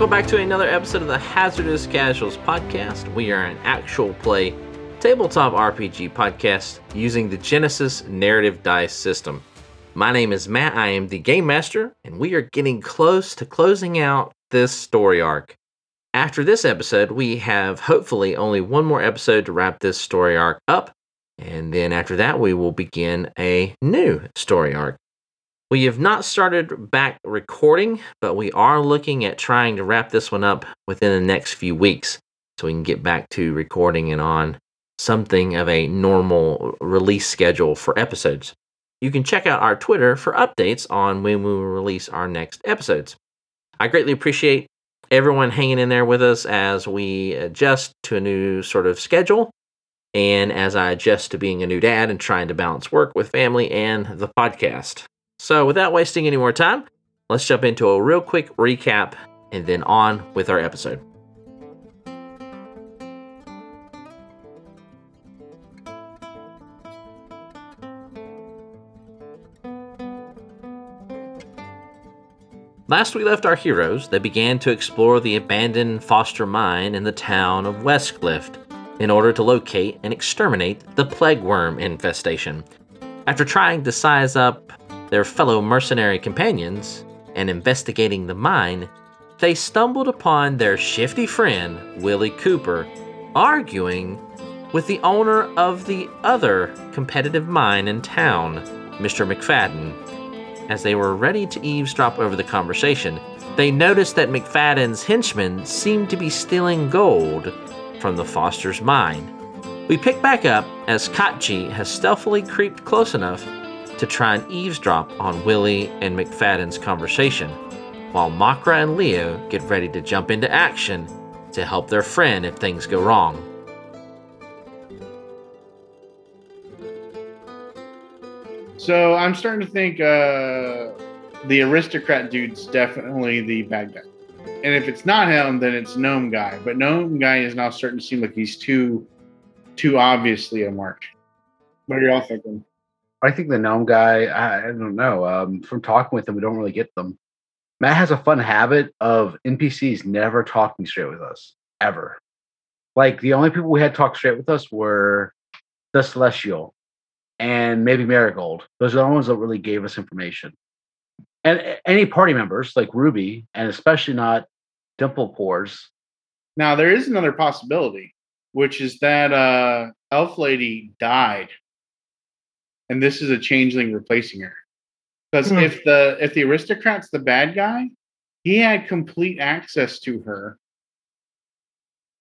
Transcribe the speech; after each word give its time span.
Welcome 0.00 0.18
back 0.18 0.28
to 0.28 0.38
another 0.38 0.66
episode 0.66 1.02
of 1.02 1.08
the 1.08 1.18
Hazardous 1.18 1.86
Casuals 1.86 2.38
podcast. 2.38 3.12
We 3.12 3.32
are 3.32 3.44
an 3.44 3.58
actual 3.64 4.14
play 4.14 4.54
tabletop 4.98 5.52
RPG 5.52 6.14
podcast 6.14 6.80
using 6.94 7.28
the 7.28 7.36
Genesys 7.36 8.08
narrative 8.08 8.62
dice 8.62 8.94
system. 8.94 9.42
My 9.92 10.10
name 10.10 10.32
is 10.32 10.48
Matt. 10.48 10.74
I 10.74 10.86
am 10.86 11.08
the 11.08 11.18
game 11.18 11.44
master, 11.44 11.92
and 12.02 12.18
we 12.18 12.32
are 12.32 12.40
getting 12.40 12.80
close 12.80 13.34
to 13.34 13.44
closing 13.44 13.98
out 13.98 14.32
this 14.50 14.72
story 14.72 15.20
arc. 15.20 15.54
After 16.14 16.44
this 16.44 16.64
episode, 16.64 17.10
we 17.10 17.36
have 17.36 17.80
hopefully 17.80 18.36
only 18.36 18.62
one 18.62 18.86
more 18.86 19.02
episode 19.02 19.44
to 19.44 19.52
wrap 19.52 19.80
this 19.80 20.00
story 20.00 20.34
arc 20.34 20.60
up, 20.66 20.92
and 21.36 21.74
then 21.74 21.92
after 21.92 22.16
that, 22.16 22.40
we 22.40 22.54
will 22.54 22.72
begin 22.72 23.30
a 23.38 23.74
new 23.82 24.22
story 24.34 24.74
arc. 24.74 24.96
We 25.70 25.84
have 25.84 26.00
not 26.00 26.24
started 26.24 26.90
back 26.90 27.20
recording, 27.24 28.00
but 28.20 28.34
we 28.34 28.50
are 28.50 28.80
looking 28.80 29.24
at 29.24 29.38
trying 29.38 29.76
to 29.76 29.84
wrap 29.84 30.10
this 30.10 30.32
one 30.32 30.42
up 30.42 30.64
within 30.88 31.12
the 31.12 31.24
next 31.24 31.54
few 31.54 31.76
weeks 31.76 32.18
so 32.58 32.66
we 32.66 32.72
can 32.72 32.82
get 32.82 33.04
back 33.04 33.28
to 33.30 33.54
recording 33.54 34.10
and 34.10 34.20
on 34.20 34.58
something 34.98 35.54
of 35.54 35.68
a 35.68 35.86
normal 35.86 36.76
release 36.80 37.28
schedule 37.28 37.76
for 37.76 37.96
episodes. 37.96 38.52
You 39.00 39.12
can 39.12 39.22
check 39.22 39.46
out 39.46 39.62
our 39.62 39.76
Twitter 39.76 40.16
for 40.16 40.32
updates 40.32 40.88
on 40.90 41.22
when 41.22 41.44
we 41.44 41.54
will 41.54 41.64
release 41.64 42.08
our 42.08 42.26
next 42.26 42.60
episodes. 42.64 43.14
I 43.78 43.86
greatly 43.86 44.12
appreciate 44.12 44.66
everyone 45.08 45.50
hanging 45.50 45.78
in 45.78 45.88
there 45.88 46.04
with 46.04 46.20
us 46.20 46.46
as 46.46 46.88
we 46.88 47.34
adjust 47.34 47.92
to 48.04 48.16
a 48.16 48.20
new 48.20 48.64
sort 48.64 48.88
of 48.88 48.98
schedule 48.98 49.50
and 50.14 50.50
as 50.50 50.74
I 50.74 50.90
adjust 50.90 51.30
to 51.30 51.38
being 51.38 51.62
a 51.62 51.68
new 51.68 51.78
dad 51.78 52.10
and 52.10 52.18
trying 52.18 52.48
to 52.48 52.54
balance 52.54 52.90
work 52.90 53.12
with 53.14 53.30
family 53.30 53.70
and 53.70 54.18
the 54.18 54.28
podcast. 54.36 55.04
So, 55.42 55.64
without 55.64 55.94
wasting 55.94 56.26
any 56.26 56.36
more 56.36 56.52
time, 56.52 56.84
let's 57.30 57.46
jump 57.46 57.64
into 57.64 57.88
a 57.88 58.02
real 58.02 58.20
quick 58.20 58.54
recap 58.58 59.14
and 59.50 59.64
then 59.64 59.82
on 59.84 60.22
with 60.34 60.50
our 60.50 60.58
episode. 60.60 61.00
Last 72.88 73.14
we 73.14 73.24
left 73.24 73.46
our 73.46 73.56
heroes, 73.56 74.10
they 74.10 74.18
began 74.18 74.58
to 74.58 74.70
explore 74.70 75.20
the 75.20 75.36
abandoned 75.36 76.04
Foster 76.04 76.44
mine 76.44 76.94
in 76.94 77.04
the 77.04 77.12
town 77.12 77.64
of 77.64 77.76
Westcliff 77.76 78.50
in 79.00 79.08
order 79.10 79.32
to 79.32 79.42
locate 79.42 79.98
and 80.02 80.12
exterminate 80.12 80.84
the 80.96 81.06
plague 81.06 81.40
worm 81.40 81.78
infestation. 81.78 82.62
After 83.26 83.46
trying 83.46 83.84
to 83.84 83.92
size 83.92 84.36
up 84.36 84.70
their 85.10 85.24
fellow 85.24 85.60
mercenary 85.60 86.18
companions 86.18 87.04
and 87.34 87.50
investigating 87.50 88.26
the 88.26 88.34
mine, 88.34 88.88
they 89.38 89.54
stumbled 89.54 90.08
upon 90.08 90.56
their 90.56 90.76
shifty 90.76 91.26
friend, 91.26 92.02
Willie 92.02 92.30
Cooper, 92.30 92.86
arguing 93.34 94.20
with 94.72 94.86
the 94.86 95.00
owner 95.00 95.42
of 95.56 95.86
the 95.86 96.08
other 96.22 96.74
competitive 96.92 97.48
mine 97.48 97.88
in 97.88 98.00
town, 98.02 98.64
Mr. 98.98 99.26
McFadden. 99.26 100.70
As 100.70 100.82
they 100.82 100.94
were 100.94 101.16
ready 101.16 101.46
to 101.46 101.66
eavesdrop 101.66 102.18
over 102.18 102.36
the 102.36 102.44
conversation, 102.44 103.18
they 103.56 103.72
noticed 103.72 104.14
that 104.14 104.28
McFadden's 104.28 105.02
henchmen 105.02 105.66
seemed 105.66 106.08
to 106.10 106.16
be 106.16 106.30
stealing 106.30 106.88
gold 106.88 107.52
from 108.00 108.16
the 108.16 108.24
Foster's 108.24 108.80
mine. 108.80 109.36
We 109.88 109.96
pick 109.96 110.22
back 110.22 110.44
up 110.44 110.64
as 110.86 111.08
Kachi 111.08 111.68
has 111.70 111.90
stealthily 111.90 112.42
creeped 112.42 112.84
close 112.84 113.14
enough 113.14 113.44
to 114.00 114.06
try 114.06 114.34
and 114.34 114.50
eavesdrop 114.50 115.12
on 115.20 115.44
Willie 115.44 115.88
and 116.00 116.18
McFadden's 116.18 116.78
conversation, 116.78 117.50
while 118.12 118.30
Makra 118.30 118.82
and 118.82 118.96
Leo 118.96 119.38
get 119.50 119.60
ready 119.64 119.90
to 119.90 120.00
jump 120.00 120.30
into 120.30 120.50
action 120.50 121.06
to 121.52 121.66
help 121.66 121.90
their 121.90 122.00
friend 122.00 122.46
if 122.46 122.56
things 122.56 122.86
go 122.86 123.02
wrong. 123.02 123.36
So 128.78 129.14
I'm 129.16 129.34
starting 129.34 129.66
to 129.66 129.70
think 129.70 130.00
uh, 130.00 130.92
the 131.44 131.60
aristocrat 131.60 132.30
dude's 132.30 132.66
definitely 132.68 133.42
the 133.42 133.62
bad 133.64 133.92
guy. 133.92 134.00
And 134.64 134.74
if 134.74 134.88
it's 134.88 135.04
not 135.04 135.28
him, 135.28 135.60
then 135.60 135.74
it's 135.74 135.96
gnome 135.96 136.30
guy. 136.30 136.58
But 136.64 136.78
gnome 136.78 137.18
guy 137.18 137.40
is 137.40 137.54
now 137.54 137.68
starting 137.68 137.98
to 137.98 138.04
seem 138.04 138.22
like 138.22 138.32
he's 138.32 138.56
too, 138.56 139.06
too 139.76 139.98
obviously 139.98 140.64
a 140.64 140.70
mark. 140.70 141.04
What 141.84 141.98
are 141.98 142.08
y'all 142.08 142.22
thinking? 142.22 142.64
I 143.22 143.30
think 143.30 143.48
the 143.48 143.58
gnome 143.58 143.84
guy, 143.84 144.24
I, 144.24 144.58
I 144.58 144.66
don't 144.66 144.96
know. 144.96 145.26
Um, 145.26 145.62
from 145.62 145.82
talking 145.82 146.16
with 146.16 146.28
him, 146.28 146.34
we 146.34 146.40
don't 146.40 146.56
really 146.56 146.72
get 146.72 146.94
them. 146.94 147.18
Matt 147.80 147.96
has 147.96 148.10
a 148.10 148.16
fun 148.16 148.38
habit 148.38 148.94
of 149.00 149.36
NPCs 149.46 150.04
never 150.04 150.42
talking 150.42 150.86
straight 150.86 151.10
with 151.10 151.22
us, 151.22 151.54
ever. 151.80 152.18
Like 152.96 153.20
the 153.20 153.34
only 153.34 153.50
people 153.50 153.70
we 153.70 153.80
had 153.80 153.94
talk 153.94 154.16
straight 154.16 154.36
with 154.36 154.48
us 154.48 154.70
were 154.70 155.32
the 155.92 156.02
Celestial 156.02 156.74
and 157.38 157.84
maybe 157.84 158.04
Marigold. 158.04 158.66
Those 158.78 158.94
are 158.94 158.98
the 158.98 159.08
ones 159.08 159.26
that 159.26 159.36
really 159.36 159.58
gave 159.58 159.84
us 159.84 159.98
information. 159.98 160.52
And 161.42 161.78
any 161.86 162.04
party 162.04 162.34
members 162.34 162.74
like 162.76 162.92
Ruby, 162.92 163.46
and 163.54 163.68
especially 163.68 164.14
not 164.14 164.44
Dimple 164.98 165.30
Pores. 165.30 165.88
Now 166.56 166.76
there 166.76 166.92
is 166.92 167.08
another 167.08 167.32
possibility, 167.32 168.14
which 168.52 168.82
is 168.82 168.98
that 168.98 169.32
uh, 169.32 169.92
Elf 170.10 170.36
Lady 170.36 170.92
died, 171.00 171.48
and 172.90 173.00
this 173.00 173.22
is 173.22 173.30
a 173.30 173.38
changeling 173.38 173.92
replacing 173.92 174.40
her. 174.40 174.54
Because 175.30 175.50
Hmm. 175.50 175.58
if 175.58 175.82
the 175.84 176.18
if 176.20 176.34
the 176.34 176.42
aristocrat's 176.44 177.08
the 177.08 177.20
bad 177.20 177.54
guy, 177.54 177.88
he 178.42 178.58
had 178.58 178.88
complete 178.88 179.38
access 179.38 180.00
to 180.00 180.20
her. 180.22 180.58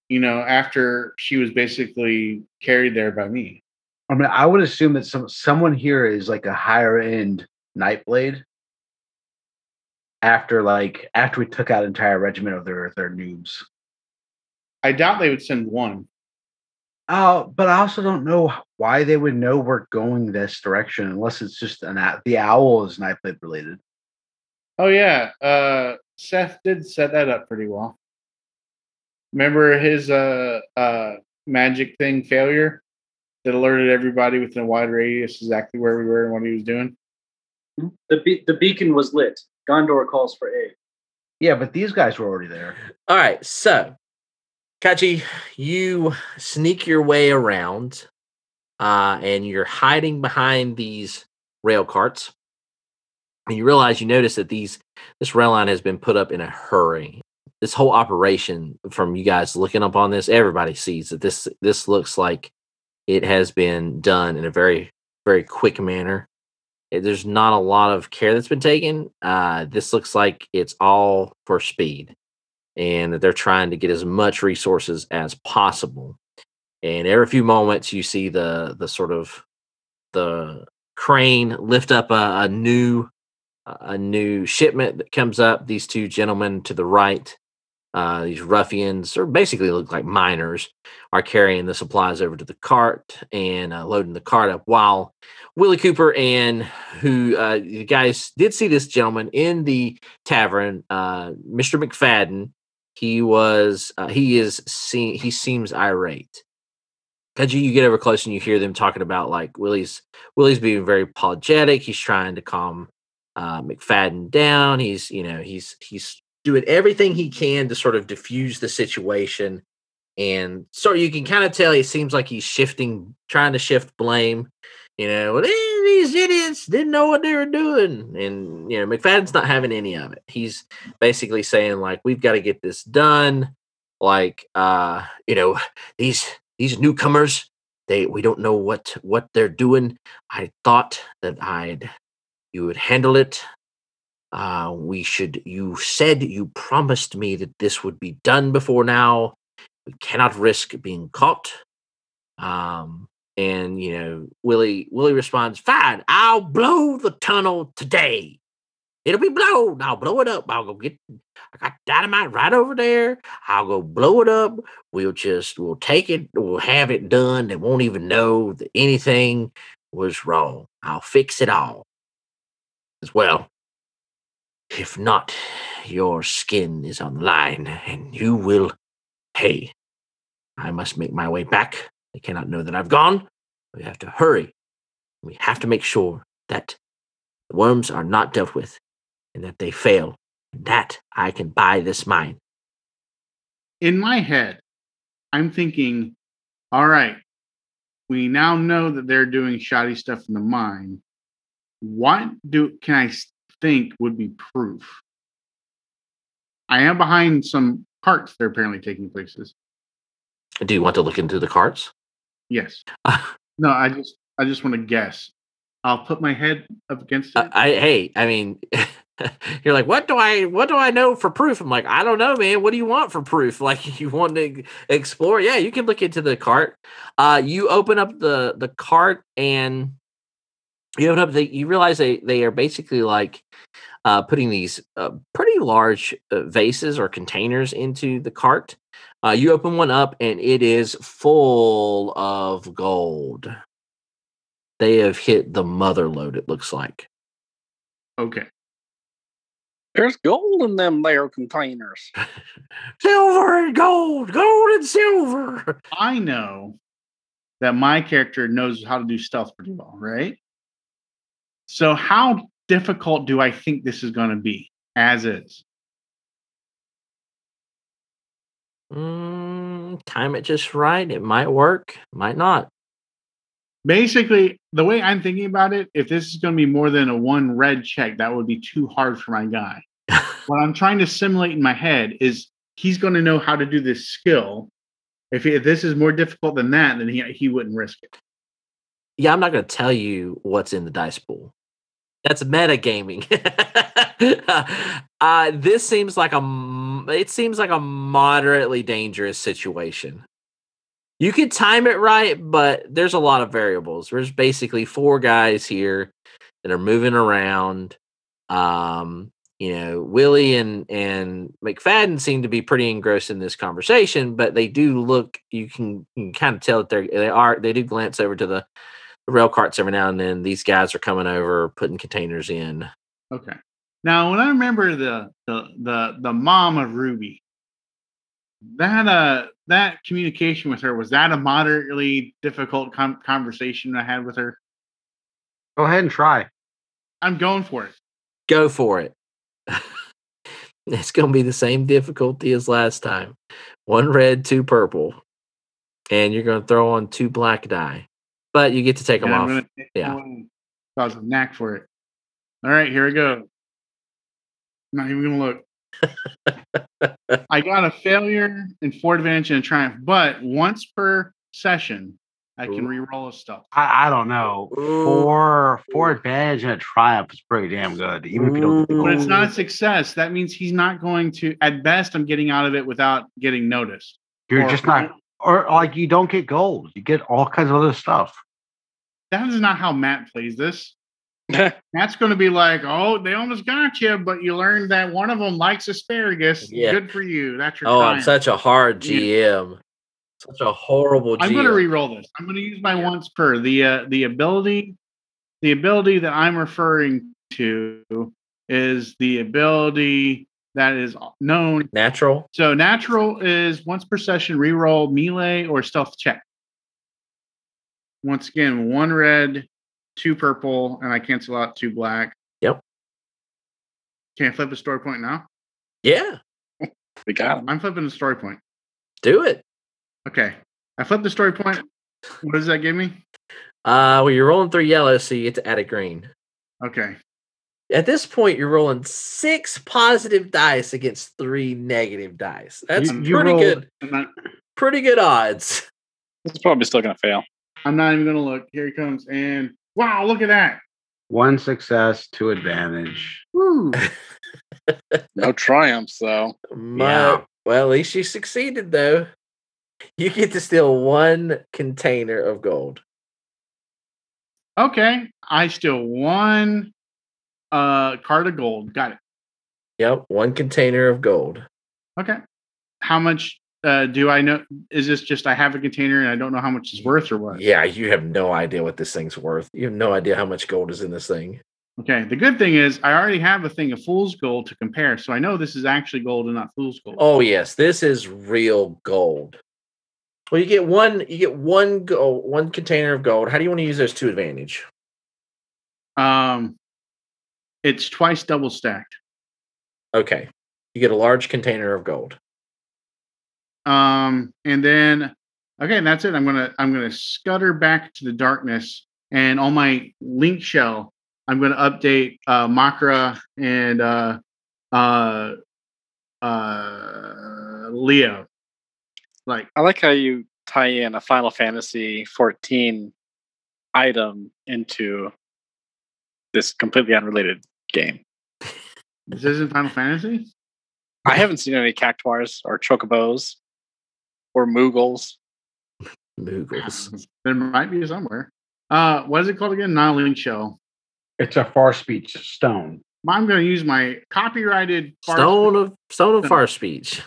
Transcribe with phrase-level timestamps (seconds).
[0.08, 3.64] You know, after she was basically carried there by me.
[4.10, 7.48] I mean, I would assume that some someone here is like a higher end
[7.78, 8.44] Nightblade.
[10.22, 13.64] After like after we took out an entire regiment of their their noobs.
[14.84, 16.08] I doubt they would send one.
[17.10, 21.42] Uh, but I also don't know why they would know we're going this direction unless
[21.42, 23.80] it's just an ow- the owl is Nightblade related.
[24.78, 27.98] Oh yeah, uh, Seth did set that up pretty well.
[29.34, 31.16] Remember his uh, uh,
[31.48, 32.84] magic thing failure
[33.44, 36.64] that alerted everybody within a wide radius exactly where we were and what he was
[36.64, 36.96] doing.
[37.78, 39.40] The be- the beacon was lit.
[39.68, 40.76] Gondor calls for aid.
[41.40, 42.76] Yeah, but these guys were already there.
[43.08, 43.96] All right, so
[44.82, 45.24] Kachi,
[45.58, 48.08] you sneak your way around,
[48.80, 51.26] uh, and you're hiding behind these
[51.64, 52.32] rail carts.
[53.48, 54.80] And you realize you notice that these
[55.20, 57.22] this rail line has been put up in a hurry.
[57.60, 61.88] This whole operation, from you guys looking up on this, everybody sees that this this
[61.90, 62.50] looks like
[63.08, 64.92] it has been done in a very
[65.26, 66.26] very quick manner.
[66.94, 69.10] Eh, There's not a lot of care that's been taken.
[69.22, 72.16] Uh, this looks like it's all for speed
[72.80, 76.18] and that they're trying to get as much resources as possible.
[76.82, 79.44] And every few moments, you see the the sort of
[80.14, 80.66] the
[80.96, 83.10] crane lift up a, a new
[83.66, 85.68] a new shipment that comes up.
[85.68, 87.38] These two gentlemen to the right,
[87.94, 90.70] uh, these ruffians, or basically look like miners,
[91.12, 94.62] are carrying the supplies over to the cart and uh, loading the cart up.
[94.66, 95.14] While
[95.58, 96.64] Willie Cooper and
[97.02, 101.84] who uh, you guys did see this gentleman in the tavern, uh, Mr.
[101.84, 102.52] McFadden,
[103.00, 106.44] he was uh, he is see, he seems irate.
[107.38, 110.02] Cause you, you get over close and you hear them talking about like Willie's
[110.36, 111.82] Willie's being very apologetic.
[111.82, 112.90] He's trying to calm
[113.38, 114.82] uh, McFadden down.
[114.82, 119.62] He's you know he's he's doing everything he can to sort of diffuse the situation.
[120.18, 123.96] And so you can kind of tell he seems like he's shifting, trying to shift
[123.96, 124.50] blame.
[125.00, 128.18] You know, well, these idiots didn't know what they were doing.
[128.18, 130.22] And, you know, McFadden's not having any of it.
[130.28, 130.66] He's
[131.00, 133.56] basically saying, like, we've got to get this done.
[134.02, 135.58] Like, uh, you know,
[135.98, 136.26] these
[136.58, 137.50] these newcomers,
[137.88, 139.98] they we don't know what what they're doing.
[140.30, 141.90] I thought that I'd
[142.52, 143.42] you would handle it
[144.32, 149.34] uh, we should you said you promised me that this would be done before now
[149.86, 151.52] we cannot risk being caught
[152.38, 153.08] um
[153.40, 158.36] and you know willie willie responds fine i'll blow the tunnel today.
[159.06, 160.46] It'll be blown i'll blow it up.
[160.50, 160.98] I'll go get
[161.54, 163.20] i got dynamite right over there.
[163.48, 164.60] I'll go blow it up.
[164.92, 167.48] We'll just we'll take it we'll have it done.
[167.48, 169.52] They won't even know that anything
[169.92, 170.68] was wrong.
[170.84, 171.88] I'll fix it all
[173.02, 173.48] as well.
[174.70, 175.34] If not,
[175.86, 178.72] your skin is on the line, and you will
[179.34, 179.74] pay.
[180.58, 181.90] I must make my way back.
[182.14, 183.28] They cannot know that I've gone.
[183.76, 184.54] We have to hurry.
[185.22, 186.76] We have to make sure that
[187.50, 188.78] the worms are not dealt with
[189.36, 190.16] and that they fail.
[190.54, 192.38] And that I can buy this mine.
[193.82, 194.60] In my head,
[195.32, 196.16] I'm thinking,
[196.72, 197.18] all right,
[198.10, 201.02] we now know that they're doing shoddy stuff in the mine.
[201.82, 203.12] What do can I
[203.62, 205.02] think would be proof.
[206.68, 209.54] I am behind some carts that are apparently taking places.
[210.60, 211.92] Do you want to look into the carts?
[212.50, 212.84] Yes.
[213.58, 215.32] no, I just I just want to guess.
[215.84, 217.50] I'll put my head up against it.
[217.54, 218.60] I hey, I mean
[219.64, 221.62] you're like, what do I what do I know for proof?
[221.62, 222.62] I'm like, I don't know, man.
[222.62, 223.62] What do you want for proof?
[223.70, 225.40] Like you want to explore?
[225.40, 226.76] Yeah, you can look into the cart.
[227.18, 229.94] Uh you open up the the cart and
[230.98, 233.42] you open up the you realize they they are basically like
[234.06, 238.76] uh, putting these uh, pretty large uh, vases or containers into the cart.
[239.24, 243.54] Uh, you open one up and it is full of gold.
[244.80, 246.38] They have hit the mother lode.
[246.38, 247.10] It looks like.
[248.18, 248.46] Okay.
[249.96, 252.12] There's gold in them there containers.
[253.02, 255.82] silver and gold, gold and silver.
[255.92, 256.80] I know
[257.60, 260.38] that my character knows how to do stealth pretty well, right?
[261.66, 265.66] So, how difficult do I think this is going to be as is?
[268.94, 271.10] Mm, time it just right.
[271.10, 272.70] It might work, might not.
[273.86, 277.10] Basically, the way I'm thinking about it, if this is going to be more than
[277.10, 279.84] a one red check, that would be too hard for my guy.
[280.48, 283.66] what I'm trying to simulate in my head is he's going to know how to
[283.66, 284.70] do this skill.
[285.32, 288.18] If, if this is more difficult than that, then he, he wouldn't risk it.
[289.18, 291.54] Yeah, I'm not going to tell you what's in the dice pool.
[292.24, 293.26] That's metagaming.
[295.22, 300.26] uh, this seems like a it seems like a moderately dangerous situation.
[301.20, 304.10] You could time it right, but there's a lot of variables.
[304.10, 306.14] There's basically four guys here
[306.64, 307.98] that are moving around.
[308.48, 314.36] Um, you know, Willie and and McFadden seem to be pretty engrossed in this conversation,
[314.36, 315.38] but they do look.
[315.52, 318.36] You can, you can kind of tell that they're they are they do glance over
[318.36, 318.66] to the
[319.32, 320.44] rail carts every now and then.
[320.44, 322.88] These guys are coming over, putting containers in.
[323.32, 323.56] Okay.
[324.04, 327.42] Now, when I remember the the the the mom of Ruby,
[328.78, 334.26] that uh that communication with her was that a moderately difficult com- conversation I had
[334.26, 334.58] with her.
[335.78, 336.48] Go ahead and try.
[337.22, 337.92] I'm going for it.
[338.48, 339.14] Go for it.
[340.88, 343.36] it's going to be the same difficulty as last time.
[343.86, 345.14] One red, two purple,
[346.10, 348.09] and you're going to throw on two black die
[348.54, 349.50] but you get to take them And off.
[349.50, 350.20] I'm gonna Yeah.
[350.98, 351.84] cause a knack for it.
[352.64, 353.44] All right, here we go.
[354.92, 355.64] Not even gonna look.
[357.50, 362.18] I got a failure and four advantage and a triumph, but once per session,
[362.58, 362.88] I can Ooh.
[362.88, 363.66] re-roll a stuff.
[363.72, 364.70] I, I don't know.
[364.78, 365.06] Ooh.
[365.06, 368.26] Four four advantage and a triumph is pretty damn good.
[368.26, 369.04] Even if you don't get the Ooh.
[369.04, 370.14] But it's not a success.
[370.16, 371.56] That means he's not going to.
[371.62, 374.20] At best, I'm getting out of it without getting noticed.
[374.50, 376.92] You're or- just not or like you don't get gold.
[376.96, 378.36] You get all kinds of other stuff.
[379.32, 380.96] That is not how Matt plays this.
[381.50, 385.30] Matt's going to be like, "Oh, they almost got you, but you learned that one
[385.30, 386.72] of them likes asparagus.
[386.72, 386.92] Yeah.
[386.92, 387.58] Good for you.
[387.58, 389.20] That's your." Oh, I'm such a hard Yeah.
[389.20, 389.80] GM.
[390.40, 391.44] Such a horrible GM.
[391.44, 392.28] I'm going to re-roll this.
[392.38, 394.96] I'm going to use my once per the uh, the ability.
[395.62, 398.04] The ability that I'm referring to
[398.70, 401.90] is the ability that is known.
[401.94, 402.48] Natural.
[402.54, 406.42] So natural is once per session re-roll melee or stealth check.
[408.24, 409.66] Once again, one red,
[410.16, 412.36] two purple, and I cancel out two black.
[412.62, 412.82] Yep.
[414.38, 415.46] Can I flip a story point now?
[416.04, 416.38] Yeah,
[417.28, 417.70] We got him.
[417.70, 418.60] I'm flipping a story point.
[419.22, 419.64] do it.
[420.28, 420.54] Okay.
[420.98, 421.80] I flipped the story point.
[422.42, 423.14] What does that give me?
[423.86, 426.30] Uh, well, you're rolling three yellows, so you get to add a green.
[426.86, 427.16] Okay.
[427.92, 432.84] At this point, you're rolling six positive dice against three negative dice.
[432.88, 434.12] That's You- you pretty rolled- good.
[434.12, 434.28] Not,
[434.76, 435.90] Pretty good odds.
[436.46, 437.44] It's probably still gonna fail.
[437.84, 438.68] I'm not even gonna look.
[438.72, 439.28] Here he comes.
[439.28, 440.80] And wow, look at that.
[441.28, 443.46] One success, two advantage.
[443.54, 443.92] Woo.
[445.36, 446.56] No triumphs though.
[446.74, 447.42] My- Yeah.
[447.66, 449.28] Well, at least you succeeded, though.
[450.18, 453.02] You get to steal one container of gold.
[454.80, 455.30] Okay.
[455.48, 456.94] I still one
[457.72, 458.94] uh card of gold.
[458.94, 459.18] Got it.
[460.00, 461.62] Yep, one container of gold.
[462.20, 462.38] Okay.
[463.02, 464.64] How much uh do I know?
[464.90, 467.32] Is this just I have a container and I don't know how much it's worth
[467.32, 467.60] or what?
[467.60, 469.70] Yeah, you have no idea what this thing's worth.
[469.74, 471.62] You have no idea how much gold is in this thing.
[472.00, 472.24] Okay.
[472.24, 475.34] The good thing is I already have a thing of fool's gold to compare, so
[475.34, 477.18] I know this is actually gold and not fool's gold.
[477.20, 479.58] Oh yes, this is real gold.
[480.52, 481.20] Well, you get one.
[481.30, 483.50] You get one gold, one container of gold.
[483.50, 484.86] How do you want to use those to advantage?
[486.18, 486.79] Um
[487.84, 489.16] it's twice double stacked.
[490.14, 490.50] Okay,
[490.94, 492.38] you get a large container of gold.
[493.86, 495.36] Um, and then
[495.82, 496.36] okay, that's it.
[496.36, 501.14] I'm gonna I'm gonna scutter back to the darkness, and on my link shell,
[501.48, 504.40] I'm gonna update uh, Makra and uh,
[504.92, 505.54] uh,
[506.42, 508.46] uh, Leo.
[509.46, 513.12] Like, I like how you tie in a Final Fantasy 14
[513.94, 515.32] item into
[516.54, 517.64] this completely unrelated
[517.94, 518.20] game.
[519.28, 520.48] this isn't Final Fantasy.
[521.26, 523.56] I haven't seen any cactuars or chocobos
[524.54, 525.34] or moogles.
[526.40, 527.28] Moogles.
[527.46, 528.52] There might be somewhere.
[528.90, 529.94] Uh, what is it called again?
[529.94, 530.80] Not a link shell.
[531.38, 533.02] It's a far speech stone.
[533.28, 537.22] I'm gonna use my copyrighted far- Stone of Stone of Far Speech.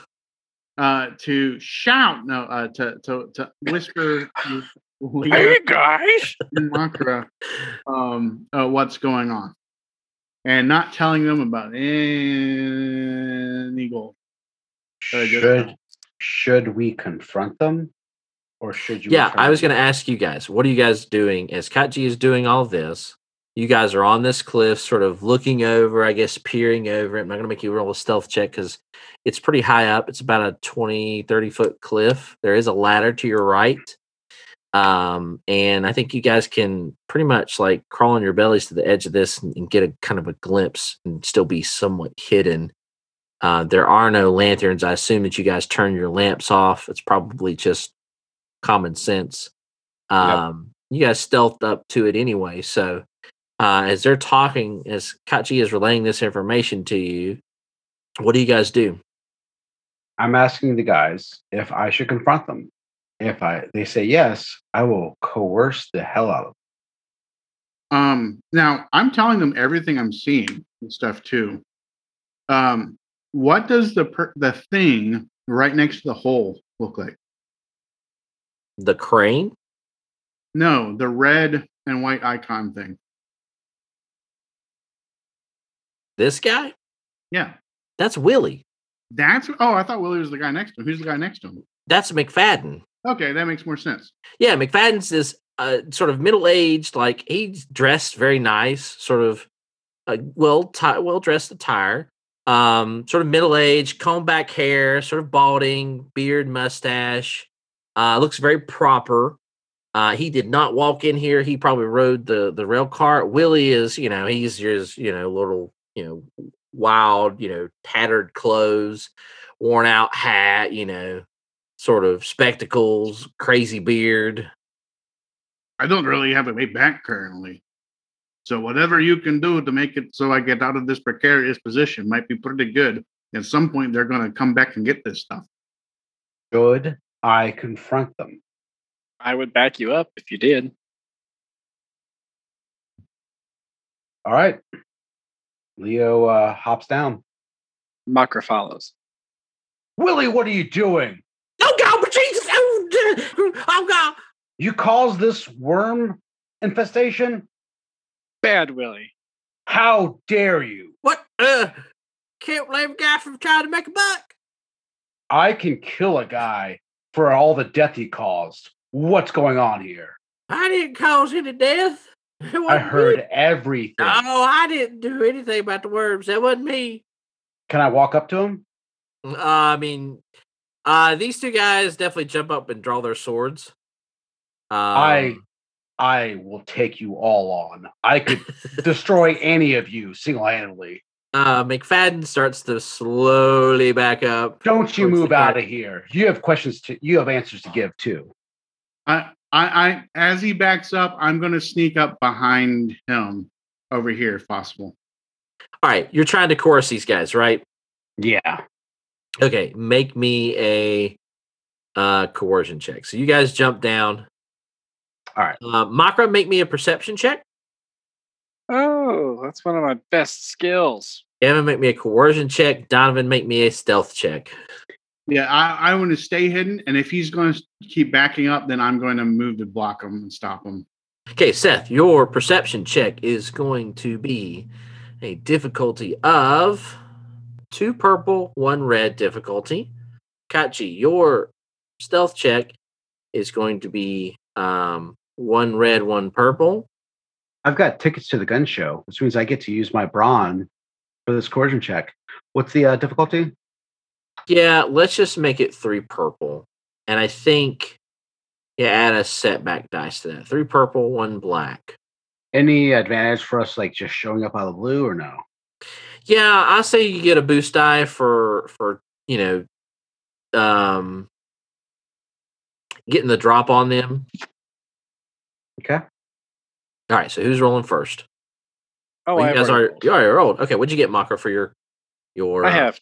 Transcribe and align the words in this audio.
uh 0.79 1.09
to 1.19 1.59
shout 1.61 2.25
no 2.27 2.43
uh 2.45 2.69
to 2.69 2.97
to 3.05 3.29
to 3.35 3.51
whisper 3.71 4.31
to 5.11 5.19
Leo 5.19 5.35
Hey 5.35 5.59
guys! 5.67 6.37
and 6.55 6.71
Makra 6.71 7.27
um 7.87 8.47
uh, 8.53 8.69
what's 8.69 8.99
going 8.99 9.31
on 9.31 9.55
and 10.45 10.69
not 10.69 10.93
telling 10.93 11.25
them 11.25 11.41
about 11.41 11.75
any 11.75 11.79
gold. 13.89 14.15
Uh, 15.13 15.25
Should 15.25 15.77
should 16.19 16.69
we 16.69 16.93
confront 16.93 17.59
them, 17.59 17.91
or 18.61 18.73
should 18.73 19.05
you? 19.05 19.11
Yeah, 19.11 19.33
I 19.35 19.51
was 19.51 19.61
going 19.61 19.73
to 19.73 19.81
ask 19.81 20.07
you 20.07 20.17
guys, 20.17 20.49
what 20.49 20.65
are 20.65 20.69
you 20.69 20.77
guys 20.77 21.05
doing 21.05 21.53
as 21.53 21.69
Kachi 21.69 22.07
is 22.07 22.17
doing 22.17 22.47
all 22.47 22.65
this? 22.65 23.17
You 23.57 23.67
guys 23.67 23.93
are 23.95 24.05
on 24.05 24.23
this 24.23 24.41
cliff, 24.41 24.79
sort 24.81 25.03
of 25.03 25.23
looking 25.25 25.65
over, 25.65 26.05
I 26.05 26.13
guess, 26.13 26.39
peering 26.39 26.89
over 26.89 27.19
it. 27.19 27.23
I'm 27.23 27.29
not 27.29 27.35
going 27.35 27.43
to 27.43 27.49
make 27.49 27.63
you 27.63 27.73
roll 27.73 27.91
a 27.91 27.95
stealth 27.95 28.29
check 28.29 28.53
because 28.53 28.79
it's 29.25 29.41
pretty 29.41 29.61
high 29.61 29.89
up. 29.89 30.09
It's 30.09 30.21
about 30.21 30.47
a 30.47 30.57
20, 30.63 31.23
30 31.23 31.51
foot 31.51 31.81
cliff. 31.81 32.37
There 32.43 32.55
is 32.55 32.69
a 32.69 32.73
ladder 32.73 33.13
to 33.13 33.29
your 33.29 33.45
right. 33.45 33.79
Um, 34.75 35.41
and 35.47 35.87
I 35.87 35.93
think 35.93 36.15
you 36.15 36.23
guys 36.23 36.47
can 36.47 36.97
pretty 37.09 37.25
much 37.25 37.59
like 37.59 37.87
crawl 37.91 38.13
on 38.13 38.23
your 38.23 38.33
bellies 38.33 38.67
to 38.67 38.75
the 38.75 38.87
edge 38.87 39.05
of 39.05 39.13
this 39.13 39.43
and, 39.43 39.55
and 39.57 39.71
get 39.71 39.83
a 39.83 39.93
kind 40.01 40.19
of 40.19 40.29
a 40.29 40.33
glimpse 40.35 40.99
and 41.05 41.25
still 41.25 41.45
be 41.45 41.63
somewhat 41.63 42.13
hidden. 42.17 42.73
Uh, 43.43 43.65
there 43.65 43.87
are 43.87 44.11
no 44.11 44.31
lanterns. 44.31 44.83
I 44.83 44.93
assume 44.93 45.25
that 45.25 45.37
you 45.37 45.45
guys 45.45 45.67
turn 45.67 45.95
your 45.95 46.09
lamps 46.09 46.51
off. 46.51 46.89
It's 46.89 47.01
probably 47.01 47.55
just 47.55 47.93
common 48.63 48.95
sense. 48.95 49.51
Um, 50.09 50.71
You 50.91 51.01
guys 51.01 51.27
stealthed 51.27 51.65
up 51.65 51.87
to 51.89 52.07
it 52.07 52.17
anyway. 52.17 52.63
So 52.63 53.05
uh, 53.59 53.85
as 53.87 54.03
they're 54.03 54.17
talking, 54.17 54.85
as 54.87 55.15
Kachi 55.27 55.63
is 55.63 55.73
relaying 55.73 56.03
this 56.05 56.23
information 56.23 56.85
to 56.85 56.97
you, 56.97 57.39
what 58.21 58.33
do 58.33 58.41
you 58.41 58.47
guys 58.47 58.71
do? 58.71 59.01
I'm 60.19 60.35
asking 60.35 60.77
the 60.77 60.83
guys 60.83 61.41
if 61.51 61.73
I 61.73 61.91
should 61.91 62.09
confront 62.09 62.47
them. 62.47 62.71
If 63.23 63.43
I 63.43 63.67
they 63.73 63.85
say 63.85 64.05
yes, 64.05 64.61
I 64.75 64.83
will 64.83 65.17
coerce 65.23 65.89
the 65.93 66.03
hell 66.03 66.31
out 66.31 66.47
of 66.47 66.55
them. 67.91 67.99
Um 67.99 68.43
now 68.53 68.87
I'm 68.93 69.11
telling 69.11 69.39
them 69.39 69.55
everything 69.57 69.99
I'm 69.99 70.13
seeing 70.13 70.65
and 70.81 70.93
stuff 70.93 71.23
too. 71.23 71.63
Um 72.49 72.99
what 73.33 73.69
does 73.69 73.95
the 73.95 74.05
per- 74.05 74.33
the 74.37 74.53
thing 74.71 75.29
right 75.47 75.75
next 75.75 76.03
to 76.03 76.09
the 76.09 76.15
hole 76.15 76.61
look 76.79 76.99
like? 76.99 77.17
The 78.79 78.95
crane? 78.95 79.55
No, 80.55 80.97
the 80.97 81.09
red 81.09 81.67
and 81.87 82.03
white 82.03 82.23
icon 82.23 82.73
thing. 82.75 82.99
This 86.19 86.41
guy? 86.41 86.75
Yeah. 87.31 87.55
That's 87.99 88.19
Willie. 88.19 88.67
That's 89.11 89.49
oh, 89.61 89.75
I 89.75 89.83
thought 89.83 90.01
Willie 90.01 90.19
was 90.19 90.31
the 90.31 90.39
guy 90.39 90.51
next 90.51 90.73
to 90.73 90.81
him. 90.81 90.87
Who's 90.87 90.99
the 90.99 91.05
guy 91.05 91.17
next 91.17 91.41
to 91.41 91.49
him? 91.49 91.63
That's 91.87 92.13
McFadden. 92.13 92.83
Okay, 93.07 93.33
that 93.33 93.47
makes 93.47 93.67
more 93.67 93.77
sense. 93.77 94.13
Yeah, 94.39 94.55
McFadden's 94.57 95.09
this 95.09 95.35
uh, 95.59 95.79
sort 95.91 96.11
of 96.11 96.21
middle 96.21 96.47
aged, 96.47 96.95
like 96.97 97.25
he's 97.27 97.65
dressed 97.67 98.17
very 98.17 98.39
nice, 98.39 98.85
sort 98.85 99.23
of 99.23 99.47
uh, 100.07 100.19
well 100.35 100.65
ti- 100.65 100.99
well 100.99 101.21
dressed 101.21 101.51
attire. 101.51 102.09
Um, 102.47 103.07
sort 103.07 103.23
of 103.23 103.29
middle 103.29 103.57
aged, 103.57 103.99
comb 104.01 104.25
back 104.25 104.51
hair, 104.51 105.01
sort 105.03 105.23
of 105.23 105.31
balding, 105.31 106.11
beard, 106.15 106.49
mustache. 106.49 107.49
Uh, 107.95 108.19
looks 108.19 108.39
very 108.39 108.59
proper. 108.59 109.37
Uh, 109.95 110.17
he 110.17 110.31
did 110.31 110.49
not 110.49 110.75
walk 110.75 111.05
in 111.05 111.17
here. 111.17 111.43
He 111.43 111.57
probably 111.57 111.85
rode 111.85 112.27
the 112.27 112.53
the 112.53 112.67
rail 112.67 112.87
cart. 112.87 113.31
Willie 113.31 113.71
is, 113.71 113.99
you 113.99 114.09
know, 114.09 114.27
he's 114.27 114.57
his, 114.59 114.97
you 114.97 115.13
know, 115.13 115.31
little, 115.31 115.73
you 115.95 116.05
know, 116.05 116.51
wild, 116.73 117.41
you 117.41 117.49
know, 117.49 117.69
tattered 117.85 118.33
clothes, 118.33 119.11
worn 119.61 119.87
out 119.87 120.15
hat, 120.15 120.73
you 120.73 120.87
know, 120.87 121.23
sort 121.83 122.05
of 122.05 122.25
spectacles, 122.25 123.29
crazy 123.41 123.81
beard. 123.81 124.49
I 125.81 125.89
don't 125.89 126.05
really 126.05 126.33
have 126.33 126.47
a 126.47 126.53
way 126.53 126.67
back 126.67 127.03
currently. 127.03 127.65
So 128.45 128.61
whatever 128.61 129.01
you 129.01 129.17
can 129.17 129.41
do 129.41 129.61
to 129.61 129.73
make 129.73 129.97
it 129.97 130.15
so 130.15 130.33
I 130.33 130.39
get 130.39 130.63
out 130.63 130.77
of 130.77 130.87
this 130.87 131.01
precarious 131.01 131.59
position 131.59 132.09
might 132.09 132.29
be 132.29 132.37
pretty 132.37 132.71
good. 132.71 133.05
At 133.35 133.47
some 133.47 133.69
point 133.71 133.93
they're 133.93 134.05
gonna 134.05 134.31
come 134.31 134.55
back 134.55 134.77
and 134.77 134.87
get 134.87 135.03
this 135.03 135.23
stuff. 135.23 135.45
Should 136.53 136.99
I 137.21 137.51
confront 137.51 138.17
them? 138.17 138.41
I 139.19 139.35
would 139.35 139.53
back 139.53 139.81
you 139.81 139.93
up 139.93 140.09
if 140.17 140.31
you 140.31 140.39
did. 140.39 140.71
All 144.25 144.33
right. 144.33 144.61
Leo 145.77 146.27
uh, 146.27 146.55
hops 146.55 146.87
down. 146.87 147.25
Makra 148.09 148.45
follows. 148.45 148.93
Willie, 149.97 150.29
what 150.29 150.47
are 150.47 150.51
you 150.51 150.71
doing? 150.71 151.22
Oh 151.73 152.01
God, 152.01 152.13
Jesus! 152.13 152.47
Oh, 152.51 153.53
oh 153.69 153.87
God! 153.89 154.15
You 154.59 154.73
caused 154.73 155.19
this 155.19 155.49
worm 155.49 156.21
infestation? 156.61 157.49
Bad 158.43 158.71
Willie. 158.71 159.13
How 159.67 160.19
dare 160.29 160.63
you? 160.63 160.95
What? 161.03 161.25
Uh, 161.39 161.69
can't 162.41 162.69
blame 162.69 162.91
a 162.91 162.95
guy 162.95 163.19
for 163.19 163.37
trying 163.39 163.65
to 163.65 163.71
make 163.71 163.87
a 163.87 163.91
buck. 163.91 164.35
I 165.31 165.55
can 165.55 165.79
kill 165.79 166.19
a 166.19 166.27
guy 166.27 166.81
for 167.15 167.33
all 167.33 167.55
the 167.55 167.65
death 167.65 167.97
he 167.97 168.09
caused. 168.09 168.71
What's 168.91 169.31
going 169.31 169.59
on 169.59 169.83
here? 169.83 170.17
I 170.49 170.69
didn't 170.69 170.97
cause 170.97 171.33
any 171.33 171.53
death. 171.53 172.07
I 172.43 172.79
heard 172.79 173.19
me. 173.19 173.25
everything. 173.31 173.95
Oh, 174.01 174.43
I 174.43 174.67
didn't 174.69 175.01
do 175.01 175.23
anything 175.23 175.61
about 175.61 175.83
the 175.83 175.89
worms. 175.89 176.27
That 176.27 176.43
wasn't 176.43 176.65
me. 176.65 177.05
Can 177.69 177.81
I 177.81 177.89
walk 177.89 178.15
up 178.15 178.29
to 178.31 178.39
him? 178.39 178.67
Uh, 179.25 179.37
I 179.39 179.77
mean, 179.77 180.23
uh, 180.85 181.15
these 181.17 181.39
two 181.41 181.51
guys 181.51 181.97
definitely 181.97 182.27
jump 182.27 182.51
up 182.51 182.69
and 182.71 182.83
draw 182.83 183.01
their 183.01 183.15
swords. 183.15 183.73
Um, 184.71 184.79
I 184.79 185.37
I 185.99 186.41
will 186.43 186.61
take 186.61 187.01
you 187.01 187.15
all 187.15 187.71
on. 187.73 187.89
I 188.03 188.21
could 188.21 188.41
destroy 188.85 189.35
any 189.41 189.75
of 189.75 189.89
you 189.89 190.15
single 190.15 190.47
handedly. 190.47 191.03
uh, 191.35 191.65
McFadden 191.65 192.27
starts 192.27 192.63
to 192.63 192.81
slowly 192.81 193.93
back 193.93 194.23
up. 194.23 194.63
Don't 194.65 194.97
you 194.99 195.09
move 195.09 195.33
out 195.33 195.57
of 195.57 195.65
here. 195.65 196.05
You 196.11 196.27
have 196.27 196.43
questions 196.43 196.81
to 196.83 196.99
you 197.01 197.19
have 197.19 197.29
answers 197.29 197.63
to 197.63 197.71
give 197.71 197.97
too. 197.97 198.35
I, 199.07 199.31
I, 199.53 199.67
I, 199.89 200.05
as 200.15 200.41
he 200.41 200.53
backs 200.53 200.93
up, 200.93 201.17
I'm 201.21 201.39
going 201.41 201.53
to 201.53 201.61
sneak 201.61 201.97
up 201.97 202.19
behind 202.21 202.97
him 203.07 203.51
over 203.91 204.11
here 204.11 204.37
if 204.37 204.49
possible. 204.49 204.97
All 205.83 205.91
right, 205.91 206.09
you're 206.13 206.25
trying 206.25 206.49
to 206.51 206.57
chorus 206.57 206.89
these 206.89 207.05
guys, 207.05 207.35
right? 207.35 207.63
Yeah. 208.17 208.63
Okay, 209.41 209.73
make 209.75 210.15
me 210.17 210.57
a 210.59 211.17
uh, 211.97 212.27
coercion 212.29 212.81
check. 212.81 213.05
So 213.07 213.17
you 213.17 213.27
guys 213.27 213.53
jump 213.53 213.81
down. 213.81 214.27
All 215.37 215.45
right. 215.45 215.57
Uh, 215.63 215.87
Makra, 215.87 216.31
make 216.31 216.49
me 216.49 216.61
a 216.61 216.67
perception 216.67 217.17
check. 217.17 217.43
Oh, 218.71 219.41
that's 219.43 219.65
one 219.65 219.77
of 219.77 219.83
my 219.83 219.99
best 220.11 220.49
skills. 220.49 221.25
Evan, 221.41 221.65
make 221.65 221.81
me 221.81 221.89
a 221.89 221.95
coercion 221.95 222.49
check. 222.49 222.89
Donovan, 222.89 223.29
make 223.29 223.47
me 223.47 223.67
a 223.67 223.71
stealth 223.71 224.15
check. 224.15 224.53
Yeah, 225.27 225.47
I, 225.47 225.91
I 225.91 225.95
want 225.95 226.11
to 226.11 226.17
stay 226.17 226.51
hidden, 226.51 226.83
and 226.87 226.97
if 226.97 227.11
he's 227.11 227.31
going 227.31 227.55
to 227.55 227.63
keep 227.89 228.13
backing 228.13 228.49
up, 228.49 228.69
then 228.69 228.81
I'm 228.81 228.99
going 228.99 229.17
to 229.17 229.25
move 229.25 229.59
to 229.59 229.67
block 229.67 230.03
him 230.03 230.15
and 230.15 230.33
stop 230.33 230.67
him. 230.67 230.87
Okay, 231.31 231.53
Seth, 231.53 231.91
your 231.91 232.27
perception 232.27 232.85
check 232.85 233.23
is 233.23 233.51
going 233.51 233.95
to 233.95 234.19
be 234.19 234.69
a 235.23 235.37
difficulty 235.37 236.17
of 236.25 236.97
two 237.73 237.93
purple, 237.93 238.53
one 238.55 238.85
red 238.85 239.17
difficulty. 239.17 239.91
Kachi, 240.51 240.99
your 240.99 241.51
stealth 242.01 242.37
check 242.37 242.73
is 243.33 243.51
going 243.51 243.81
to 243.81 243.89
be 243.89 244.37
um, 244.55 245.17
one 245.37 245.75
red, 245.75 246.03
one 246.03 246.31
purple. 246.31 246.87
I've 247.65 247.77
got 247.77 248.01
tickets 248.01 248.29
to 248.29 248.39
the 248.39 248.47
gun 248.47 248.67
show, 248.67 249.03
which 249.07 249.21
means 249.21 249.37
I 249.37 249.45
get 249.45 249.61
to 249.63 249.73
use 249.73 249.95
my 249.95 250.05
brawn 250.05 250.69
for 251.27 251.35
this 251.35 251.49
coercion 251.49 251.81
check. 251.81 252.13
What's 252.53 252.73
the 252.73 252.87
uh, 252.87 252.97
difficulty? 252.97 253.53
Yeah, 254.49 254.83
let's 254.83 255.17
just 255.17 255.39
make 255.39 255.61
it 255.61 255.75
three 255.75 256.01
purple. 256.01 256.65
And 257.07 257.19
I 257.19 257.29
think, 257.29 257.99
yeah, 258.77 258.89
add 258.89 259.15
a 259.15 259.25
setback 259.25 259.91
dice 259.91 260.21
to 260.21 260.29
that. 260.29 260.49
Three 260.49 260.65
purple, 260.65 261.11
one 261.11 261.39
black. 261.39 261.97
Any 262.53 262.93
advantage 262.93 263.43
for 263.43 263.61
us 263.61 263.79
like 263.79 263.95
just 263.95 264.13
showing 264.13 264.45
up 264.45 264.55
out 264.55 264.69
of 264.69 264.75
the 264.75 264.81
blue 264.81 265.07
or 265.07 265.15
no? 265.15 265.39
Yeah, 266.25 266.65
I 266.67 266.83
say 266.83 267.07
you 267.07 267.23
get 267.23 267.39
a 267.39 267.43
boost 267.43 267.75
die 267.75 268.05
for 268.05 268.69
for 268.69 269.01
you 269.27 269.39
know, 269.39 270.59
um, 270.59 271.29
getting 273.09 273.29
the 273.29 273.37
drop 273.37 273.71
on 273.71 273.89
them. 273.89 274.27
Okay. 275.81 276.01
All 277.11 277.17
right, 277.17 277.31
so 277.31 277.43
who's 277.43 277.61
rolling 277.61 277.85
first? 277.85 278.25
Oh, 279.27 279.37
Well, 279.37 279.45
I 279.45 279.51
you 279.51 279.55
guys 279.55 279.69
are 279.69 279.93
you 280.03 280.11
already 280.11 280.27
rolled. 280.27 280.61
Okay, 280.61 280.75
what'd 280.75 280.91
you 280.91 280.97
get, 280.97 281.11
Maka, 281.11 281.37
for 281.37 281.51
your 281.51 281.75
your? 282.35 282.65
I 282.65 282.71
uh, 282.71 282.73
have 282.73 283.01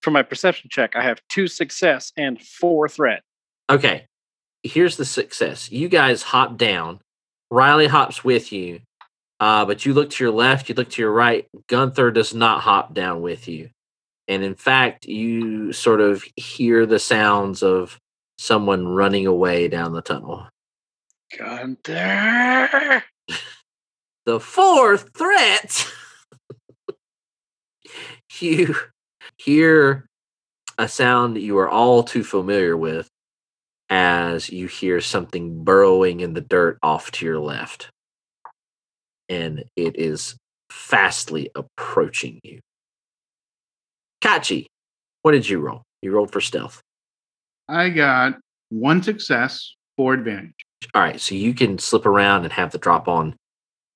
for 0.00 0.10
my 0.10 0.22
perception 0.22 0.68
check. 0.70 0.96
I 0.96 1.02
have 1.02 1.20
two 1.28 1.46
success 1.46 2.12
and 2.16 2.40
four 2.40 2.88
threat. 2.88 3.22
Okay, 3.70 4.06
here's 4.62 4.96
the 4.96 5.04
success. 5.04 5.70
You 5.70 5.88
guys 5.88 6.22
hop 6.22 6.56
down. 6.56 7.00
Riley 7.50 7.86
hops 7.86 8.24
with 8.24 8.50
you, 8.52 8.80
uh, 9.42 9.64
but 9.64 9.84
you 9.84 9.92
look 9.92 10.08
to 10.08 10.22
your 10.22 10.32
left, 10.32 10.68
you 10.68 10.74
look 10.76 10.88
to 10.88 11.02
your 11.02 11.10
right. 11.10 11.48
Gunther 11.66 12.12
does 12.12 12.32
not 12.32 12.60
hop 12.60 12.94
down 12.94 13.22
with 13.22 13.48
you, 13.48 13.70
and 14.28 14.44
in 14.44 14.54
fact, 14.54 15.06
you 15.06 15.72
sort 15.72 16.00
of 16.00 16.24
hear 16.36 16.86
the 16.86 17.00
sounds 17.00 17.64
of 17.64 17.98
someone 18.38 18.86
running 18.86 19.26
away 19.26 19.66
down 19.66 19.92
the 19.92 20.02
tunnel. 20.02 20.46
Gunther. 21.36 23.02
The 24.24 24.38
fourth 24.38 25.10
threat. 25.18 25.92
you 28.40 28.76
hear 29.36 30.06
a 30.78 30.86
sound 30.86 31.34
that 31.34 31.40
you 31.40 31.58
are 31.58 31.68
all 31.68 32.04
too 32.04 32.22
familiar 32.22 32.76
with 32.76 33.08
as 33.90 34.48
you 34.48 34.68
hear 34.68 35.00
something 35.00 35.64
burrowing 35.64 36.20
in 36.20 36.34
the 36.34 36.40
dirt 36.40 36.78
off 36.84 37.10
to 37.10 37.26
your 37.26 37.40
left. 37.40 37.90
And 39.28 39.64
it 39.76 39.98
is 39.98 40.36
fastly 40.70 41.50
approaching 41.54 42.40
you. 42.42 42.60
Kachi, 44.22 44.66
what 45.22 45.32
did 45.32 45.48
you 45.48 45.58
roll? 45.60 45.82
You 46.00 46.12
rolled 46.12 46.32
for 46.32 46.40
stealth. 46.40 46.80
I 47.68 47.90
got 47.90 48.38
one 48.70 49.02
success, 49.02 49.74
four 49.96 50.14
advantage. 50.14 50.54
All 50.94 51.02
right, 51.02 51.20
so 51.20 51.34
you 51.34 51.54
can 51.54 51.78
slip 51.78 52.06
around 52.06 52.44
and 52.44 52.52
have 52.52 52.72
the 52.72 52.78
drop 52.78 53.08
on 53.08 53.36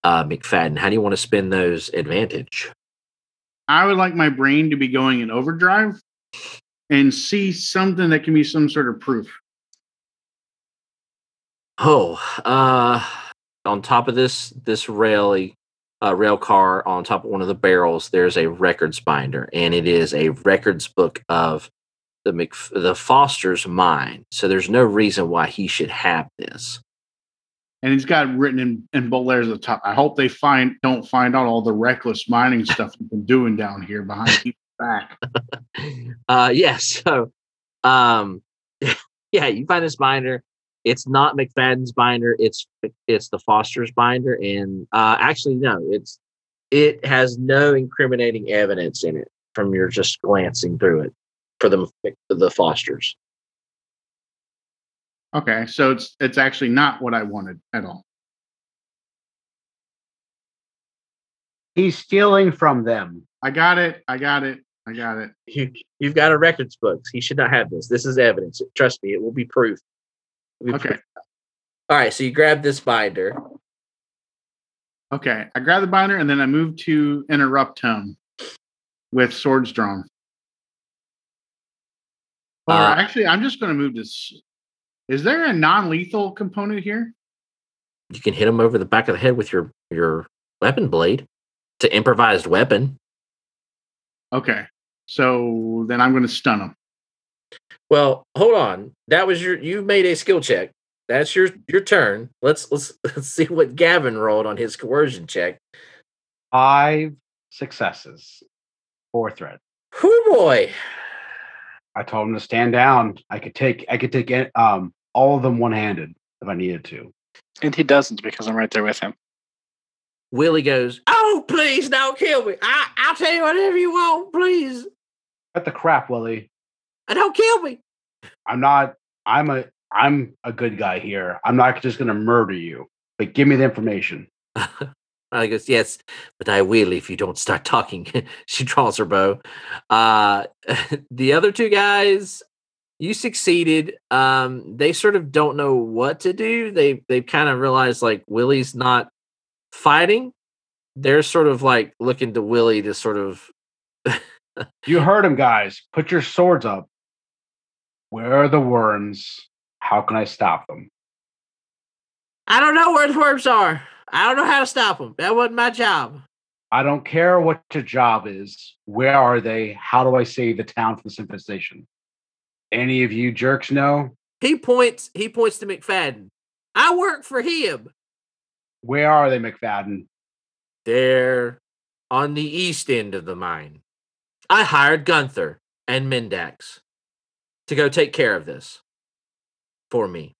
uh, 0.04 0.24
McFadden. 0.24 0.78
How 0.78 0.88
do 0.88 0.94
you 0.94 1.00
want 1.00 1.12
to 1.14 1.16
spend 1.16 1.52
those 1.52 1.88
advantage? 1.90 2.70
I 3.68 3.84
would 3.84 3.96
like 3.96 4.14
my 4.14 4.28
brain 4.28 4.70
to 4.70 4.76
be 4.76 4.88
going 4.88 5.20
in 5.20 5.30
overdrive 5.30 6.00
and 6.90 7.12
see 7.12 7.52
something 7.52 8.10
that 8.10 8.22
can 8.22 8.34
be 8.34 8.44
some 8.44 8.68
sort 8.68 8.88
of 8.88 9.00
proof. 9.00 9.28
Oh, 11.78 12.20
uh, 12.44 13.04
on 13.66 13.82
top 13.82 14.08
of 14.08 14.14
this 14.14 14.50
this 14.64 14.88
rail 14.88 15.50
uh, 16.02 16.14
rail 16.14 16.36
car, 16.36 16.86
on 16.86 17.04
top 17.04 17.24
of 17.24 17.30
one 17.30 17.42
of 17.42 17.48
the 17.48 17.54
barrels, 17.54 18.10
there's 18.10 18.36
a 18.36 18.46
records 18.46 19.00
binder, 19.00 19.48
and 19.52 19.74
it 19.74 19.86
is 19.86 20.14
a 20.14 20.30
records 20.30 20.88
book 20.88 21.22
of 21.28 21.70
the 22.24 22.32
Mc, 22.32 22.52
the 22.72 22.94
Foster's 22.94 23.66
mine. 23.66 24.26
So 24.30 24.48
there's 24.48 24.68
no 24.68 24.82
reason 24.82 25.28
why 25.28 25.46
he 25.46 25.66
should 25.66 25.90
have 25.90 26.28
this. 26.38 26.80
And 27.82 27.92
he's 27.92 28.04
got 28.04 28.36
written 28.36 28.58
in, 28.58 28.88
in 28.92 29.10
bold 29.10 29.26
letters 29.26 29.48
at 29.48 29.54
the 29.54 29.58
top. 29.60 29.80
I 29.84 29.94
hope 29.94 30.16
they 30.16 30.28
find 30.28 30.76
don't 30.82 31.08
find 31.08 31.36
out 31.36 31.46
all 31.46 31.62
the 31.62 31.72
reckless 31.72 32.28
mining 32.28 32.64
stuff 32.66 32.94
we've 32.98 33.10
been 33.10 33.24
doing 33.24 33.56
down 33.56 33.82
here 33.82 34.02
behind 34.02 34.30
people's 34.42 34.56
back. 34.78 35.18
uh, 36.28 36.50
yeah. 36.52 36.78
So, 36.78 37.32
um, 37.84 38.42
yeah, 39.32 39.46
you 39.46 39.64
find 39.66 39.84
this 39.84 39.96
binder. 39.96 40.42
It's 40.86 41.08
not 41.08 41.36
McFadden's 41.36 41.90
binder. 41.90 42.36
It's 42.38 42.64
it's 43.08 43.28
the 43.28 43.40
Foster's 43.40 43.90
binder, 43.90 44.34
and 44.34 44.86
uh, 44.92 45.16
actually, 45.18 45.56
no, 45.56 45.80
it's 45.90 46.20
it 46.70 47.04
has 47.04 47.38
no 47.38 47.74
incriminating 47.74 48.52
evidence 48.52 49.02
in 49.02 49.16
it 49.16 49.26
from 49.52 49.74
your 49.74 49.88
just 49.88 50.22
glancing 50.22 50.78
through 50.78 51.00
it 51.00 51.14
for 51.58 51.68
the 51.68 51.88
the 52.28 52.50
Fosters. 52.52 53.16
Okay, 55.34 55.66
so 55.66 55.90
it's 55.90 56.14
it's 56.20 56.38
actually 56.38 56.70
not 56.70 57.02
what 57.02 57.14
I 57.14 57.24
wanted 57.24 57.60
at 57.72 57.84
all. 57.84 58.04
He's 61.74 61.98
stealing 61.98 62.52
from 62.52 62.84
them. 62.84 63.26
I 63.42 63.50
got 63.50 63.78
it. 63.78 64.04
I 64.06 64.18
got 64.18 64.44
it. 64.44 64.60
I 64.86 64.92
got 64.92 65.18
it. 65.18 65.32
You 65.46 65.72
you've 65.98 66.14
got 66.14 66.30
a 66.30 66.38
records 66.38 66.76
book. 66.76 67.02
He 67.12 67.20
should 67.20 67.38
not 67.38 67.50
have 67.50 67.70
this. 67.70 67.88
This 67.88 68.06
is 68.06 68.18
evidence. 68.18 68.62
Trust 68.76 69.02
me, 69.02 69.14
it 69.14 69.20
will 69.20 69.32
be 69.32 69.46
proof. 69.46 69.80
It 70.60 70.66
will 70.66 70.78
be 70.78 70.88
Okay. 70.88 70.98
All 71.88 71.96
right, 71.96 72.12
so 72.12 72.24
you 72.24 72.32
grab 72.32 72.62
this 72.62 72.80
binder. 72.80 73.36
Okay. 75.12 75.46
I 75.54 75.60
grab 75.60 75.82
the 75.82 75.86
binder 75.86 76.16
and 76.16 76.28
then 76.28 76.40
I 76.40 76.46
move 76.46 76.76
to 76.78 77.24
interrupt 77.30 77.80
him 77.80 78.16
with 79.12 79.32
swords 79.32 79.70
drawn. 79.72 80.04
Or 82.66 82.74
Uh, 82.74 82.96
actually, 82.96 83.26
I'm 83.26 83.42
just 83.42 83.60
going 83.60 83.70
to 83.70 83.78
move 83.78 83.94
this. 83.94 84.32
Is 85.08 85.22
there 85.22 85.44
a 85.44 85.52
non-lethal 85.52 86.32
component 86.32 86.82
here? 86.82 87.12
You 88.12 88.20
can 88.20 88.34
hit 88.34 88.48
him 88.48 88.58
over 88.58 88.78
the 88.78 88.84
back 88.84 89.08
of 89.08 89.14
the 89.14 89.20
head 89.20 89.36
with 89.36 89.52
your 89.52 89.70
your 89.90 90.26
weapon 90.60 90.88
blade. 90.88 91.26
It's 91.78 91.84
an 91.84 91.96
improvised 91.96 92.46
weapon. 92.46 92.96
Okay. 94.32 94.66
So 95.06 95.84
then 95.88 96.00
I'm 96.00 96.10
going 96.10 96.22
to 96.22 96.28
stun 96.28 96.60
him. 96.60 96.76
Well, 97.90 98.24
hold 98.36 98.54
on. 98.54 98.92
That 99.08 99.26
was 99.26 99.42
your 99.42 99.58
you 99.58 99.82
made 99.82 100.06
a 100.06 100.16
skill 100.16 100.40
check. 100.40 100.70
That's 101.08 101.34
your 101.36 101.48
your 101.68 101.82
turn. 101.82 102.30
Let's 102.42 102.70
let's 102.70 102.92
let's 103.04 103.28
see 103.28 103.46
what 103.46 103.76
Gavin 103.76 104.16
rolled 104.18 104.46
on 104.46 104.56
his 104.56 104.76
coercion 104.76 105.26
check. 105.26 105.58
Five 106.52 107.14
successes, 107.50 108.42
four 109.12 109.30
threat. 109.30 109.58
Whoo 110.02 110.24
boy. 110.26 110.70
I 111.94 112.02
told 112.02 112.28
him 112.28 112.34
to 112.34 112.40
stand 112.40 112.72
down. 112.72 113.18
I 113.30 113.38
could 113.38 113.54
take 113.54 113.86
I 113.88 113.96
could 113.96 114.12
take 114.12 114.32
um 114.54 114.92
all 115.14 115.36
of 115.36 115.42
them 115.42 115.58
one 115.58 115.72
handed 115.72 116.14
if 116.42 116.48
I 116.48 116.54
needed 116.54 116.84
to. 116.86 117.12
And 117.62 117.74
he 117.74 117.82
doesn't 117.82 118.22
because 118.22 118.46
I'm 118.46 118.56
right 118.56 118.70
there 118.70 118.82
with 118.82 118.98
him. 118.98 119.14
Willie 120.30 120.62
goes, 120.62 121.00
Oh, 121.06 121.44
please 121.48 121.88
don't 121.88 122.18
kill 122.18 122.44
me. 122.44 122.56
I, 122.60 122.88
I'll 122.98 123.14
tell 123.14 123.32
you 123.32 123.42
whatever 123.42 123.76
you 123.76 123.92
want, 123.92 124.32
please. 124.32 124.86
Cut 125.54 125.64
the 125.64 125.70
crap, 125.70 126.10
Willie. 126.10 126.50
And 127.08 127.16
don't 127.16 127.36
kill 127.36 127.62
me. 127.62 127.80
I'm 128.46 128.60
not 128.60 128.94
I'm 129.24 129.50
a 129.50 129.64
I'm 129.92 130.34
a 130.44 130.52
good 130.52 130.78
guy 130.78 130.98
here. 130.98 131.40
I'm 131.44 131.56
not 131.56 131.80
just 131.82 131.98
gonna 131.98 132.14
murder 132.14 132.52
you. 132.52 132.86
But 133.18 133.32
give 133.32 133.48
me 133.48 133.56
the 133.56 133.64
information. 133.64 134.28
Riley 135.32 135.48
goes, 135.48 135.68
Yes, 135.68 135.98
but 136.38 136.48
I 136.48 136.62
will 136.62 136.92
if 136.92 137.08
you 137.10 137.16
don't 137.16 137.38
start 137.38 137.64
talking. 137.64 138.06
she 138.46 138.64
draws 138.64 138.96
her 138.98 139.04
bow. 139.04 139.40
Uh, 139.90 140.44
the 141.10 141.32
other 141.32 141.52
two 141.52 141.68
guys, 141.68 142.42
you 142.98 143.14
succeeded. 143.14 143.94
Um, 144.10 144.76
they 144.76 144.92
sort 144.92 145.16
of 145.16 145.32
don't 145.32 145.56
know 145.56 145.74
what 145.74 146.20
to 146.20 146.32
do. 146.32 146.70
They 146.70 147.02
they've 147.08 147.26
kind 147.26 147.48
of 147.48 147.58
realized 147.58 148.02
like 148.02 148.24
Willie's 148.28 148.74
not 148.74 149.08
fighting. 149.72 150.32
They're 150.94 151.22
sort 151.22 151.46
of 151.46 151.62
like 151.62 151.94
looking 152.00 152.34
to 152.34 152.42
Willie 152.42 152.82
to 152.82 152.94
sort 152.94 153.16
of 153.18 153.50
You 154.86 155.00
heard 155.00 155.24
him, 155.24 155.34
guys. 155.34 155.82
Put 155.92 156.10
your 156.10 156.22
swords 156.22 156.64
up. 156.64 156.88
Where 158.10 158.34
are 158.34 158.48
the 158.48 158.60
worms? 158.60 159.40
How 159.80 160.02
can 160.02 160.16
I 160.16 160.24
stop 160.24 160.66
them? 160.66 160.90
I 162.46 162.60
don't 162.60 162.74
know 162.74 162.92
where 162.92 163.12
the 163.12 163.18
worms 163.18 163.46
are. 163.46 163.82
I 164.12 164.26
don't 164.26 164.36
know 164.36 164.50
how 164.50 164.60
to 164.60 164.66
stop 164.66 164.98
them. 164.98 165.14
That 165.18 165.34
wasn't 165.34 165.56
my 165.56 165.70
job. 165.70 166.22
I 166.70 166.82
don't 166.82 167.04
care 167.04 167.40
what 167.40 167.62
your 167.72 167.82
job 167.82 168.26
is. 168.26 168.76
Where 168.84 169.16
are 169.16 169.40
they? 169.40 169.76
How 169.80 170.04
do 170.04 170.14
I 170.14 170.24
save 170.24 170.56
the 170.56 170.64
town 170.64 170.96
from 170.96 171.02
this 171.04 171.18
infestation? 171.18 171.86
Any 172.70 173.04
of 173.04 173.12
you 173.12 173.32
jerks 173.32 173.70
know? 173.70 174.16
He 174.40 174.56
points. 174.56 175.10
He 175.14 175.28
points 175.28 175.58
to 175.58 175.66
McFadden. 175.66 176.28
I 176.74 176.94
work 176.94 177.24
for 177.24 177.40
him. 177.40 177.90
Where 178.82 179.10
are 179.10 179.30
they, 179.30 179.38
McFadden? 179.38 180.06
They're 180.84 181.58
on 182.10 182.34
the 182.34 182.42
east 182.42 182.90
end 182.90 183.14
of 183.14 183.24
the 183.24 183.36
mine. 183.36 183.80
I 184.48 184.62
hired 184.62 185.04
Gunther 185.04 185.60
and 185.88 186.12
Mindax 186.12 186.80
to 187.68 187.74
go 187.74 187.88
take 187.88 188.12
care 188.12 188.34
of 188.34 188.46
this 188.46 188.80
for 189.90 190.06
me. 190.06 190.34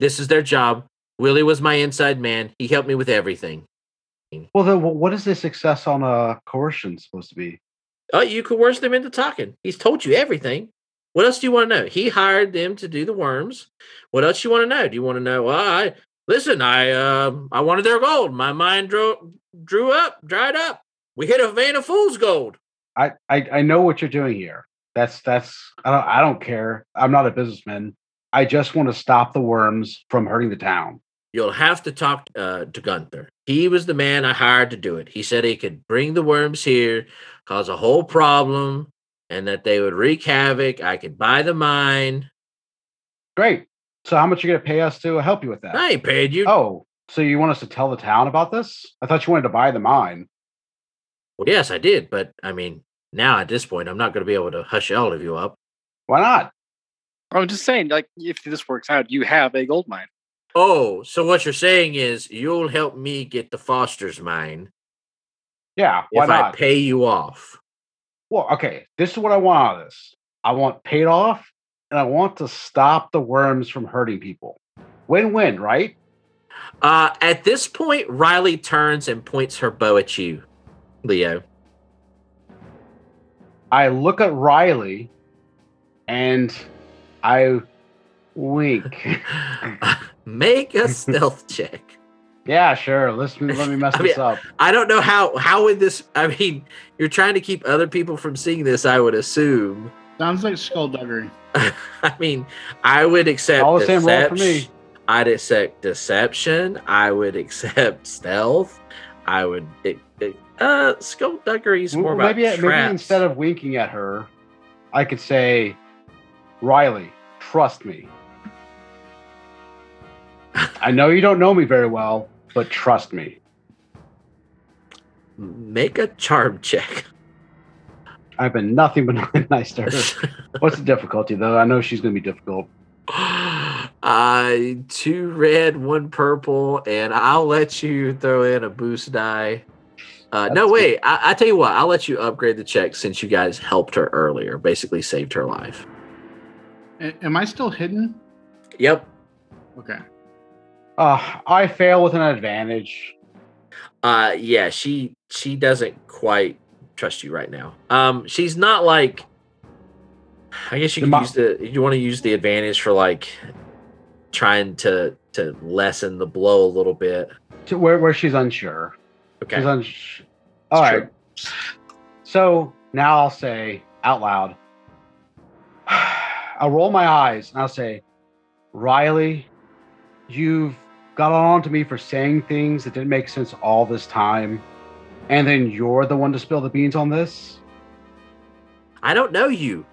This 0.00 0.18
is 0.18 0.28
their 0.28 0.42
job. 0.42 0.86
Willie 1.18 1.42
was 1.42 1.60
my 1.60 1.74
inside 1.74 2.20
man. 2.20 2.52
He 2.58 2.66
helped 2.68 2.88
me 2.88 2.94
with 2.94 3.08
everything. 3.08 3.64
Well, 4.54 4.64
then, 4.64 4.80
what 4.82 5.12
is 5.12 5.24
the 5.24 5.34
success 5.34 5.86
on 5.86 6.02
a 6.02 6.40
coercion 6.46 6.98
supposed 6.98 7.28
to 7.30 7.34
be? 7.34 7.60
Oh, 8.12 8.22
you 8.22 8.42
coerced 8.42 8.80
them 8.80 8.94
into 8.94 9.10
talking. 9.10 9.54
He's 9.62 9.76
told 9.76 10.04
you 10.04 10.14
everything. 10.14 10.70
What 11.12 11.26
else 11.26 11.38
do 11.38 11.46
you 11.46 11.52
want 11.52 11.70
to 11.70 11.76
know? 11.80 11.86
He 11.86 12.08
hired 12.08 12.52
them 12.52 12.76
to 12.76 12.88
do 12.88 13.04
the 13.04 13.12
worms. 13.12 13.68
What 14.10 14.24
else 14.24 14.42
you 14.42 14.50
want 14.50 14.62
to 14.62 14.66
know? 14.66 14.88
Do 14.88 14.94
you 14.94 15.02
want 15.02 15.16
to 15.16 15.20
know? 15.20 15.42
Well, 15.42 15.58
I 15.58 15.94
listen. 16.26 16.62
I 16.62 16.92
um 16.92 17.48
I 17.52 17.60
wanted 17.60 17.84
their 17.84 18.00
gold. 18.00 18.32
My 18.32 18.52
mind 18.52 18.88
drew 18.88 19.34
drew 19.64 19.92
up, 19.92 20.18
dried 20.26 20.56
up. 20.56 20.82
We 21.16 21.26
hit 21.26 21.40
a 21.40 21.52
vein 21.52 21.76
of 21.76 21.84
fool's 21.84 22.16
gold. 22.16 22.56
I, 22.96 23.12
I 23.28 23.48
I 23.52 23.62
know 23.62 23.82
what 23.82 24.00
you're 24.00 24.10
doing 24.10 24.36
here. 24.36 24.66
That's 24.94 25.20
that's 25.22 25.72
I 25.84 25.90
don't 25.90 26.06
I 26.06 26.20
don't 26.20 26.40
care. 26.40 26.86
I'm 26.94 27.10
not 27.10 27.26
a 27.26 27.30
businessman. 27.30 27.96
I 28.32 28.44
just 28.44 28.74
want 28.74 28.88
to 28.88 28.94
stop 28.94 29.32
the 29.32 29.40
worms 29.40 30.04
from 30.08 30.26
hurting 30.26 30.50
the 30.50 30.56
town. 30.56 31.00
You'll 31.32 31.52
have 31.52 31.82
to 31.84 31.92
talk 31.92 32.28
uh, 32.36 32.66
to 32.66 32.80
Gunther. 32.80 33.28
He 33.46 33.68
was 33.68 33.86
the 33.86 33.94
man 33.94 34.24
I 34.24 34.34
hired 34.34 34.70
to 34.70 34.76
do 34.76 34.96
it. 34.96 35.08
He 35.08 35.22
said 35.22 35.44
he 35.44 35.56
could 35.56 35.86
bring 35.86 36.12
the 36.12 36.22
worms 36.22 36.62
here, 36.62 37.06
cause 37.46 37.70
a 37.70 37.76
whole 37.76 38.04
problem, 38.04 38.92
and 39.30 39.48
that 39.48 39.64
they 39.64 39.80
would 39.80 39.94
wreak 39.94 40.22
havoc. 40.24 40.82
I 40.82 40.98
could 40.98 41.16
buy 41.16 41.42
the 41.42 41.54
mine. 41.54 42.30
Great. 43.34 43.66
So 44.04 44.16
how 44.16 44.26
much 44.26 44.44
are 44.44 44.48
you 44.48 44.54
gonna 44.54 44.64
pay 44.64 44.80
us 44.80 44.98
to 45.00 45.16
help 45.18 45.42
you 45.42 45.50
with 45.50 45.62
that? 45.62 45.74
I 45.74 45.92
ain't 45.92 46.04
paid 46.04 46.34
you. 46.34 46.44
Oh, 46.46 46.86
so 47.08 47.22
you 47.22 47.38
want 47.38 47.52
us 47.52 47.60
to 47.60 47.66
tell 47.66 47.90
the 47.90 47.96
town 47.96 48.26
about 48.26 48.50
this? 48.50 48.84
I 49.00 49.06
thought 49.06 49.26
you 49.26 49.32
wanted 49.32 49.44
to 49.44 49.48
buy 49.50 49.70
the 49.70 49.78
mine. 49.78 50.28
Well, 51.38 51.48
yes, 51.48 51.70
I 51.70 51.78
did, 51.78 52.10
but 52.10 52.32
I 52.42 52.52
mean, 52.52 52.82
now 53.12 53.38
at 53.38 53.48
this 53.48 53.66
point, 53.66 53.88
I'm 53.88 53.96
not 53.98 54.12
going 54.12 54.22
to 54.22 54.26
be 54.26 54.34
able 54.34 54.50
to 54.52 54.62
hush 54.62 54.90
all 54.90 55.12
of 55.12 55.22
you 55.22 55.36
up. 55.36 55.54
Why 56.06 56.20
not? 56.20 56.52
I'm 57.30 57.48
just 57.48 57.64
saying, 57.64 57.88
like, 57.88 58.06
if 58.16 58.42
this 58.42 58.68
works 58.68 58.90
out, 58.90 59.10
you 59.10 59.22
have 59.22 59.54
a 59.54 59.64
gold 59.66 59.88
mine. 59.88 60.06
Oh, 60.54 61.02
so 61.02 61.24
what 61.24 61.44
you're 61.46 61.54
saying 61.54 61.94
is 61.94 62.30
you'll 62.30 62.68
help 62.68 62.96
me 62.96 63.24
get 63.24 63.50
the 63.50 63.56
Foster's 63.58 64.20
mine 64.20 64.70
Yeah, 65.76 66.04
why 66.10 66.24
if 66.24 66.30
I 66.30 66.40
not? 66.40 66.54
pay 66.56 66.76
you 66.76 67.06
off. 67.06 67.58
well, 68.28 68.48
okay. 68.52 68.86
This 68.98 69.12
is 69.12 69.18
what 69.18 69.32
I 69.32 69.38
want 69.38 69.58
out 69.58 69.78
of 69.80 69.84
this. 69.86 70.14
I 70.44 70.52
want 70.52 70.82
paid 70.84 71.06
off, 71.06 71.50
and 71.90 71.98
I 71.98 72.02
want 72.02 72.36
to 72.38 72.48
stop 72.48 73.12
the 73.12 73.20
worms 73.20 73.68
from 73.70 73.86
hurting 73.86 74.20
people. 74.20 74.58
Win-win, 75.06 75.58
right? 75.60 75.96
Uh, 76.82 77.14
at 77.22 77.44
this 77.44 77.66
point, 77.66 78.08
Riley 78.10 78.58
turns 78.58 79.08
and 79.08 79.24
points 79.24 79.58
her 79.58 79.70
bow 79.70 79.96
at 79.96 80.18
you, 80.18 80.42
Leo. 81.04 81.42
I 83.72 83.88
look 83.88 84.20
at 84.20 84.32
Riley, 84.34 85.10
and 86.06 86.54
I 87.24 87.60
wink. 88.34 89.18
Make 90.26 90.74
a 90.74 90.88
stealth 90.88 91.48
check. 91.48 91.82
yeah, 92.46 92.74
sure. 92.74 93.12
Let's 93.12 93.40
let 93.40 93.68
me 93.68 93.76
mess 93.76 93.94
I 93.96 93.98
mean, 93.98 94.06
this 94.08 94.18
up. 94.18 94.38
I 94.58 94.70
don't 94.70 94.88
know 94.88 95.00
how. 95.00 95.36
How 95.38 95.64
would 95.64 95.80
this? 95.80 96.04
I 96.14 96.28
mean, 96.28 96.64
you're 96.98 97.08
trying 97.08 97.34
to 97.34 97.40
keep 97.40 97.66
other 97.66 97.88
people 97.88 98.16
from 98.16 98.36
seeing 98.36 98.62
this. 98.62 98.84
I 98.84 99.00
would 99.00 99.14
assume. 99.14 99.90
Sounds 100.18 100.44
like 100.44 100.58
skullduggery. 100.58 101.30
I 101.54 102.14
mean, 102.20 102.46
I 102.84 103.06
would 103.06 103.26
accept 103.26 103.64
All 103.64 103.78
the 103.78 103.86
same 103.86 104.04
roll 104.04 104.28
for 104.28 104.34
me. 104.34 104.68
I'd 105.08 105.28
accept 105.28 105.82
deception. 105.82 106.80
I 106.86 107.10
would 107.10 107.36
accept 107.36 108.06
stealth. 108.06 108.78
I 109.26 109.46
would. 109.46 109.66
Uh, 110.62 110.94
skullduggery 111.00 111.82
is 111.82 111.96
more 111.96 112.14
Well, 112.14 112.26
about 112.26 112.36
maybe 112.36 112.48
maybe 112.48 112.60
traps. 112.60 112.90
instead 112.92 113.22
of 113.22 113.36
winking 113.36 113.74
at 113.76 113.90
her, 113.90 114.26
I 114.92 115.04
could 115.04 115.18
say, 115.18 115.76
Riley, 116.60 117.10
trust 117.40 117.84
me. 117.84 118.06
I 120.80 120.92
know 120.92 121.08
you 121.08 121.20
don't 121.20 121.40
know 121.40 121.52
me 121.52 121.64
very 121.64 121.88
well, 121.88 122.28
but 122.54 122.70
trust 122.70 123.12
me. 123.12 123.38
make 125.36 125.98
a 125.98 126.06
charm 126.08 126.60
check. 126.62 127.06
I've 128.38 128.52
been 128.52 128.74
nothing 128.76 129.06
but 129.06 129.50
nice 129.50 129.72
to 129.72 129.82
her. 129.82 130.28
What's 130.60 130.76
the 130.76 130.84
difficulty, 130.84 131.34
though? 131.34 131.58
I 131.58 131.64
know 131.64 131.80
she's 131.80 132.00
going 132.00 132.14
to 132.14 132.20
be 132.20 132.24
difficult. 132.24 132.68
uh, 134.02 134.56
two 134.88 135.28
red, 135.34 135.76
one 135.76 136.08
purple, 136.10 136.82
and 136.86 137.12
I'll 137.12 137.46
let 137.46 137.82
you 137.82 138.14
throw 138.14 138.44
in 138.44 138.62
a 138.62 138.70
boost 138.70 139.10
die. 139.10 139.64
Uh, 140.32 140.48
no, 140.48 140.62
That's 140.62 140.72
wait. 140.72 140.98
I, 141.02 141.30
I 141.30 141.34
tell 141.34 141.46
you 141.46 141.56
what. 141.56 141.72
I'll 141.72 141.86
let 141.86 142.08
you 142.08 142.18
upgrade 142.18 142.56
the 142.56 142.64
check 142.64 142.96
since 142.96 143.22
you 143.22 143.28
guys 143.28 143.58
helped 143.58 143.94
her 143.94 144.06
earlier. 144.12 144.56
Basically, 144.56 145.02
saved 145.02 145.32
her 145.34 145.44
life. 145.44 145.86
A- 147.00 147.14
am 147.24 147.36
I 147.36 147.44
still 147.44 147.70
hidden? 147.70 148.14
Yep. 148.78 149.06
Okay. 149.78 149.98
Uh, 150.96 151.40
I 151.46 151.66
fail 151.66 152.02
with 152.02 152.14
an 152.14 152.22
advantage. 152.22 153.16
Uh, 154.02 154.34
yeah. 154.38 154.70
She 154.70 155.14
she 155.30 155.54
doesn't 155.56 156.06
quite 156.08 156.58
trust 156.96 157.22
you 157.22 157.32
right 157.32 157.50
now. 157.50 157.74
Um, 157.90 158.26
she's 158.26 158.56
not 158.56 158.84
like. 158.84 159.24
I 160.70 160.78
guess 160.78 160.96
you 160.96 161.08
can 161.08 161.20
use 161.20 161.32
the. 161.32 161.58
You 161.60 161.82
want 161.82 161.92
to 161.92 161.98
use 161.98 162.22
the 162.22 162.32
advantage 162.32 162.80
for 162.80 162.92
like 162.92 163.28
trying 164.30 164.76
to 164.76 165.16
to 165.32 165.56
lessen 165.62 166.18
the 166.18 166.26
blow 166.26 166.64
a 166.64 166.68
little 166.68 166.94
bit. 166.94 167.30
To 167.66 167.78
where, 167.78 167.98
where 167.98 168.12
she's 168.12 168.34
unsure. 168.34 168.96
Okay. 169.42 169.62
Unsure. 169.62 170.26
All 170.70 170.82
right. 170.82 171.08
So 172.22 172.72
now 172.92 173.18
I'll 173.18 173.30
say 173.30 173.82
out 174.04 174.20
loud, 174.20 174.56
I'll 175.88 176.70
roll 176.70 176.90
my 176.90 177.06
eyes 177.06 177.50
and 177.50 177.60
I'll 177.60 177.68
say, 177.68 178.02
Riley, 178.72 179.46
you've 180.28 180.74
got 181.16 181.32
on 181.32 181.62
to 181.62 181.70
me 181.70 181.84
for 181.84 181.98
saying 181.98 182.42
things 182.42 182.84
that 182.84 182.94
didn't 182.94 183.08
make 183.08 183.28
sense 183.28 183.54
all 183.62 183.84
this 183.84 184.06
time. 184.06 184.62
And 185.28 185.46
then 185.46 185.70
you're 185.70 186.06
the 186.06 186.16
one 186.16 186.32
to 186.32 186.38
spill 186.38 186.60
the 186.60 186.70
beans 186.70 186.96
on 186.96 187.08
this? 187.08 187.58
I 189.02 189.12
don't 189.14 189.32
know 189.32 189.48
you. 189.48 189.84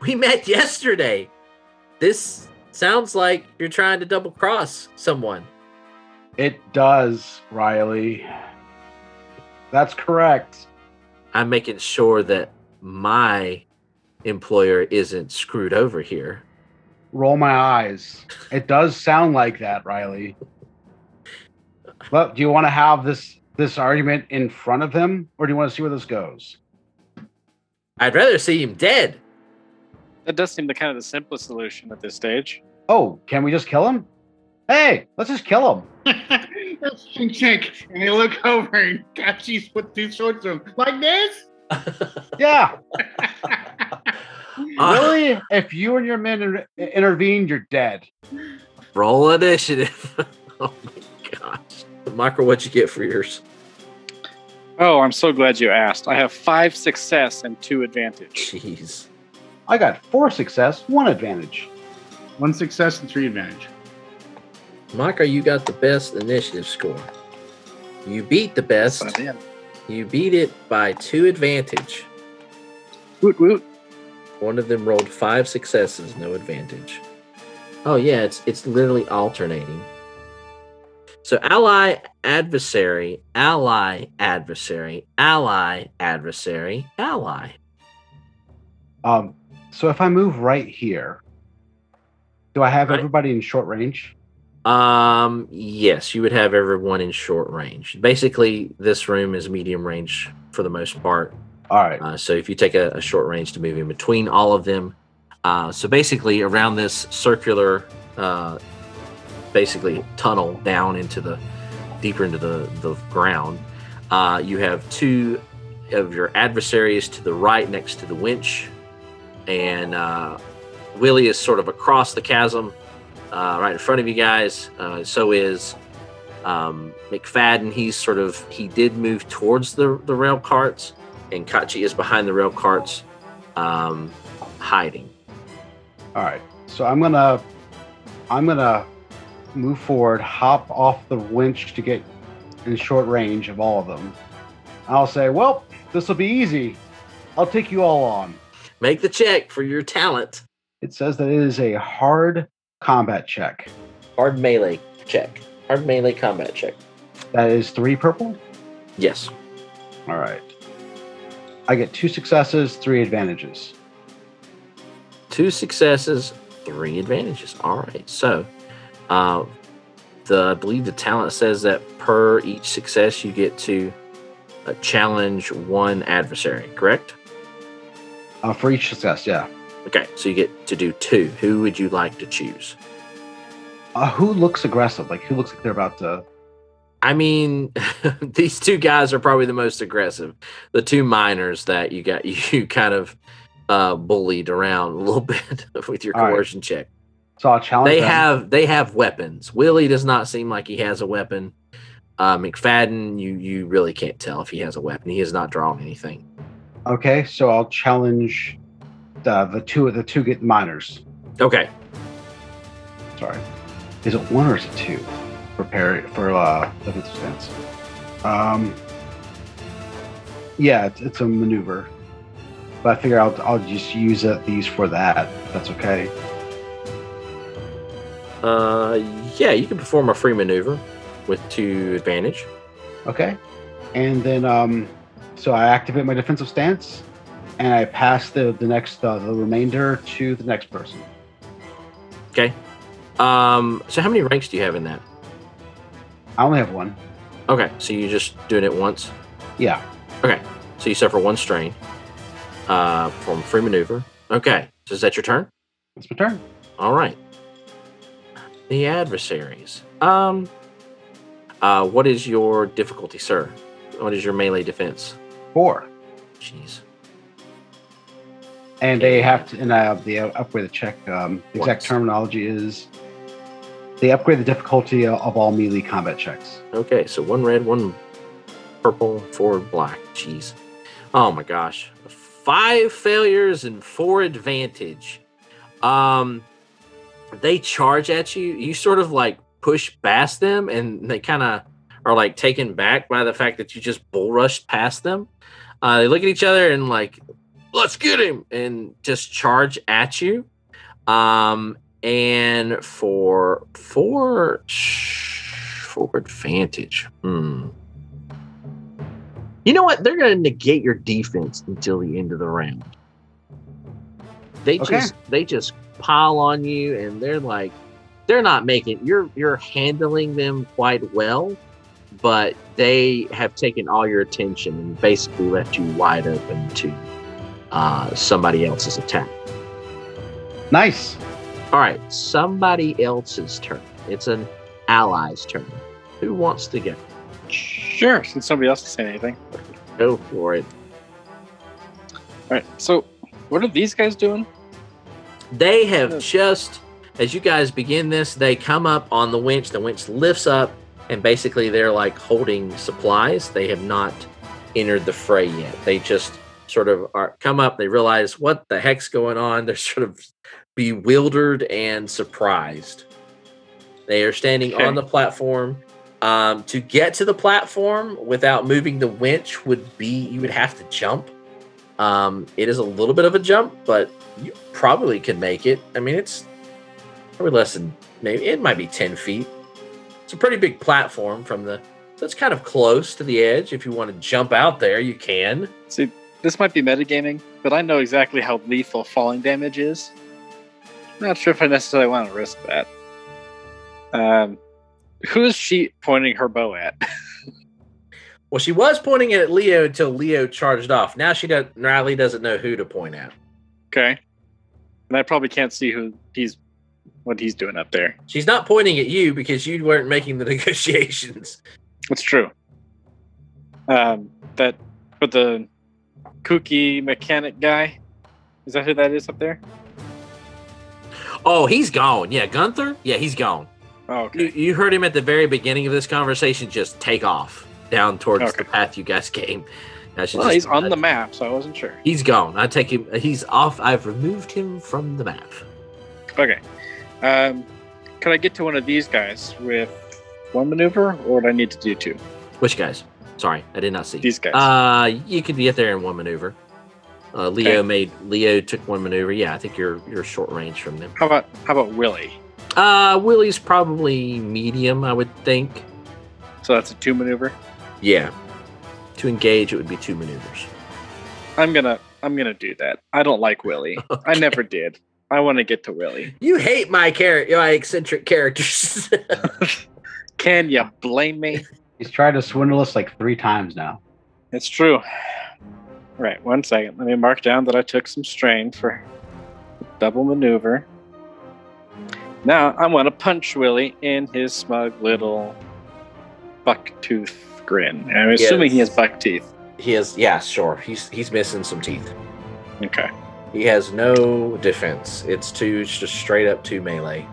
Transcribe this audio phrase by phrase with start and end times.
[0.00, 1.30] We met yesterday.
[2.00, 5.46] This sounds like you're trying to double cross someone.
[6.36, 8.26] It does, Riley.
[9.74, 10.68] That's correct.
[11.32, 13.64] I'm making sure that my
[14.22, 16.44] employer isn't screwed over here.
[17.12, 18.24] Roll my eyes.
[18.52, 20.36] It does sound like that, Riley.
[22.08, 25.52] But do you want to have this this argument in front of him, or do
[25.52, 26.58] you want to see where this goes?
[27.98, 29.18] I'd rather see him dead.
[30.24, 32.62] That does seem the kind of the simplest solution at this stage.
[32.88, 34.06] Oh, can we just kill him?
[34.68, 35.88] Hey, let's just kill him.
[36.06, 37.86] chink chink.
[37.90, 40.62] And they look over and Kachi's put two swords to him.
[40.76, 41.46] Like this?
[42.38, 42.76] Yeah,
[44.78, 45.40] Uh, really?
[45.50, 48.04] If you and your men inter- intervened, you're dead.
[48.94, 50.14] Roll initiative.
[50.60, 51.84] oh my gosh.
[52.14, 53.42] Michael, what'd you get for yours?
[54.78, 56.08] Oh, I'm so glad you asked.
[56.08, 58.34] I have five success and two advantage.
[58.34, 59.06] Jeez.
[59.68, 61.68] I got four success, one advantage.
[62.38, 63.68] One success and three advantage.
[64.94, 67.00] Michael, you got the best initiative score.
[68.06, 68.98] You beat the best.
[68.98, 72.04] Son of a- You beat it by two advantage.
[73.20, 73.62] Woot woot.
[74.40, 77.00] One of them rolled five successes, no advantage.
[77.84, 79.82] Oh yeah, it's it's literally alternating.
[81.22, 87.52] So ally, adversary, ally, adversary, ally, adversary, ally.
[89.02, 89.34] Um,
[89.70, 91.22] so if I move right here,
[92.54, 92.98] do I have Right.
[92.98, 94.14] everybody in short range?
[94.64, 98.00] Um, yes, you would have everyone in short range.
[98.00, 101.34] Basically, this room is medium range for the most part.
[101.70, 102.00] All right.
[102.00, 104.64] Uh, so if you take a, a short range to move in between all of
[104.64, 104.94] them,
[105.44, 107.84] uh, so basically around this circular,
[108.16, 108.58] uh,
[109.52, 111.38] basically tunnel down into the
[112.00, 113.58] deeper into the the ground,
[114.10, 115.40] uh, you have two
[115.92, 118.68] of your adversaries to the right next to the winch,
[119.46, 120.38] and uh,
[120.96, 122.72] Willie is sort of across the chasm,
[123.34, 124.70] uh, right in front of you guys.
[124.78, 125.74] Uh, so is
[126.44, 127.72] um, McFadden.
[127.72, 130.94] He's sort of he did move towards the the rail carts
[131.34, 133.02] and Kachi is behind the rail carts,
[133.56, 134.10] um,
[134.58, 135.10] hiding.
[136.14, 136.40] All right.
[136.66, 137.42] So I'm gonna,
[138.30, 138.86] I'm gonna
[139.54, 142.02] move forward, hop off the winch to get
[142.66, 144.12] in short range of all of them.
[144.88, 146.76] I'll say, well, this will be easy.
[147.36, 148.34] I'll take you all on.
[148.80, 150.44] Make the check for your talent.
[150.82, 152.48] It says that it is a hard
[152.84, 153.66] combat check.
[154.16, 155.40] Hard melee check.
[155.68, 156.74] Hard melee combat check.
[157.32, 158.36] That is three purple.
[158.98, 159.30] Yes.
[160.06, 160.42] All right.
[161.66, 163.72] I get two successes, three advantages.
[165.30, 166.34] Two successes,
[166.66, 167.56] three advantages.
[167.62, 168.08] All right.
[168.08, 168.46] So,
[169.08, 169.46] uh,
[170.26, 173.90] the I believe the talent says that per each success you get to
[174.66, 176.68] uh, challenge one adversary.
[176.74, 177.14] Correct?
[178.42, 179.48] Uh, for each success, yeah.
[179.86, 180.06] Okay.
[180.16, 181.26] So you get to do two.
[181.40, 182.76] Who would you like to choose?
[183.94, 185.08] Uh, who looks aggressive?
[185.10, 186.24] Like who looks like they're about to?
[187.02, 187.72] I mean,
[188.22, 190.34] these two guys are probably the most aggressive.
[190.72, 193.16] The two miners that you got you kind of
[193.68, 196.30] uh, bullied around a little bit with your All right.
[196.32, 196.88] coercion check.
[197.38, 197.90] So I'll challenge.
[197.90, 198.10] They them.
[198.10, 199.52] have they have weapons.
[199.54, 201.52] Willie does not seem like he has a weapon.
[202.18, 205.10] Uh, McFadden, you you really can't tell if he has a weapon.
[205.10, 206.26] He has not drawn anything.
[206.86, 208.58] Okay, so I'll challenge
[209.24, 211.00] the the two of the two get miners.
[211.40, 211.68] Okay,
[213.18, 213.38] Sorry,
[214.04, 214.98] is it one or is it two?
[215.56, 217.50] Prepare for uh defensive stance.
[218.24, 218.74] Um,
[220.58, 221.88] yeah, it's, it's a maneuver,
[222.82, 225.28] but I figure I'll I'll just use it, these for that.
[225.52, 226.08] That's okay.
[228.42, 229.00] uh,
[229.36, 230.78] yeah, you can perform a free maneuver
[231.26, 232.44] with two advantage.
[233.06, 233.36] Okay,
[233.94, 234.88] and then um,
[235.36, 237.02] so I activate my defensive stance,
[237.58, 241.00] and I pass the the next uh, the remainder to the next person.
[242.30, 242.52] Okay.
[243.18, 245.00] Um, so how many ranks do you have in that?
[246.36, 246.96] I only have one.
[247.48, 249.10] Okay, so you're just doing it once.
[249.58, 249.82] Yeah.
[250.24, 250.40] Okay,
[250.78, 251.74] so you suffer one strain
[252.68, 254.04] uh, from free maneuver.
[254.30, 255.48] Okay, so is that your turn?
[255.96, 256.40] It's my turn.
[256.78, 257.16] All right.
[258.68, 259.82] The adversaries.
[260.00, 260.48] Um.
[261.62, 263.50] Uh, what is your difficulty, sir?
[263.98, 265.16] What is your melee defense?
[265.54, 265.86] Four.
[266.38, 266.80] Jeez.
[268.80, 270.96] And they have to, and uh, the upgrade the check.
[271.08, 272.88] Um, the exact terminology is
[274.00, 276.60] they upgrade the difficulty of all melee combat checks.
[276.74, 277.94] Okay, so one red, one
[278.82, 279.98] purple, four black.
[280.14, 280.52] Jeez.
[281.14, 281.90] Oh my gosh.
[282.08, 285.20] Five failures and four advantage.
[285.82, 286.44] Um
[287.40, 288.54] they charge at you.
[288.54, 291.62] You sort of like push past them and they kind of
[292.04, 295.28] are like taken back by the fact that you just bull rushed past them.
[295.80, 297.18] Uh, they look at each other and like,
[297.74, 300.46] let's get him and just charge at you.
[301.06, 307.68] Um, and for for for advantage, hmm.
[309.64, 310.04] You know what?
[310.04, 312.84] They're going to negate your defense until the end of the round.
[314.64, 314.96] They Okay.
[314.96, 317.72] just they just pile on you, and they're like,
[318.26, 321.56] they're not making you're you're handling them quite well,
[322.20, 326.92] but they have taken all your attention and basically left you wide open to
[327.74, 329.28] uh, somebody else's attack.
[330.70, 331.16] Nice.
[331.72, 333.80] All right, somebody else's turn.
[334.08, 334.46] It's an
[334.88, 335.66] ally's turn.
[336.20, 336.94] Who wants to go?
[337.48, 339.36] Sure, since somebody else is saying anything.
[339.98, 340.64] Go for it.
[342.12, 343.02] All right, so
[343.48, 344.46] what are these guys doing?
[345.52, 346.24] They have Yes.
[346.30, 346.80] just,
[347.18, 349.70] as you guys begin this, they come up on the winch.
[349.70, 350.70] The winch lifts up,
[351.10, 353.50] and basically they're like holding supplies.
[353.50, 354.14] They have not
[354.76, 355.76] entered the fray yet.
[355.84, 356.32] They just
[356.74, 357.78] sort of are come up.
[357.78, 359.64] They realize what the heck's going on.
[359.66, 360.20] They're sort of
[360.74, 363.04] bewildered and surprised.
[364.06, 364.84] They are standing Okay.
[364.84, 365.78] on the platform.
[366.20, 370.76] Um, to get to the platform without moving the winch would be you would have
[370.78, 371.30] to jump.
[371.98, 374.10] Um, it is a little bit of a jump, but
[374.42, 375.78] you probably could make it.
[375.94, 376.46] I mean, it's
[377.36, 379.46] probably less than maybe it might be 10 feet.
[380.24, 381.80] It's a pretty big platform from the
[382.16, 383.72] so it's kind of close to the edge.
[383.72, 385.68] If you want to jump out there, you can.
[385.88, 386.10] See,
[386.44, 390.12] this might be metagaming, but I know exactly how lethal falling damage is.
[391.18, 392.86] Not sure if I necessarily want to risk that.
[394.12, 394.58] Um,
[395.30, 396.94] who is she pointing her bow at?
[398.50, 401.16] Well, she was pointing it at Leo until Leo charged off.
[401.16, 403.32] Now she does Riley doesn't know who to point at.
[403.88, 404.16] okay,
[405.08, 406.56] and I probably can't see who he's
[407.24, 408.16] what he's doing up there.
[408.26, 411.60] She's not pointing at you because you weren't making the negotiations.
[412.12, 412.48] It's true.
[413.88, 414.76] Um, that,
[415.18, 415.66] but the
[416.44, 417.98] kooky mechanic guy,
[418.66, 419.60] is that who that is up there?
[421.44, 422.32] Oh, he's gone.
[422.32, 422.96] Yeah, Gunther.
[423.02, 423.66] Yeah, he's gone.
[424.08, 424.58] Oh, You, okay.
[424.58, 428.44] you heard him at the very beginning of this conversation just take off down towards
[428.44, 428.58] Okay.
[428.58, 429.64] the path you guys came.
[430.16, 431.92] Now Well, he's on the map, so I wasn't sure.
[432.04, 432.56] He's gone.
[432.56, 433.06] I take him.
[433.14, 433.80] He's off.
[433.80, 435.50] I've removed him from the map.
[436.38, 436.60] Okay.
[437.20, 437.64] Um,
[438.20, 439.90] could I get to one of these guys with
[440.52, 442.14] one maneuver, or would I need to do two?
[442.60, 443.02] Which guys?
[443.36, 444.18] Sorry, I did not see.
[444.18, 444.54] These guys.
[444.54, 446.54] Uh, you could get there in one maneuver.
[447.34, 447.82] Uh, Leo Okay.
[447.82, 449.32] made Leo took one maneuver.
[449.32, 451.10] Yeah, I think you're you're short range from them.
[451.16, 452.32] how about how about Willie?
[452.76, 455.82] Uh, Willie's probably medium, I would think.
[456.62, 457.52] So that's a two maneuver.
[458.00, 458.30] Yeah.
[459.18, 460.66] To engage, it would be two maneuvers.
[461.56, 463.00] I'm gonna I'm gonna do that.
[463.12, 463.98] I don't like Willie.
[464.26, 464.98] I never did.
[465.30, 466.34] I want to get to Willie.
[466.40, 469.08] You hate my character, my eccentric characters.
[470.36, 471.64] Can you blame me?
[471.98, 474.00] He's tried to swindle us like three times now.
[474.52, 475.00] It's true.
[476.18, 476.98] Right, one second.
[476.98, 479.02] Let me mark down that I took some strain for
[479.98, 480.86] double maneuver.
[482.44, 485.54] Now I want to punch Willie in his smug little
[486.66, 487.32] bucktooth
[487.66, 488.04] grin.
[488.14, 488.96] I'm assuming he has Yes.
[488.96, 489.50] buck teeth.
[489.78, 490.76] he has, yeah, sure.
[490.76, 492.12] He's he's missing some teeth.
[492.82, 493.10] Okay.
[493.52, 495.24] He has no defense.
[495.26, 497.26] It's two, it's just straight up two melee.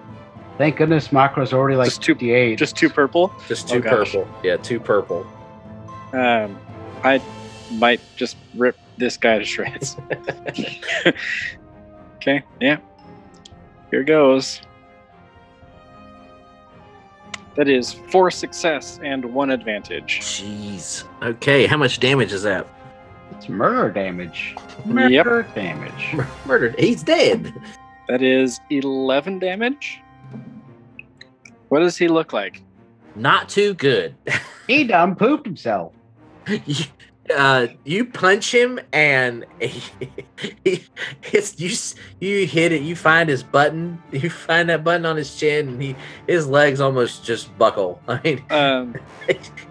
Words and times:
Thank 0.61 0.75
goodness 0.75 1.11
Makro's 1.11 1.53
already 1.53 1.75
like 1.75 1.87
Just 1.87 2.03
two- 2.03 2.13
58. 2.13 2.59
Just 2.59 2.75
two 2.75 2.87
purple. 2.87 3.33
Just 3.47 3.71
Oh, 3.71 3.77
two 3.77 3.81
gosh. 3.81 4.11
purple. 4.11 4.27
Yeah, 4.43 4.57
two 4.57 4.79
purple. 4.79 5.25
Um, 6.13 6.55
I 7.03 7.19
might 7.71 7.99
just 8.15 8.37
rip 8.53 8.77
this 8.95 9.17
guy 9.17 9.39
to 9.39 9.43
shreds. 9.43 9.97
okay, 12.17 12.43
yeah. 12.59 12.77
Here 13.89 14.03
goes. 14.03 14.61
That 17.55 17.67
is 17.67 17.93
four 17.93 18.29
success 18.29 18.99
and 19.03 19.25
one 19.33 19.49
advantage. 19.49 20.19
Jeez. 20.21 21.05
Okay, 21.23 21.65
how 21.65 21.77
much 21.77 21.99
damage 21.99 22.33
is 22.33 22.43
that? 22.43 22.67
It's 23.31 23.49
murder 23.49 23.89
damage. 23.89 24.55
Yep. 24.85 25.25
Murder 25.25 25.47
damage. 25.55 26.15
Murdered. 26.45 26.79
He's 26.79 27.01
dead. 27.01 27.51
That 28.07 28.21
is 28.21 28.59
11 28.69 29.39
damage. 29.39 30.01
What 31.69 31.79
does 31.79 31.97
he 31.97 32.07
look 32.07 32.33
like? 32.33 32.61
Not 33.15 33.49
too 33.49 33.73
good. 33.73 34.15
He 34.67 34.85
done 34.85 35.15
pooped 35.15 35.45
himself. 35.45 35.91
you, 36.47 36.85
uh, 37.35 37.67
you 37.83 38.05
punch 38.05 38.53
him 38.53 38.79
and 38.93 39.45
he, 39.59 39.83
he, 40.63 40.85
it's, 41.33 41.59
you 41.59 41.75
you 42.25 42.47
hit 42.47 42.71
it. 42.71 42.81
You 42.81 42.95
find 42.95 43.27
his 43.27 43.43
button. 43.43 44.01
You 44.13 44.29
find 44.29 44.69
that 44.69 44.85
button 44.85 45.05
on 45.05 45.17
his 45.17 45.35
chin, 45.35 45.67
and 45.67 45.81
he 45.81 45.95
his 46.25 46.47
legs 46.47 46.79
almost 46.79 47.25
just 47.25 47.57
buckle. 47.57 48.01
I 48.07 48.21
mean, 48.23 48.43
Um, 48.49 48.95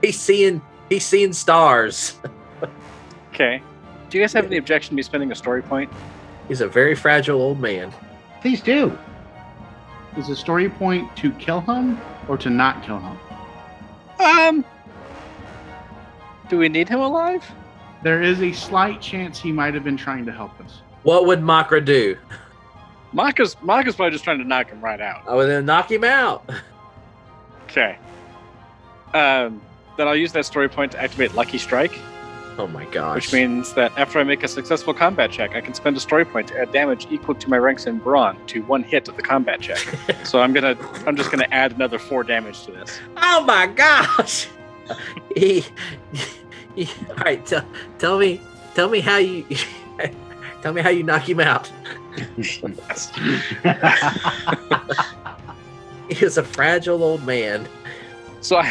he's 0.02 0.20
seeing 0.20 0.60
he's 0.90 1.06
seeing 1.06 1.32
stars. 1.32 2.16
okay. 3.32 3.62
Do 4.10 4.18
you 4.18 4.22
guys 4.24 4.34
have 4.34 4.44
any 4.44 4.58
objection 4.58 4.90
to 4.90 4.94
me 4.96 5.02
spending 5.02 5.32
a 5.32 5.34
story 5.36 5.62
point? 5.62 5.90
He's 6.48 6.60
a 6.60 6.68
very 6.68 6.94
fragile 6.94 7.40
old 7.40 7.58
man. 7.60 7.90
Please 8.42 8.60
do. 8.60 8.98
Is 10.16 10.28
the 10.28 10.36
story 10.36 10.68
point 10.68 11.14
to 11.18 11.30
kill 11.32 11.60
him 11.60 12.00
or 12.28 12.36
to 12.38 12.50
not 12.50 12.82
kill 12.82 12.98
him? 12.98 13.18
Um, 14.18 14.64
do 16.48 16.58
we 16.58 16.68
need 16.68 16.88
him 16.88 17.00
alive? 17.00 17.44
There 18.02 18.22
is 18.22 18.42
a 18.42 18.52
slight 18.52 19.00
chance 19.00 19.40
he 19.40 19.52
might 19.52 19.74
have 19.74 19.84
been 19.84 19.96
trying 19.96 20.26
to 20.26 20.32
help 20.32 20.58
us. 20.60 20.82
What 21.02 21.26
would 21.26 21.40
Makra 21.40 21.84
do? 21.84 22.16
Maka's 23.12 23.56
Maka's 23.62 23.96
probably 23.96 24.12
just 24.12 24.24
trying 24.24 24.38
to 24.38 24.44
knock 24.44 24.68
him 24.68 24.80
right 24.80 25.00
out. 25.00 25.22
I 25.28 25.34
would 25.34 25.48
then 25.48 25.64
knock 25.64 25.90
him 25.90 26.04
out. 26.04 26.48
Okay. 27.64 27.96
Um, 29.14 29.60
then 29.96 30.08
I'll 30.08 30.16
use 30.16 30.32
that 30.32 30.44
story 30.44 30.68
point 30.68 30.92
to 30.92 31.02
activate 31.02 31.34
Lucky 31.34 31.58
Strike, 31.58 31.98
Oh 32.60 32.66
my 32.66 32.84
gosh! 32.84 33.14
which 33.14 33.32
means 33.32 33.72
that 33.72 33.90
after 33.96 34.18
I 34.18 34.22
make 34.22 34.42
a 34.42 34.48
successful 34.48 34.92
combat 34.92 35.30
check, 35.30 35.56
I 35.56 35.62
can 35.62 35.72
spend 35.72 35.96
a 35.96 36.00
story 36.00 36.26
point 36.26 36.48
to 36.48 36.60
add 36.60 36.70
damage 36.72 37.06
equal 37.10 37.34
to 37.36 37.48
my 37.48 37.56
ranks 37.56 37.86
in 37.86 37.96
Brawn 37.96 38.36
to 38.48 38.60
one 38.64 38.82
hit 38.82 39.08
of 39.08 39.16
the 39.16 39.22
combat 39.22 39.62
check. 39.62 39.78
so 40.24 40.42
I'm 40.42 40.52
gonna, 40.52 40.76
I'm 41.06 41.16
just 41.16 41.30
gonna 41.30 41.48
add 41.52 41.72
another 41.72 41.98
four 41.98 42.22
damage 42.22 42.66
to 42.66 42.72
this. 42.72 43.00
Oh 43.16 43.42
my 43.46 43.66
gosh! 43.66 44.46
he, 45.34 45.64
he 46.74 46.86
all 47.08 47.14
right. 47.24 47.46
Tell, 47.46 47.64
tell 47.98 48.18
me, 48.18 48.42
tell 48.74 48.90
me 48.90 49.00
how 49.00 49.16
you, 49.16 49.46
tell 50.60 50.74
me 50.74 50.82
how 50.82 50.90
you 50.90 51.02
knock 51.02 51.26
him 51.26 51.40
out. 51.40 51.72
He 56.10 56.26
is 56.26 56.36
a 56.36 56.44
fragile 56.44 57.02
old 57.02 57.24
man. 57.24 57.66
So 58.42 58.58
I, 58.58 58.70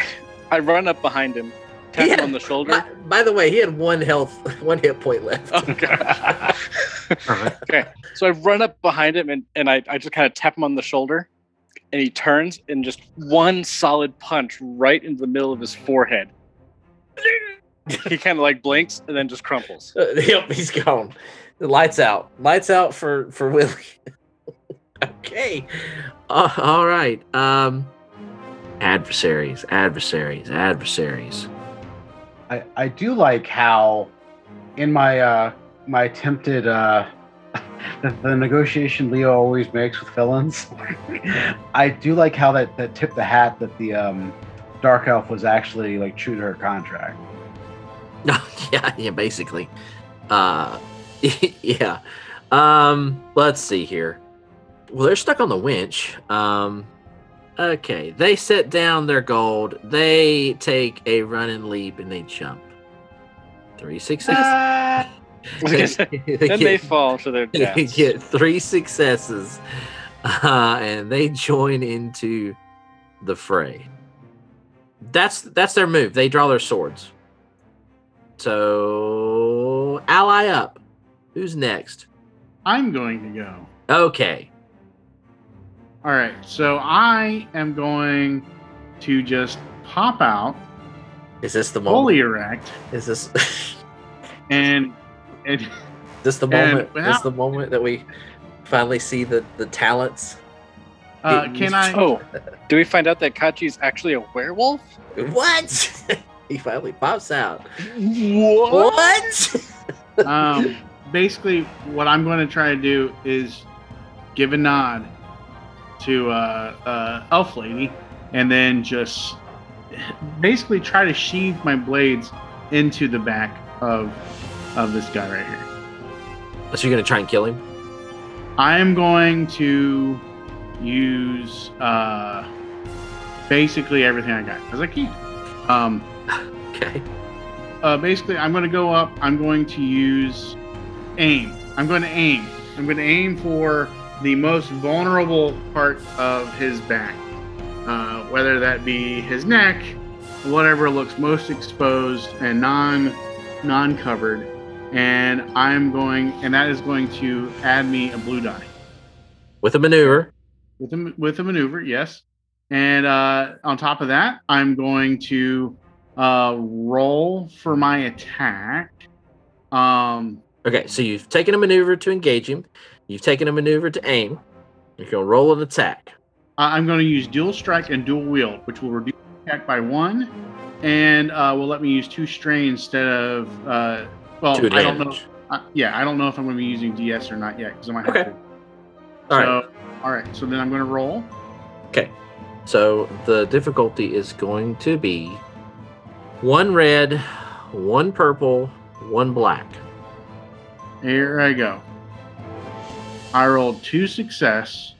I 0.52 0.60
run 0.60 0.86
up 0.86 1.02
behind 1.02 1.34
him, 1.34 1.52
tap 1.92 2.06
Yeah. 2.06 2.14
him 2.14 2.20
on 2.24 2.32
the 2.32 2.40
shoulder. 2.40 2.70
By, 2.72 3.18
by 3.18 3.22
the 3.22 3.32
way, 3.32 3.50
he 3.50 3.58
had 3.58 3.76
one 3.76 4.00
health, 4.00 4.32
one 4.62 4.78
hit 4.78 5.00
point 5.00 5.24
left. 5.24 5.50
Oh 5.52 5.74
god. 5.74 6.54
okay. 7.62 7.84
So 8.14 8.26
I 8.26 8.30
run 8.30 8.62
up 8.62 8.80
behind 8.82 9.16
him 9.16 9.28
and, 9.28 9.44
and 9.56 9.68
I, 9.70 9.82
I 9.88 9.98
just 9.98 10.12
kind 10.12 10.26
of 10.26 10.34
tap 10.34 10.56
him 10.56 10.64
on 10.64 10.74
the 10.74 10.82
shoulder 10.82 11.28
and 11.92 12.00
he 12.00 12.08
turns 12.10 12.60
and 12.68 12.84
just 12.84 13.00
one 13.16 13.64
solid 13.64 14.16
punch 14.18 14.58
right 14.60 15.02
into 15.02 15.20
the 15.20 15.26
middle 15.26 15.52
of 15.52 15.60
his 15.60 15.74
forehead. 15.74 16.30
he 18.08 18.16
kind 18.18 18.38
of 18.38 18.42
like 18.42 18.62
blinks 18.62 19.02
and 19.08 19.16
then 19.16 19.28
just 19.28 19.42
crumples. 19.42 19.94
Uh, 19.96 20.12
yep, 20.14 20.50
he's 20.52 20.70
gone. 20.70 21.12
The 21.58 21.66
lights 21.68 21.98
out. 21.98 22.30
Lights 22.38 22.70
out 22.70 22.94
for 22.94 23.30
for 23.32 23.50
Willie. 23.50 23.74
okay. 25.02 25.66
Uh, 26.28 26.50
all 26.56 26.86
right. 26.86 27.22
Um, 27.34 27.86
adversaries, 28.80 29.64
adversaries, 29.70 30.50
adversaries. 30.50 31.48
I, 32.50 32.64
I 32.76 32.88
do 32.88 33.14
like 33.14 33.46
how 33.46 34.08
in 34.76 34.92
my 34.92 35.20
uh 35.20 35.52
my 35.86 36.04
attempted 36.04 36.66
uh 36.66 37.08
the, 38.02 38.10
the 38.22 38.36
negotiation 38.36 39.10
Leo 39.10 39.32
always 39.32 39.72
makes 39.72 40.00
with 40.00 40.10
villains. 40.10 40.66
I 41.74 41.88
do 41.88 42.14
like 42.14 42.34
how 42.34 42.52
that 42.52 42.76
that 42.76 42.94
tip 42.94 43.14
the 43.14 43.24
hat 43.24 43.58
that 43.60 43.76
the 43.78 43.94
um 43.94 44.32
Dark 44.82 45.06
Elf 45.08 45.30
was 45.30 45.44
actually 45.44 45.98
like 45.98 46.16
true 46.16 46.34
to 46.34 46.42
her 46.42 46.54
contract. 46.54 47.18
yeah, 48.72 48.94
yeah, 48.98 49.10
basically. 49.10 49.68
Uh, 50.28 50.78
yeah. 51.62 52.00
Um, 52.50 53.22
let's 53.34 53.60
see 53.60 53.84
here. 53.84 54.20
Well, 54.90 55.06
they're 55.06 55.16
stuck 55.16 55.40
on 55.40 55.48
the 55.48 55.56
winch. 55.56 56.16
Um, 56.28 56.86
okay, 57.60 58.10
they 58.12 58.34
set 58.36 58.70
down 58.70 59.06
their 59.06 59.20
gold. 59.20 59.78
They 59.84 60.54
take 60.54 61.02
a 61.06 61.22
running 61.22 61.68
leap 61.68 61.98
and 61.98 62.10
they 62.10 62.22
jump. 62.22 62.60
Three 63.78 63.98
successes. 63.98 64.42
Ah! 64.44 65.08
They- 65.62 65.86
then 65.86 66.26
they 66.26 66.56
they 66.56 66.76
fall 66.92 67.16
to 67.18 67.30
their 67.30 67.46
they 67.46 67.60
deaths. 67.60 67.96
get 67.96 68.22
three 68.22 68.58
successes, 68.58 69.58
uh, 70.22 70.78
and 70.82 71.10
they 71.10 71.30
join 71.30 71.82
into 71.82 72.54
the 73.24 73.34
fray. 73.34 73.86
That's 75.12 75.40
that's 75.40 75.72
their 75.72 75.86
move. 75.86 76.12
They 76.12 76.28
draw 76.28 76.46
their 76.48 76.58
swords. 76.58 77.10
So 78.36 80.02
ally 80.08 80.48
up. 80.48 80.78
Who's 81.32 81.56
next? 81.56 82.06
I'm 82.66 82.92
going 82.92 83.32
to 83.32 83.38
go. 83.38 83.66
Okay. 83.88 84.49
All 86.02 86.12
right, 86.12 86.32
so 86.46 86.78
I 86.78 87.46
am 87.52 87.74
going 87.74 88.44
to 89.00 89.22
just 89.22 89.58
pop 89.84 90.22
out, 90.22 90.56
Is 91.42 91.52
this 91.52 91.70
the 91.72 91.80
moment? 91.80 91.94
fully 92.02 92.18
erect, 92.20 92.72
Is 92.92 93.04
this 93.04 93.30
and 94.50 94.94
and 95.44 95.68
this 96.22 96.38
the 96.38 96.46
And 96.48 96.72
moment? 96.72 96.94
This 96.94 97.20
the 97.20 97.30
moment 97.30 97.70
that 97.70 97.82
we 97.82 98.04
finally 98.64 98.98
see 98.98 99.24
the 99.24 99.44
the 99.58 99.66
talents? 99.66 100.36
uh, 101.22 101.42
can 101.44 101.54
used- 101.54 101.74
I? 101.74 101.92
Oh, 101.92 102.20
do 102.70 102.76
we 102.76 102.84
find 102.84 103.06
out 103.06 103.20
that 103.20 103.34
Kachi 103.34 103.66
is 103.66 103.78
actually 103.82 104.14
a 104.14 104.20
werewolf? 104.34 104.80
What? 105.32 106.18
he 106.48 106.56
finally 106.56 106.92
pops 106.92 107.30
out. 107.30 107.66
What? 107.98 108.94
What? 110.16 110.26
um, 110.26 110.76
basically, 111.12 111.64
what 111.92 112.08
I'm 112.08 112.24
going 112.24 112.38
to 112.38 112.50
try 112.50 112.74
to 112.74 112.80
do 112.80 113.14
is 113.24 113.66
give 114.34 114.54
a 114.54 114.56
nod 114.56 115.06
to 116.02 116.30
uh, 116.30 116.74
uh, 116.86 117.26
Elf 117.30 117.56
Lady, 117.56 117.92
and 118.32 118.50
then 118.50 118.82
just 118.82 119.36
basically 120.40 120.80
try 120.80 121.04
to 121.04 121.12
sheathe 121.14 121.56
my 121.64 121.76
blades 121.76 122.30
into 122.70 123.08
the 123.08 123.18
back 123.18 123.56
of 123.80 124.12
of 124.76 124.92
this 124.92 125.08
guy 125.10 125.28
right 125.28 125.46
here. 125.46 126.76
so 126.76 126.86
you're 126.86 126.96
gonna 126.96 127.02
try 127.06 127.18
and 127.18 127.28
kill 127.28 127.44
him? 127.44 127.60
I 128.58 128.78
am 128.78 128.94
going 128.94 129.46
to 129.48 130.20
use 130.82 131.70
uh, 131.80 132.46
basically 133.48 134.04
everything 134.04 134.32
I 134.32 134.42
got 134.42 134.60
because 134.64 134.80
I 134.80 134.86
can. 134.86 135.12
Um, 135.68 136.04
Okay. 136.82 137.02
uh, 137.82 137.98
basically, 137.98 138.38
I'm 138.38 138.52
going 138.52 138.64
to 138.64 138.70
go 138.70 138.90
up. 138.90 139.12
I'm 139.20 139.36
going 139.36 139.66
to 139.66 139.82
use 139.82 140.56
aim. 141.18 141.52
I'm 141.76 141.86
going 141.86 142.00
to 142.00 142.08
aim. 142.08 142.46
I'm 142.78 142.86
going 142.86 142.96
to 142.96 143.02
aim 143.02 143.36
for 143.36 143.86
the 144.22 144.34
most 144.34 144.68
vulnerable 144.70 145.58
part 145.72 145.98
of 146.18 146.52
his 146.54 146.80
back, 146.82 147.14
uh, 147.86 148.24
whether 148.24 148.60
that 148.60 148.84
be 148.84 149.20
his 149.20 149.44
neck, 149.44 149.82
whatever 150.44 150.90
looks 150.90 151.16
most 151.18 151.50
exposed 151.50 152.28
and 152.40 152.60
non 152.60 153.14
non 153.64 153.96
covered. 153.96 154.46
And 154.92 155.42
I'm 155.56 155.92
going, 155.92 156.32
and 156.44 156.52
that 156.54 156.68
is 156.68 156.80
going 156.80 157.08
to 157.14 157.52
add 157.62 157.86
me 157.86 158.10
a 158.10 158.18
blue 158.18 158.40
die 158.40 158.64
With 159.60 159.76
a 159.76 159.78
maneuver. 159.78 160.32
with 160.80 160.92
a, 160.92 161.14
with 161.16 161.38
a 161.38 161.44
maneuver, 161.44 161.80
yes. 161.80 162.22
And 162.70 163.06
uh, 163.06 163.54
on 163.64 163.76
top 163.76 164.00
of 164.00 164.08
that, 164.08 164.40
I'm 164.48 164.74
going 164.74 165.18
to 165.22 165.76
uh, 166.16 166.56
roll 166.58 167.48
for 167.62 167.76
my 167.76 167.98
attack. 167.98 168.92
Um, 169.72 170.42
Okay, 170.66 170.86
so 170.88 171.00
you've 171.00 171.28
taken 171.30 171.54
a 171.54 171.58
maneuver 171.58 171.96
to 171.96 172.10
engage 172.10 172.46
him. 172.46 172.66
You've 173.10 173.22
taken 173.22 173.48
a 173.48 173.52
maneuver 173.52 173.90
to 173.90 174.00
aim. 174.08 174.38
You're 174.96 175.10
gonna 175.10 175.24
roll 175.24 175.52
an 175.52 175.60
attack. 175.60 176.12
I'm 176.56 176.86
going 176.86 177.00
to 177.00 177.04
use 177.04 177.26
dual 177.26 177.52
strike 177.52 177.90
and 177.90 178.04
dual 178.04 178.22
wield, 178.22 178.60
which 178.66 178.82
will 178.82 178.92
reduce 178.92 179.16
attack 179.46 179.66
by 179.66 179.80
one, 179.80 180.30
and 180.84 181.32
uh, 181.32 181.52
will 181.56 181.66
let 181.66 181.82
me 181.82 181.88
use 181.88 182.06
two 182.06 182.24
strain 182.24 182.68
instead 182.68 183.06
of 183.06 183.48
uh, 183.66 184.04
well, 184.40 184.54
to 184.54 184.66
I 184.72 184.82
don't 184.82 184.98
know. 184.98 185.16
Uh, 185.50 185.60
yeah, 185.74 185.98
I 185.98 186.04
don't 186.04 186.18
know 186.18 186.28
if 186.28 186.38
I'm 186.38 186.44
going 186.44 186.56
to 186.56 186.60
be 186.60 186.66
using 186.66 186.94
DS 186.94 187.32
or 187.32 187.36
not 187.36 187.58
yet 187.58 187.72
because 187.72 187.88
I 187.88 187.92
might 187.94 188.06
have 188.06 188.14
Okay. 188.14 188.30
to. 188.30 188.36
All 189.30 189.38
right. 189.38 189.44
so, 189.64 189.70
all 190.04 190.12
right. 190.12 190.36
So 190.36 190.46
then 190.46 190.60
I'm 190.60 190.68
going 190.68 190.80
to 190.80 190.84
roll. 190.84 191.24
Okay. 191.88 192.08
So 192.66 193.08
the 193.26 193.46
difficulty 193.46 194.14
is 194.14 194.34
going 194.34 194.76
to 194.76 194.96
be 194.96 195.26
one 196.42 196.74
red, 196.74 197.18
one 197.72 198.12
purple, 198.12 198.68
one 199.08 199.32
black. 199.32 199.66
Here 201.02 201.40
I 201.40 201.54
go. 201.54 201.82
I 203.32 203.46
rolled 203.46 203.82
two 203.82 204.06
success 204.06 204.94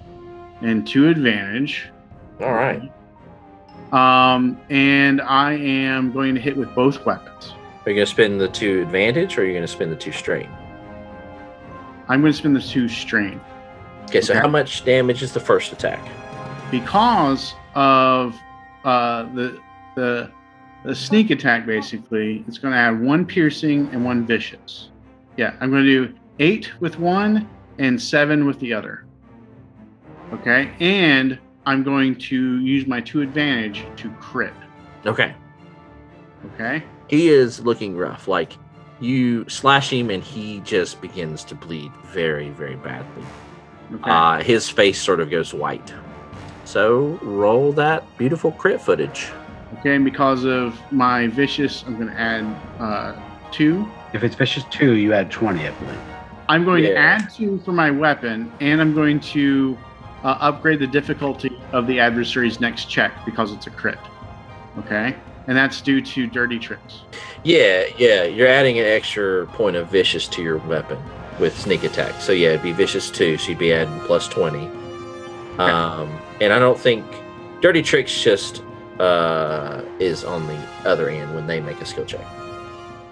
and 0.62 0.86
two 0.86 1.08
advantage. 1.08 1.88
All 2.40 2.52
right. 2.52 2.82
Um, 3.92 4.60
and 4.70 5.20
I 5.20 5.54
am 5.54 6.12
going 6.12 6.34
to 6.36 6.40
hit 6.40 6.56
with 6.56 6.72
both 6.74 7.04
weapons. 7.04 7.52
Are 7.84 7.90
you 7.90 7.96
gonna 7.96 8.06
spend 8.06 8.40
the 8.40 8.48
two 8.48 8.82
advantage 8.82 9.36
or 9.36 9.42
are 9.42 9.44
you 9.46 9.54
gonna 9.54 9.66
spend 9.66 9.90
the 9.90 9.96
two 9.96 10.12
strain? 10.12 10.48
I'm 12.08 12.20
going 12.20 12.32
to 12.32 12.38
spend 12.38 12.56
the 12.56 12.60
two 12.60 12.88
strain 12.88 13.40
Okay, 14.08 14.20
so 14.20 14.32
Okay. 14.32 14.40
how 14.40 14.48
much 14.48 14.84
damage 14.84 15.22
is 15.22 15.32
the 15.32 15.40
first 15.40 15.72
attack? 15.72 16.00
because 16.72 17.54
of 17.74 18.34
uh, 18.84 19.22
the 19.34 19.58
the 19.96 20.30
the 20.84 20.94
sneak 20.94 21.30
attack. 21.30 21.66
Basically, 21.66 22.44
it's 22.48 22.58
going 22.58 22.72
to 22.72 22.78
add 22.78 23.00
one 23.00 23.24
piercing 23.26 23.88
and 23.92 24.04
one 24.04 24.24
vicious. 24.26 24.90
Yeah, 25.36 25.54
I'm 25.60 25.70
going 25.70 25.84
to 25.84 26.06
do 26.06 26.14
eight 26.38 26.70
with 26.80 26.98
one 26.98 27.48
and 27.80 28.00
seven 28.00 28.46
with 28.46 28.60
the 28.60 28.72
other. 28.72 29.04
Okay, 30.32 30.70
and 30.78 31.38
I'm 31.66 31.82
going 31.82 32.14
to 32.14 32.60
use 32.60 32.86
my 32.86 33.00
two 33.00 33.22
advantage 33.22 33.84
to 33.96 34.10
crit. 34.20 34.52
Okay. 35.04 35.34
Okay. 36.54 36.84
He 37.08 37.28
is 37.28 37.58
looking 37.60 37.96
rough. 37.96 38.28
Like 38.28 38.52
you 39.00 39.48
slash 39.48 39.90
him 39.90 40.10
and 40.10 40.22
he 40.22 40.60
just 40.60 41.00
begins 41.00 41.42
to 41.44 41.54
bleed 41.54 41.90
very, 42.04 42.50
very 42.50 42.76
badly. 42.76 43.24
Okay. 43.94 44.10
Uh, 44.10 44.42
his 44.42 44.68
face 44.68 45.00
sort 45.02 45.20
of 45.20 45.30
goes 45.30 45.52
white. 45.52 45.92
So 46.64 47.18
roll 47.22 47.72
that 47.72 48.04
beautiful 48.18 48.52
crit 48.52 48.80
footage. 48.80 49.28
Okay, 49.78 49.96
and 49.96 50.04
because 50.04 50.44
of 50.44 50.78
my 50.92 51.28
vicious, 51.28 51.82
I'm 51.86 51.96
going 51.96 52.08
to 52.08 52.20
add 52.20 52.44
uh, 52.78 53.20
two. 53.50 53.88
If 54.12 54.22
it's 54.22 54.36
vicious 54.36 54.64
two, 54.70 54.94
you 54.94 55.12
add 55.12 55.30
twenty, 55.30 55.66
I 55.66 55.70
believe. 55.72 55.98
I'm 56.50 56.64
going 56.64 56.82
to 56.82 56.96
add 56.96 57.30
two 57.30 57.60
for 57.60 57.70
my 57.70 57.92
weapon, 57.92 58.52
and 58.60 58.80
I'm 58.80 58.92
going 58.92 59.20
to 59.20 59.78
uh, 60.24 60.36
upgrade 60.40 60.80
the 60.80 60.86
difficulty 60.86 61.56
of 61.72 61.86
the 61.86 62.00
adversary's 62.00 62.58
next 62.58 62.86
check 62.86 63.12
because 63.24 63.52
it's 63.52 63.68
a 63.68 63.70
crit. 63.70 63.98
Okay, 64.78 65.14
and 65.46 65.56
that's 65.56 65.80
due 65.80 66.00
to 66.02 66.26
dirty 66.26 66.58
tricks. 66.58 67.02
Yeah, 67.44 67.84
yeah. 67.96 68.24
You're 68.24 68.48
adding 68.48 68.80
an 68.80 68.84
extra 68.84 69.46
point 69.46 69.76
of 69.76 69.88
vicious 69.90 70.26
to 70.28 70.42
your 70.42 70.58
weapon 70.58 70.98
with 71.38 71.56
sneak 71.56 71.84
attack. 71.84 72.20
So 72.20 72.32
yeah, 72.32 72.48
it'd 72.48 72.62
be 72.62 72.72
vicious 72.72 73.10
two, 73.12 73.38
so 73.38 73.50
you'd 73.50 73.58
be 73.58 73.72
adding 73.72 74.00
plus 74.00 74.26
twenty. 74.26 74.66
Um, 75.58 76.10
and 76.40 76.52
I 76.52 76.58
don't 76.58 76.78
think 76.78 77.04
dirty 77.60 77.82
tricks 77.82 78.22
just 78.22 78.62
uh 78.98 79.82
is 80.00 80.24
on 80.24 80.46
the 80.48 80.58
other 80.84 81.08
end 81.08 81.32
when 81.34 81.46
they 81.46 81.60
make 81.60 81.80
a 81.80 81.86
skill 81.86 82.04
check. 82.04 82.26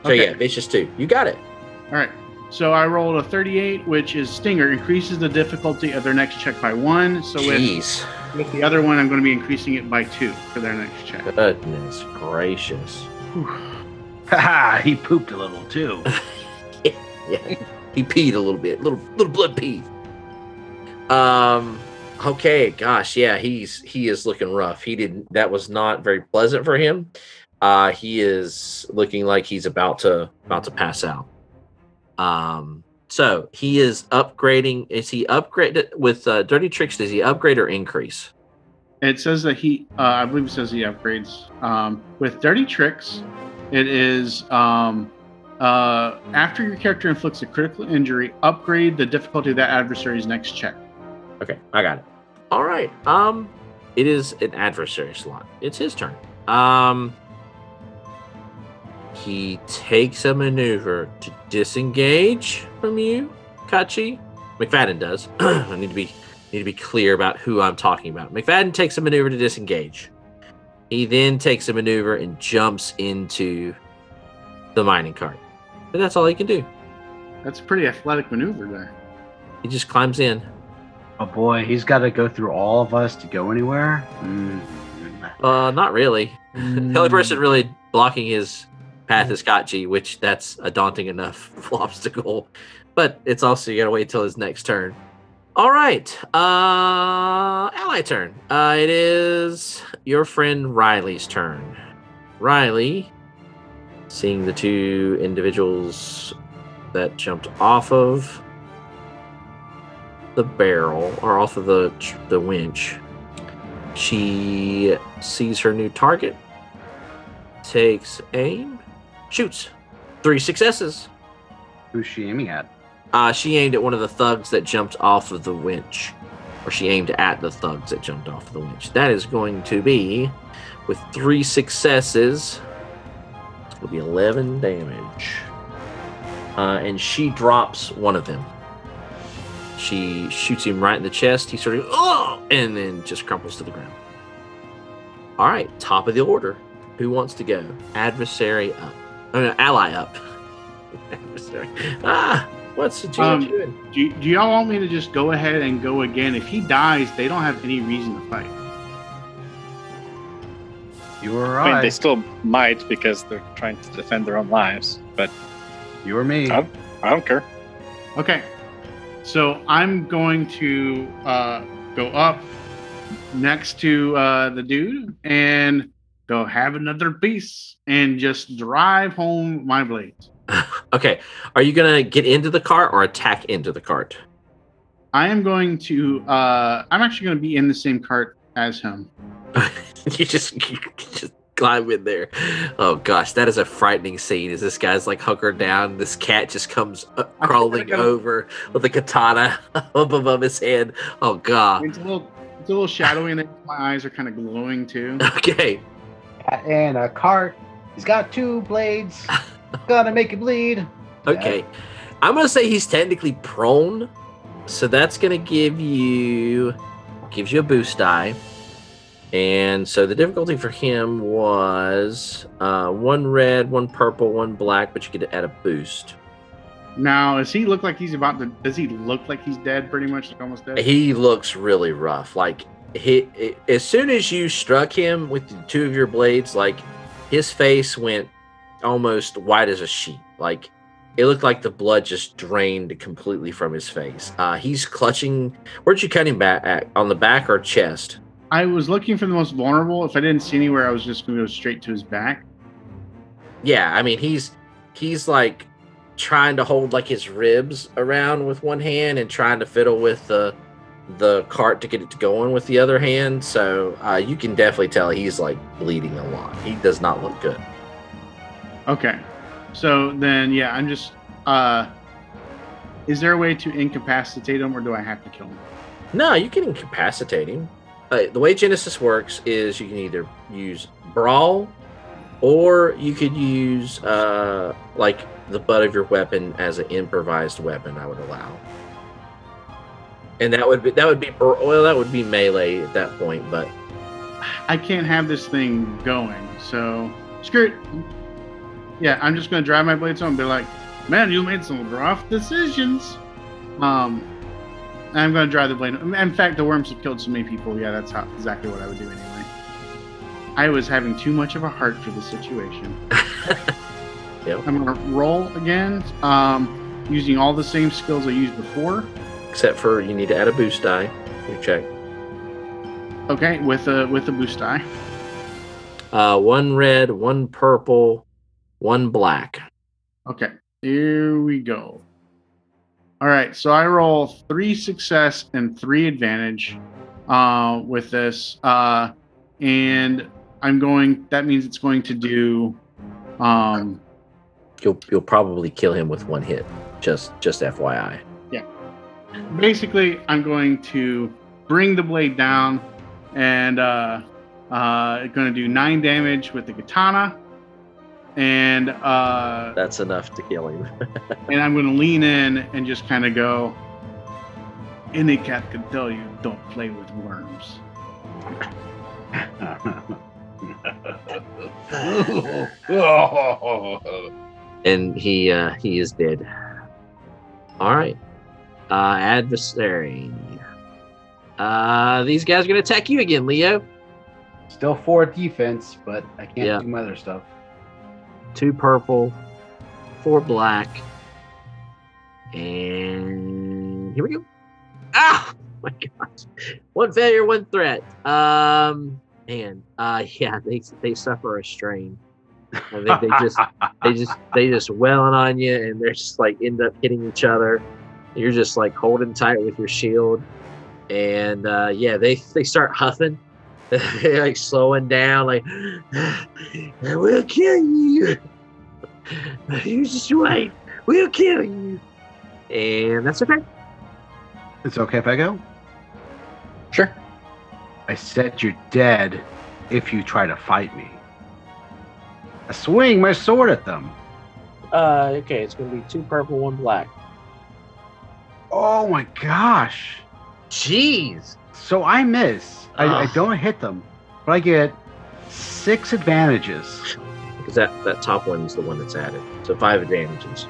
So 0.03 0.11
Okay. 0.11 0.24
yeah, 0.24 0.34
vicious 0.34 0.66
two. 0.66 0.91
You 0.99 1.07
got 1.07 1.28
it. 1.28 1.39
All 1.86 1.95
right. 1.95 2.11
So 2.51 2.72
I 2.72 2.86
rolled 2.86 3.16
a 3.16 3.22
38, 3.22 3.86
which 3.86 4.16
is 4.16 4.30
Stinger, 4.30 4.72
increases 4.72 5.18
the 5.18 5.28
difficulty 5.28 5.92
of 5.92 6.03
their 6.03 6.14
next 6.14 6.40
check 6.40 6.59
by 6.62 6.72
one. 6.72 7.22
So 7.22 7.38
with, 7.46 8.07
with 8.34 8.51
the 8.53 8.62
other 8.62 8.80
one, 8.80 8.99
I'm 8.99 9.09
going 9.09 9.20
to 9.20 9.24
be 9.24 9.32
increasing 9.32 9.74
it 9.74 9.88
by 9.90 10.05
two 10.05 10.32
for 10.53 10.61
their 10.61 10.72
next 10.72 11.05
check. 11.07 11.24
Goodness 11.24 12.03
gracious. 12.14 13.05
Haha, 14.28 14.78
he 14.82 14.96
pooped 14.96 15.30
a 15.30 15.36
little 15.36 15.64
too. 15.64 16.03
Yeah. 17.28 17.57
He 17.94 18.03
peed 18.05 18.34
a 18.34 18.38
little 18.38 18.59
bit. 18.59 18.80
Little 18.80 18.99
little 19.16 19.32
blood 19.32 19.55
pee. 19.55 19.82
Um 21.11 21.78
okay, 22.24 22.70
gosh, 22.70 23.16
yeah, 23.16 23.36
he's 23.38 23.82
he 23.82 24.09
is 24.09 24.24
looking 24.24 24.53
rough. 24.53 24.82
He 24.82 24.96
didn't 24.96 25.30
that 25.32 25.51
was 25.51 25.68
not 25.68 26.03
very 26.03 26.22
pleasant 26.22 26.64
for 26.64 26.78
him. 26.78 27.11
Uh 27.61 27.90
he 27.90 28.20
is 28.20 28.86
looking 28.88 29.26
like 29.26 29.44
he's 29.44 29.66
about 29.66 29.99
to 30.01 30.30
about 30.46 30.64
to 30.64 30.70
pass 30.70 31.05
out. 31.05 31.28
Um 32.19 32.85
so 33.09 33.49
he 33.53 33.81
is 33.81 34.05
upgrading. 34.12 34.87
Is 34.91 35.09
he 35.09 35.25
upgraded 35.27 35.97
with 35.97 36.29
uh, 36.29 36.43
Dirty 36.43 36.69
Tricks? 36.69 36.99
Does 36.99 37.11
he 37.11 37.23
upgrade 37.23 37.59
or 37.59 37.69
increase? 37.69 38.31
It 39.01 39.19
says 39.21 39.43
that 39.45 39.57
he, 39.57 39.87
uh, 39.99 40.03
I 40.03 40.25
believe 40.27 40.47
it 40.47 40.51
says 40.51 40.71
he 40.71 40.81
upgrades. 40.81 41.51
Um, 41.62 42.03
with 42.19 42.41
Dirty 42.41 42.66
Tricks, 42.66 43.23
it 43.71 43.87
is 43.87 44.45
um, 44.51 45.11
uh, 45.61 46.19
after 46.33 46.62
your 46.62 46.77
character 46.77 47.09
inflicts 47.09 47.43
a 47.43 47.47
critical 47.47 47.89
injury, 47.89 48.35
upgrade 48.43 48.97
the 48.97 49.07
difficulty 49.07 49.51
of 49.51 49.57
that 49.57 49.71
adversary's 49.71 50.27
next 50.27 50.53
check. 50.53 50.75
Okay, 51.41 51.59
I 51.73 51.83
got 51.83 51.99
it. 51.99 52.05
All 52.51 52.64
right. 52.64 52.91
Um, 53.07 53.49
it 53.97 54.07
is 54.07 54.33
an 54.41 54.55
adversary 54.55 55.14
slot. 55.14 55.47
It's 55.61 55.79
his 55.79 55.95
turn. 55.95 56.14
Um, 56.47 57.16
he 59.25 59.59
takes 59.66 60.25
a 60.25 60.35
maneuver 60.35 61.09
to 61.21 61.35
disengage 61.51 62.66
from 62.81 62.99
you, 62.99 63.33
Kachi. 63.66 64.19
McFadden 64.59 64.99
does. 64.99 65.29
I 65.41 65.77
need 65.77 65.89
to 65.89 65.95
be 65.95 66.11
need 66.53 66.59
to 66.59 66.64
be 66.64 66.73
clear 66.73 67.14
about 67.14 67.39
who 67.39 67.61
I'm 67.61 67.77
talking 67.77 68.11
about. 68.11 68.33
McFadden 68.33 68.73
takes 68.73 68.97
a 68.97 69.01
maneuver 69.01 69.31
to 69.31 69.37
disengage. 69.37 70.11
He 70.91 71.05
then 71.05 71.39
takes 71.39 71.69
a 71.69 71.75
maneuver 71.75 72.16
and 72.16 72.41
jumps 72.41 72.95
into 72.97 73.75
the 74.75 74.83
mining 74.83 75.12
cart. 75.12 75.39
But 75.93 75.99
that's 75.99 76.16
all 76.16 76.25
he 76.25 76.35
can 76.35 76.47
do. 76.47 76.64
That's 77.45 77.61
a 77.61 77.62
pretty 77.62 77.87
athletic 77.87 78.31
maneuver 78.31 78.66
there. 78.66 78.93
He 79.62 79.69
just 79.69 79.89
climbs 79.89 80.21
in. 80.21 80.43
Oh 81.21 81.27
boy, 81.27 81.64
he's 81.64 81.85
got 81.85 81.99
to 81.99 82.11
go 82.11 82.29
through 82.29 82.53
all 82.53 82.81
of 82.81 82.95
us 82.95 83.16
to 83.16 83.27
go 83.27 83.51
anywhere. 83.51 84.07
Mm. 84.21 84.61
Uh, 85.43 85.71
not 85.71 85.93
really. 85.93 86.33
the 86.55 86.99
only 86.99 87.09
person 87.09 87.39
really 87.39 87.71
blocking 87.93 88.27
his 88.27 88.66
path 89.09 89.30
is 89.30 89.42
Kachi, 89.42 89.88
which 89.88 90.20
that's 90.20 90.59
a 90.62 90.70
daunting 90.70 91.09
enough 91.09 91.72
obstacle. 91.72 92.46
But 92.94 93.20
it's 93.24 93.42
also 93.42 93.70
you 93.70 93.78
gotta 93.78 93.90
wait 93.90 94.09
till 94.09 94.22
his 94.22 94.36
next 94.36 94.64
turn. 94.64 94.94
All 95.56 95.72
right, 95.72 96.16
uh, 96.34 97.70
ally 97.74 98.02
turn. 98.02 98.34
Uh, 98.48 98.76
it 98.78 98.90
is 98.90 99.82
your 100.04 100.24
friend 100.24 100.76
Riley's 100.76 101.26
turn. 101.26 101.76
Riley, 102.38 103.11
seeing 104.06 104.46
the 104.46 104.52
two 104.52 105.18
individuals 105.20 106.34
that 106.92 107.16
jumped 107.16 107.48
off 107.61 107.90
of 107.90 108.40
the 110.36 110.44
barrel 110.44 111.12
or 111.22 111.40
off 111.40 111.56
of 111.56 111.66
the 111.66 111.92
the 112.28 112.38
winch, 112.38 112.96
she 113.94 114.96
sees 115.20 115.59
her 115.59 115.74
new 115.74 115.88
target, 115.88 116.36
takes 117.64 118.20
aim, 118.34 118.78
shoots. 119.31 119.68
Three 120.22 120.39
successes. 120.39 121.09
Who's 121.93 122.07
she 122.07 122.29
aiming 122.29 122.49
at? 122.49 122.70
Uh, 123.12 123.33
she 123.33 123.57
aimed 123.57 123.74
at 123.74 123.83
one 123.83 123.95
of 123.95 124.01
the 124.01 124.09
thugs 124.09 124.51
that 124.51 124.64
jumped 124.64 124.97
off 125.01 125.33
of 125.33 125.45
the 125.45 125.55
winch. 125.55 126.12
Or 126.66 126.70
she 126.70 126.89
aimed 126.89 127.11
at 127.12 127.41
the 127.41 127.51
thugs 127.51 127.91
that 127.91 128.03
jumped 128.03 128.29
off 128.29 128.47
of 128.47 128.53
the 128.53 128.61
winch. 128.61 128.93
That 128.93 129.11
is 129.11 129.24
going 129.24 129.62
to 129.64 129.81
be, 129.81 130.31
with 130.87 131.01
three 131.12 131.43
successes, 131.43 132.61
it'll 133.76 133.89
be 133.89 133.99
11 133.99 134.61
damage. 134.61 135.37
Uh, 136.57 136.81
and 136.83 137.01
she 137.01 137.31
drops 137.31 137.93
one 137.93 138.16
of 138.16 138.26
them. 138.26 138.45
She 139.79 140.29
shoots 140.29 140.64
him 140.64 140.83
right 140.83 140.97
in 140.97 141.05
the 141.05 141.11
chest. 141.11 141.51
He 141.51 141.57
sort 141.57 141.76
of, 141.76 141.87
oh, 141.89 142.43
and 142.51 142.76
then 142.76 143.05
just 143.05 143.26
crumples 143.26 143.57
to 143.57 143.64
the 143.64 143.70
ground. 143.70 143.93
All 145.39 145.47
right, 145.47 145.70
top 145.79 146.09
of 146.09 146.14
the 146.14 146.20
order. 146.20 146.57
Who 146.99 147.11
wants 147.11 147.33
to 147.35 147.45
go? 147.45 147.64
Adversary 147.95 148.72
up. 148.74 148.93
No, 149.35 149.55
ally 149.59 149.93
up. 149.93 150.16
Ah, 152.05 152.49
what's 152.74 153.03
the 153.03 153.09
GM 153.09 153.18
Um, 153.22 153.49
doing? 153.49 153.79
Do, 153.93 154.12
do 154.14 154.29
y'all 154.29 154.51
want 154.51 154.68
me 154.68 154.79
to 154.79 154.89
just 154.89 155.12
go 155.12 155.33
ahead 155.33 155.62
and 155.62 155.83
go 155.83 156.03
again? 156.03 156.35
If 156.35 156.47
he 156.47 156.61
dies, 156.61 157.11
they 157.16 157.26
don't 157.29 157.43
have 157.43 157.62
any 157.64 157.81
reason 157.81 158.20
to 158.20 158.26
fight. 158.29 158.47
You 161.22 161.33
were 161.33 161.59
I 161.59 161.64
mean, 161.64 161.74
right. 161.74 161.83
they 161.83 161.91
still 161.91 162.16
might 162.45 162.87
because 162.89 163.24
they're 163.24 163.43
trying 163.57 163.76
to 163.81 163.91
defend 163.93 164.26
their 164.26 164.37
own 164.37 164.49
lives, 164.51 164.99
but 165.16 165.31
you 166.05 166.16
or 166.16 166.24
me. 166.24 166.51
Oh. 166.51 166.66
I 167.03 167.11
don't 167.11 167.24
care. 167.26 167.43
Okay. 168.16 168.43
So 169.22 169.62
I'm 169.66 170.07
going 170.07 170.47
to 170.49 171.09
uh, 171.24 171.64
go 171.97 172.09
up 172.09 172.41
next 173.35 173.79
to 173.81 174.16
uh, 174.16 174.51
the 174.51 174.62
dude 174.62 175.14
and 175.24 175.91
go 176.29 176.45
have 176.45 176.74
another 176.74 177.11
piece 177.11 177.76
and 177.87 178.18
just 178.18 178.57
drive 178.57 179.14
home 179.14 179.66
my 179.66 179.85
blades. 179.85 180.31
Okay, 180.91 181.20
are 181.55 181.61
you 181.61 181.74
gonna 181.74 182.03
get 182.03 182.24
into 182.24 182.49
the 182.49 182.61
cart 182.61 182.95
or 182.95 183.03
attack 183.03 183.45
into 183.45 183.70
the 183.70 183.81
cart? 183.83 184.16
I 185.12 185.29
am 185.29 185.43
going 185.43 185.79
to. 185.79 186.22
Uh, 186.29 186.85
I'm 186.91 187.03
actually 187.03 187.26
going 187.26 187.37
to 187.39 187.43
be 187.43 187.57
in 187.57 187.68
the 187.68 187.74
same 187.74 188.01
cart 188.01 188.37
as 188.57 188.81
him. 188.81 189.11
you 190.12 190.24
just 190.24 190.55
you 190.70 190.79
just 190.97 191.33
climb 191.57 191.91
in 191.91 192.05
there. 192.05 192.29
Oh 192.79 192.97
gosh, 192.97 193.33
that 193.33 193.49
is 193.49 193.59
a 193.59 193.64
frightening 193.64 194.18
scene. 194.18 194.51
As 194.51 194.61
this 194.61 194.79
guy's 194.79 195.07
like 195.07 195.20
hunkered 195.20 195.59
down, 195.59 195.97
this 195.97 196.14
cat 196.16 196.51
just 196.51 196.68
comes 196.68 197.07
uh, 197.16 197.24
crawling 197.41 197.93
over 197.93 198.49
with 198.72 198.85
a 198.85 198.91
katana 198.91 199.59
up 199.74 199.95
above 199.95 200.43
his 200.43 200.59
head. 200.59 200.93
Oh 201.22 201.37
god. 201.37 201.85
It's 201.85 201.99
a 201.99 202.03
little. 202.03 202.31
It's 202.61 202.68
a 202.68 202.72
little 202.72 202.87
shadowy, 202.87 203.33
and 203.33 203.49
my 203.64 203.76
eyes 203.76 204.05
are 204.05 204.11
kind 204.11 204.29
of 204.29 204.35
glowing 204.35 204.87
too. 204.87 205.18
Okay, 205.39 205.81
and 206.53 206.96
a 206.96 207.09
cart. 207.09 207.57
He's 207.94 208.05
got 208.05 208.32
two 208.32 208.62
blades. 208.62 209.26
Gonna 209.88 210.12
make 210.12 210.32
it 210.32 210.40
bleed. 210.40 210.86
okay. 211.26 211.64
I'm 212.20 212.34
gonna 212.34 212.49
say 212.49 212.68
he's 212.68 212.86
technically 212.86 213.32
prone, 213.42 214.09
so 214.66 214.88
that's 214.88 215.16
gonna 215.18 215.38
give 215.38 215.80
you 215.80 216.74
gives 217.30 217.53
you 217.53 217.61
a 217.61 217.62
boost 217.62 217.99
die. 217.99 218.34
And 219.32 219.86
so 219.86 220.07
the 220.07 220.14
difficulty 220.14 220.57
for 220.57 220.70
him 220.70 221.20
was 221.20 222.46
uh, 222.61 222.90
one 222.90 223.26
red, 223.26 223.70
one 223.70 223.86
purple, 223.86 224.32
one 224.32 224.55
black, 224.55 224.92
but 224.92 225.05
you 225.05 225.12
could 225.12 225.28
add 225.32 225.44
a 225.44 225.49
boost. 225.49 226.14
Now, 226.96 227.36
does 227.36 227.53
he 227.53 227.66
look 227.66 227.84
like 227.84 227.99
he's 227.99 228.14
about 228.14 228.38
to? 228.40 228.46
Does 228.46 228.74
he 228.74 228.88
look 228.88 229.28
like 229.28 229.44
he's 229.44 229.59
dead? 229.59 229.90
Pretty 229.90 230.07
much, 230.07 230.32
like 230.32 230.40
almost 230.40 230.64
dead. 230.66 230.78
He 230.78 231.14
looks 231.14 231.55
really 231.55 231.92
rough. 231.92 232.34
Like 232.34 232.62
he, 232.95 233.28
as 233.68 233.84
soon 233.84 234.11
as 234.11 234.32
you 234.32 234.49
struck 234.49 234.93
him 234.93 235.28
with 235.28 235.49
the 235.49 235.62
two 235.68 235.84
of 235.84 235.95
your 235.95 236.07
blades, 236.07 236.55
like 236.55 236.78
his 237.30 237.53
face 237.53 237.99
went 237.99 238.28
almost 238.82 239.36
white 239.36 239.68
as 239.68 239.80
a 239.80 239.86
sheet. 239.86 240.20
Like 240.39 240.70
it 241.16 241.26
looked 241.26 241.43
like 241.43 241.62
the 241.62 241.70
blood 241.70 242.05
just 242.05 242.36
drained 242.36 242.99
completely 243.01 243.51
from 243.51 243.72
his 243.72 243.89
face. 243.89 244.32
Uh, 244.39 244.57
he's 244.57 244.86
clutching. 244.86 245.57
Where'd 245.84 246.03
you 246.03 246.09
cut 246.09 246.26
him 246.26 246.39
back 246.39 246.64
at? 246.64 246.89
On 246.97 247.09
the 247.09 247.14
back 247.14 247.51
or 247.51 247.59
chest? 247.59 248.20
I 248.51 248.64
was 248.64 248.89
looking 248.89 249.18
for 249.18 249.26
the 249.26 249.34
most 249.34 249.55
vulnerable. 249.55 250.05
If 250.05 250.16
I 250.16 250.20
didn't 250.20 250.41
see 250.41 250.57
anywhere, 250.57 250.89
I 250.89 250.91
was 250.91 251.05
just 251.05 251.26
going 251.26 251.36
to 251.36 251.45
go 251.45 251.47
straight 251.47 251.82
to 251.82 251.91
his 251.91 252.03
back. 252.03 252.45
Yeah, 253.62 253.93
I 253.95 254.03
mean 254.03 254.18
he's 254.18 254.53
he's 254.95 255.28
like 255.28 255.66
trying 256.16 256.57
to 256.57 256.64
hold 256.64 256.93
like 256.93 257.07
his 257.07 257.28
ribs 257.28 257.91
around 257.97 258.47
with 258.47 258.62
one 258.62 258.80
hand 258.80 259.18
and 259.18 259.28
trying 259.28 259.61
to 259.61 259.66
fiddle 259.66 259.99
with 260.01 260.26
the 260.28 260.55
the 261.16 261.44
cart 261.48 261.80
to 261.80 261.88
get 261.88 262.02
it 262.02 262.11
to 262.11 262.18
going 262.18 262.52
with 262.52 262.66
the 262.66 262.78
other 262.78 262.98
hand. 262.98 263.42
So 263.42 263.96
uh, 264.02 264.16
you 264.16 264.36
can 264.36 264.54
definitely 264.54 264.88
tell 264.88 265.11
he's 265.11 265.40
like 265.40 265.56
bleeding 265.78 266.18
a 266.18 266.28
lot. 266.28 266.54
He 266.62 266.74
does 266.76 267.00
not 267.00 267.22
look 267.22 267.40
good. 267.40 267.61
Okay. 268.86 269.18
So 269.72 270.12
then, 270.12 270.52
yeah, 270.52 270.74
I'm 270.74 270.88
just. 270.88 271.12
uh 271.46 271.88
Is 273.06 273.20
there 273.20 273.32
a 273.32 273.38
way 273.38 273.54
to 273.54 273.70
incapacitate 273.70 274.61
him, 274.61 274.76
or 274.76 274.80
do 274.80 274.94
I 274.94 275.00
have 275.00 275.24
to 275.24 275.30
kill 275.30 275.46
him? 275.46 275.59
No, 276.12 276.34
you 276.34 276.50
can 276.50 276.64
incapacitate 276.64 277.48
him. 277.48 277.68
Uh, 278.11 278.24
the 278.32 278.40
way 278.40 278.54
Genesys 278.54 279.00
works 279.00 279.40
is 279.46 279.80
you 279.80 279.88
can 279.88 279.96
either 279.96 280.26
use 280.50 280.88
brawl, 281.14 281.68
or 282.40 282.94
you 282.98 283.14
could 283.14 283.34
use 283.34 284.02
uh, 284.04 284.74
like 284.96 285.20
the 285.50 285.59
butt 285.59 285.82
of 285.82 285.94
your 285.94 286.04
weapon 286.04 286.54
as 286.59 286.78
an 286.78 286.86
improvised 286.90 287.61
weapon. 287.61 287.96
I 287.96 288.06
would 288.06 288.18
allow, 288.18 288.59
and 290.41 290.53
that 290.53 290.66
would 290.66 290.82
be 290.82 290.91
that 290.93 291.07
would 291.07 291.20
be 291.20 291.30
well 291.41 291.82
that 291.82 291.97
would 291.97 292.12
be 292.12 292.22
melee 292.22 292.80
at 292.80 292.93
that 292.95 293.16
point. 293.18 293.49
But 293.51 293.68
I 294.68 294.76
can't 294.76 295.07
have 295.07 295.28
this 295.28 295.47
thing 295.47 295.97
going. 296.05 296.49
So 296.61 297.12
screw 297.43 297.66
it. 297.66 297.74
Yeah, 299.01 299.18
I'm 299.22 299.34
just 299.36 299.51
going 299.51 299.62
to 299.62 299.66
drive 299.66 299.86
my 299.86 299.95
blades 299.95 300.20
home 300.20 300.30
and 300.30 300.39
be 300.39 300.45
like, 300.45 300.66
"Man, 301.09 301.30
you 301.30 301.43
made 301.43 301.64
some 301.64 301.91
rough 301.91 302.28
decisions." 302.28 303.16
Um, 303.80 304.26
I'm 305.14 305.32
going 305.32 305.47
to 305.47 305.51
drive 305.51 305.70
the 305.70 305.74
blade. 305.74 305.95
In 305.95 306.34
fact, 306.34 306.57
the 306.57 306.64
worms 306.64 306.91
have 306.91 307.01
killed 307.03 307.20
so 307.20 307.30
many 307.30 307.49
people. 307.49 307.78
Yeah, 307.78 307.91
that's 307.93 308.11
how 308.11 308.28
exactly 308.36 308.70
what 308.70 308.82
I 308.82 308.86
would 308.86 308.99
do 308.99 309.09
anyway. 309.09 309.45
I 310.57 310.68
was 310.68 310.89
having 310.89 311.16
too 311.16 311.32
much 311.32 311.55
of 311.55 311.62
a 311.62 311.68
heart 311.68 311.97
for 311.99 312.11
the 312.11 312.20
situation. 312.20 312.97
Yep. 314.49 314.66
I'm 314.66 314.82
going 314.82 314.97
to 314.97 315.03
roll 315.11 315.55
again, 315.59 316.03
um, 316.22 317.05
using 317.11 317.36
all 317.36 317.53
the 317.53 317.64
same 317.64 317.91
skills 317.91 318.26
I 318.26 318.30
used 318.30 318.57
before. 318.57 319.05
Except 319.59 319.76
for 319.76 320.00
you 320.00 320.14
need 320.14 320.28
to 320.28 320.36
add 320.36 320.46
a 320.46 320.52
boost 320.52 320.82
die. 320.82 321.11
You 321.48 321.59
check. 321.61 321.82
Okay, 323.28 323.59
with 323.59 323.88
a 323.88 324.06
with 324.06 324.28
a 324.28 324.30
boost 324.30 324.61
die. 324.61 324.80
Uh, 326.12 326.38
one 326.38 326.76
red, 326.76 327.11
one 327.11 327.48
purple, 327.48 328.24
one 328.78 329.11
black. 329.11 329.61
Okay, 330.28 330.52
here 330.80 331.42
we 331.42 331.59
go. 331.59 332.00
All 333.20 333.26
right, 333.26 333.56
so 333.56 333.72
I 333.72 333.84
roll 333.88 334.28
three 334.28 334.76
success 334.76 335.46
and 335.54 335.76
three 335.76 336.06
advantage 336.06 336.78
uh, 337.26 337.82
with 337.84 338.12
this, 338.12 338.59
uh, 338.62 339.11
and 339.61 340.30
I'm 340.62 340.78
going. 340.78 341.26
That 341.30 341.46
means 341.46 341.66
it's 341.66 341.78
going 341.78 342.04
to 342.04 342.14
do. 342.14 342.78
Um, 343.40 344.00
You'll 344.82 345.00
you'll 345.11 345.20
probably 345.20 345.70
kill 345.70 345.92
him 345.92 346.09
with 346.09 346.28
one 346.28 346.42
hit. 346.42 346.64
Just 347.00 347.32
just 347.40 347.62
FYI. 347.62 348.20
Basically, 349.59 350.20
I'm 350.29 350.43
going 350.43 350.81
to 350.83 351.33
bring 351.66 351.97
the 351.97 352.03
blade 352.03 352.37
down 352.37 352.81
and 353.35 353.79
uh, 353.79 354.20
Uh, 354.70 355.26
going 355.29 355.47
to 355.47 355.53
do 355.53 355.66
nine 355.66 356.03
damage 356.03 356.53
with 356.53 356.66
the 356.66 356.74
katana, 356.74 357.35
and 358.37 358.91
uh, 358.91 359.72
That's 359.74 359.99
enough 359.99 360.35
to 360.35 360.43
kill 360.43 360.68
him. 360.68 360.87
and 361.49 361.59
I'm 361.62 361.72
going 361.72 361.87
to 361.87 361.93
lean 361.93 362.22
in 362.22 362.59
and 362.74 362.87
just 362.87 363.09
kind 363.09 363.24
of 363.24 363.35
go. 363.35 363.74
Any 365.14 365.39
cat 365.39 365.70
can 365.70 365.89
tell 365.89 366.11
you 366.11 366.22
don't 366.43 366.61
play 366.68 366.91
with 366.91 367.11
worms. 367.12 367.81
and 374.85 375.16
he 375.16 375.51
uh 375.51 375.70
he 375.81 375.99
is 375.99 376.12
dead. 376.12 376.47
All 377.81 377.97
right. 377.97 378.18
Uh 378.91 379.16
adversary. 379.18 380.30
Uh 381.59 382.24
these 382.24 382.45
guys 382.45 382.64
are 382.64 382.68
gonna 382.68 382.80
attack 382.80 383.09
you 383.11 383.20
again, 383.20 383.47
Leo. 383.47 383.84
Still 384.68 384.95
four 384.95 385.26
defense, 385.26 385.99
but 386.07 386.24
I 386.39 386.47
can't 386.47 386.66
Yeah. 386.66 386.78
do 386.80 386.86
my 386.86 387.01
other 387.01 387.16
stuff. 387.16 387.43
Two 388.55 388.72
purple, 388.72 389.32
four 390.22 390.41
black. 390.41 390.89
And 392.55 394.14
here 394.14 394.24
we 394.24 394.34
go. 394.34 394.45
Ah 395.14 395.53
my 395.82 395.91
gosh. 395.91 396.47
One 396.93 397.12
failure, 397.12 397.45
one 397.45 397.66
threat. 397.66 398.03
Um 398.24 399.20
and 399.49 399.82
uh 399.99 400.24
yeah, 400.41 400.61
they 400.64 400.82
they 401.03 401.14
suffer 401.14 401.59
a 401.59 401.64
strain. 401.64 402.18
I 402.74 403.03
think 403.03 403.20
they 403.22 403.28
just 403.41 403.59
they 404.05 404.12
just 404.14 404.32
they 404.55 404.68
just 404.70 404.91
wailing 404.91 405.34
on 405.34 405.59
you 405.59 405.74
and 405.74 406.01
they're 406.01 406.12
just 406.12 406.39
like 406.39 406.59
end 406.62 406.80
up 406.82 406.93
hitting 407.03 407.26
each 407.26 407.45
other 407.45 407.82
you're 408.39 408.53
just 408.53 408.76
like 408.76 408.95
holding 408.95 409.34
tight 409.34 409.61
with 409.62 409.78
your 409.78 409.89
shield 409.89 410.43
and 411.11 411.66
uh 411.66 411.89
yeah 411.93 412.16
they 412.16 412.36
they 412.55 412.64
start 412.64 412.91
huffing 412.95 413.39
they're 414.22 414.41
like 414.47 414.57
slowing 414.57 415.09
down 415.09 415.47
like 415.47 415.64
we'll 417.03 417.43
kill 417.45 417.76
you 417.78 418.36
you 419.84 420.05
just 420.05 420.30
wait 420.34 420.72
we'll 421.07 421.30
kill 421.30 421.62
you 421.64 422.01
and 422.70 423.26
that's 423.26 423.43
okay 423.43 423.55
It's 424.84 424.99
okay 424.99 425.18
if 425.18 425.26
I 425.26 425.36
go? 425.36 425.59
Sure. 426.93 427.14
I 428.09 428.14
said 428.14 428.62
you're 428.62 428.76
dead 428.91 429.43
if 429.91 430.12
you 430.12 430.22
try 430.22 430.47
to 430.47 430.57
fight 430.57 430.95
me. 430.97 431.07
I 432.68 432.72
swing 432.72 433.20
my 433.20 433.32
sword 433.32 433.70
at 433.70 433.84
them. 433.84 434.11
uh 434.93 435.32
okay 435.36 435.62
it's 435.62 435.74
gonna 435.74 435.91
be 435.91 436.03
two 436.03 436.22
purple 436.24 436.59
one 436.59 436.76
black 436.76 437.09
Oh 438.71 439.09
my 439.09 439.25
gosh. 439.41 440.19
jeez 440.71 441.57
So 441.73 442.05
I 442.05 442.23
miss. 442.25 442.87
I, 442.97 443.07
I 443.25 443.27
don't 443.33 443.57
hit 443.57 443.81
them, 443.81 444.03
but 444.45 444.53
I 444.53 444.61
get 444.61 444.93
six 445.49 446.12
advantages. 446.12 447.16
because 447.59 447.75
that 447.77 447.91
that 448.05 448.21
top 448.23 448.47
one 448.47 448.62
is 448.66 448.75
the 448.75 448.83
one 448.83 448.99
that's 448.99 449.14
added 449.14 449.41
so 449.62 449.77
five 449.77 450.03
advantages 450.03 450.66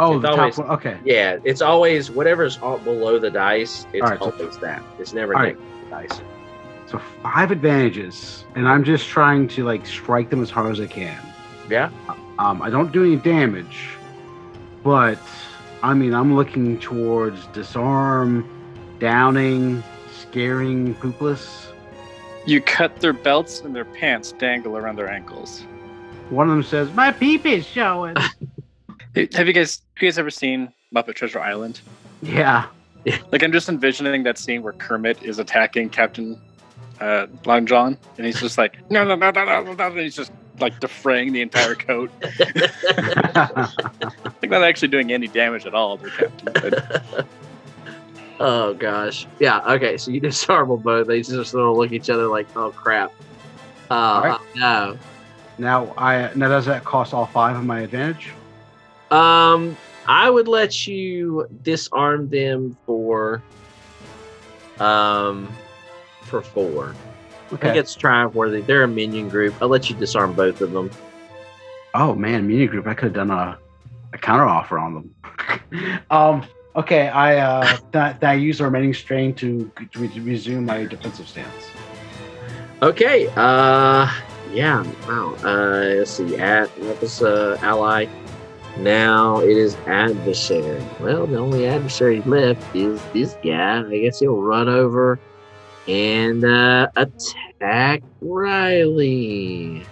Oh, 0.00 0.14
It's 0.14 0.22
the 0.22 0.30
always- 0.30 0.54
top 0.56 0.64
one. 0.68 0.76
Okay. 0.78 0.96
Yeah, 1.04 1.38
it's 1.42 1.60
always 1.60 2.08
whatever's 2.08 2.56
all 2.58 2.78
below 2.78 3.18
the 3.18 3.30
dice. 3.30 3.84
It's 3.92 4.00
right, 4.02 4.16
so- 4.18 4.30
always 4.30 4.56
that. 4.58 4.80
It's 5.00 5.12
never 5.12 5.32
right. 5.32 5.56
dice. 5.90 6.20
So 6.86 7.00
five 7.22 7.50
advantages, 7.50 8.44
and 8.54 8.66
I'm 8.68 8.84
just 8.84 9.08
trying 9.08 9.48
to 9.48 9.64
like 9.64 9.84
strike 9.86 10.30
them 10.30 10.40
as 10.40 10.50
hard 10.50 10.70
as 10.72 10.80
I 10.80 10.86
can. 10.86 11.20
Yeah. 11.68 11.90
Um, 12.38 12.62
I 12.62 12.70
don't 12.70 12.92
do 12.92 13.04
any 13.04 13.16
damage, 13.16 13.88
but 14.84 15.18
I 15.82 15.94
mean 15.94 16.14
I'm 16.14 16.34
looking 16.34 16.78
towards 16.80 17.46
disarm, 17.48 18.48
downing, 18.98 19.82
scaring 20.20 20.94
poopless. 20.96 21.66
You 22.46 22.60
cut 22.60 23.00
their 23.00 23.12
belts 23.12 23.60
and 23.60 23.74
their 23.74 23.84
pants 23.84 24.32
dangle 24.32 24.76
around 24.76 24.96
their 24.96 25.08
ankles. 25.08 25.64
One 26.30 26.48
of 26.48 26.54
them 26.54 26.62
says, 26.62 26.90
"My 26.92 27.12
peep 27.12 27.46
is 27.46 27.66
showing." 27.66 28.16
Have 29.34 29.46
you 29.48 29.52
guys 29.52 29.82
have 29.94 30.02
you 30.02 30.08
guys 30.08 30.18
ever 30.18 30.30
seen 30.30 30.72
Muppet 30.94 31.14
Treasure 31.14 31.40
Island? 31.40 31.80
yeah. 32.22 32.66
Like 33.32 33.42
I'm 33.42 33.52
just 33.52 33.68
envisioning 33.68 34.22
that 34.24 34.38
scene 34.38 34.62
where 34.62 34.74
Kermit 34.74 35.22
is 35.22 35.38
attacking 35.38 35.88
Captain 35.90 36.38
uh, 37.00 37.26
Long 37.46 37.64
John, 37.66 37.96
and 38.16 38.26
he's 38.26 38.38
just 38.40 38.58
like 38.58 38.78
no 38.90 39.04
no 39.04 39.14
no 39.14 39.30
no 39.30 39.44
no 39.44 39.62
no, 39.62 39.72
no," 39.72 39.86
and 39.86 39.98
he's 39.98 40.14
just 40.14 40.30
like 40.60 40.78
defraying 40.80 41.32
the 41.32 41.40
entire 41.40 41.74
coat, 41.74 42.10
like 42.96 44.50
not 44.50 44.62
actually 44.62 44.88
doing 44.88 45.12
any 45.12 45.28
damage 45.28 45.66
at 45.66 45.74
all 45.74 45.98
to 45.98 46.10
Captain. 46.10 46.52
But 46.52 47.26
oh 48.40 48.74
gosh. 48.74 49.26
Yeah. 49.38 49.60
Okay. 49.74 49.96
So 49.96 50.10
you 50.10 50.20
disarm 50.20 50.68
them 50.68 50.80
both. 50.80 51.06
They 51.06 51.22
just 51.22 51.50
sort 51.50 51.70
of 51.70 51.76
look 51.76 51.88
at 51.88 51.92
each 51.92 52.10
other 52.10 52.26
like, 52.28 52.46
"Oh 52.56 52.70
crap." 52.70 53.12
Uh, 53.90 54.20
right. 54.22 54.40
no. 54.56 54.98
now 55.56 55.94
I 55.96 56.30
now 56.34 56.48
does 56.48 56.66
that 56.66 56.84
cost 56.84 57.14
all 57.14 57.26
five 57.26 57.56
of 57.56 57.64
my 57.64 57.80
advantage? 57.80 58.32
Um, 59.10 59.76
I 60.06 60.28
would 60.28 60.48
let 60.48 60.86
you 60.86 61.46
disarm 61.62 62.28
them 62.28 62.76
for 62.84 63.42
um 64.78 65.50
for 66.22 66.42
four. 66.42 66.94
I 67.48 67.50
think 67.52 67.64
Okay. 67.64 67.78
it's 67.78 67.94
triumph 67.94 68.34
worthy. 68.34 68.60
They're 68.60 68.82
a 68.84 68.88
minion 68.88 69.28
group. 69.30 69.54
I'll 69.62 69.68
let 69.68 69.88
you 69.88 69.96
disarm 69.96 70.34
both 70.34 70.60
of 70.60 70.72
them. 70.72 70.90
Oh 71.94 72.14
man, 72.14 72.46
minion 72.46 72.68
group. 72.68 72.86
I 72.86 72.92
could 72.94 73.04
have 73.06 73.14
done 73.14 73.30
a, 73.30 73.58
a 74.12 74.18
counter 74.18 74.44
offer 74.44 74.78
on 74.78 74.94
them. 74.94 76.00
um. 76.10 76.44
Okay. 76.76 77.08
I 77.08 77.38
uh. 77.38 77.76
That 77.92 78.22
I 78.22 78.34
use 78.34 78.58
the 78.58 78.64
remaining 78.64 78.92
strain 78.92 79.34
to, 79.36 79.70
to 79.92 79.98
re- 79.98 80.20
resume 80.20 80.66
my 80.66 80.84
defensive 80.84 81.26
stance. 81.26 81.70
Okay. 82.82 83.28
Uh, 83.34 84.12
yeah. 84.52 84.82
Wow. 85.08 85.34
Uh, 85.42 85.94
let's 85.96 86.10
see. 86.10 86.36
At 86.36 86.74
that 86.76 87.00
was 87.00 87.22
uh 87.22 87.56
ally. 87.62 88.06
Now 88.76 89.40
it 89.40 89.56
is 89.56 89.74
adversary. 89.86 90.84
Well, 91.00 91.26
the 91.26 91.38
only 91.38 91.66
adversary 91.66 92.20
left 92.22 92.62
is 92.76 93.02
this 93.12 93.36
guy. 93.42 93.80
I 93.84 93.98
guess 93.98 94.20
he'll 94.20 94.40
run 94.40 94.68
over 94.68 95.18
and 95.88 96.44
uh, 96.44 96.88
attack 96.96 98.02
Riley. 98.20 99.84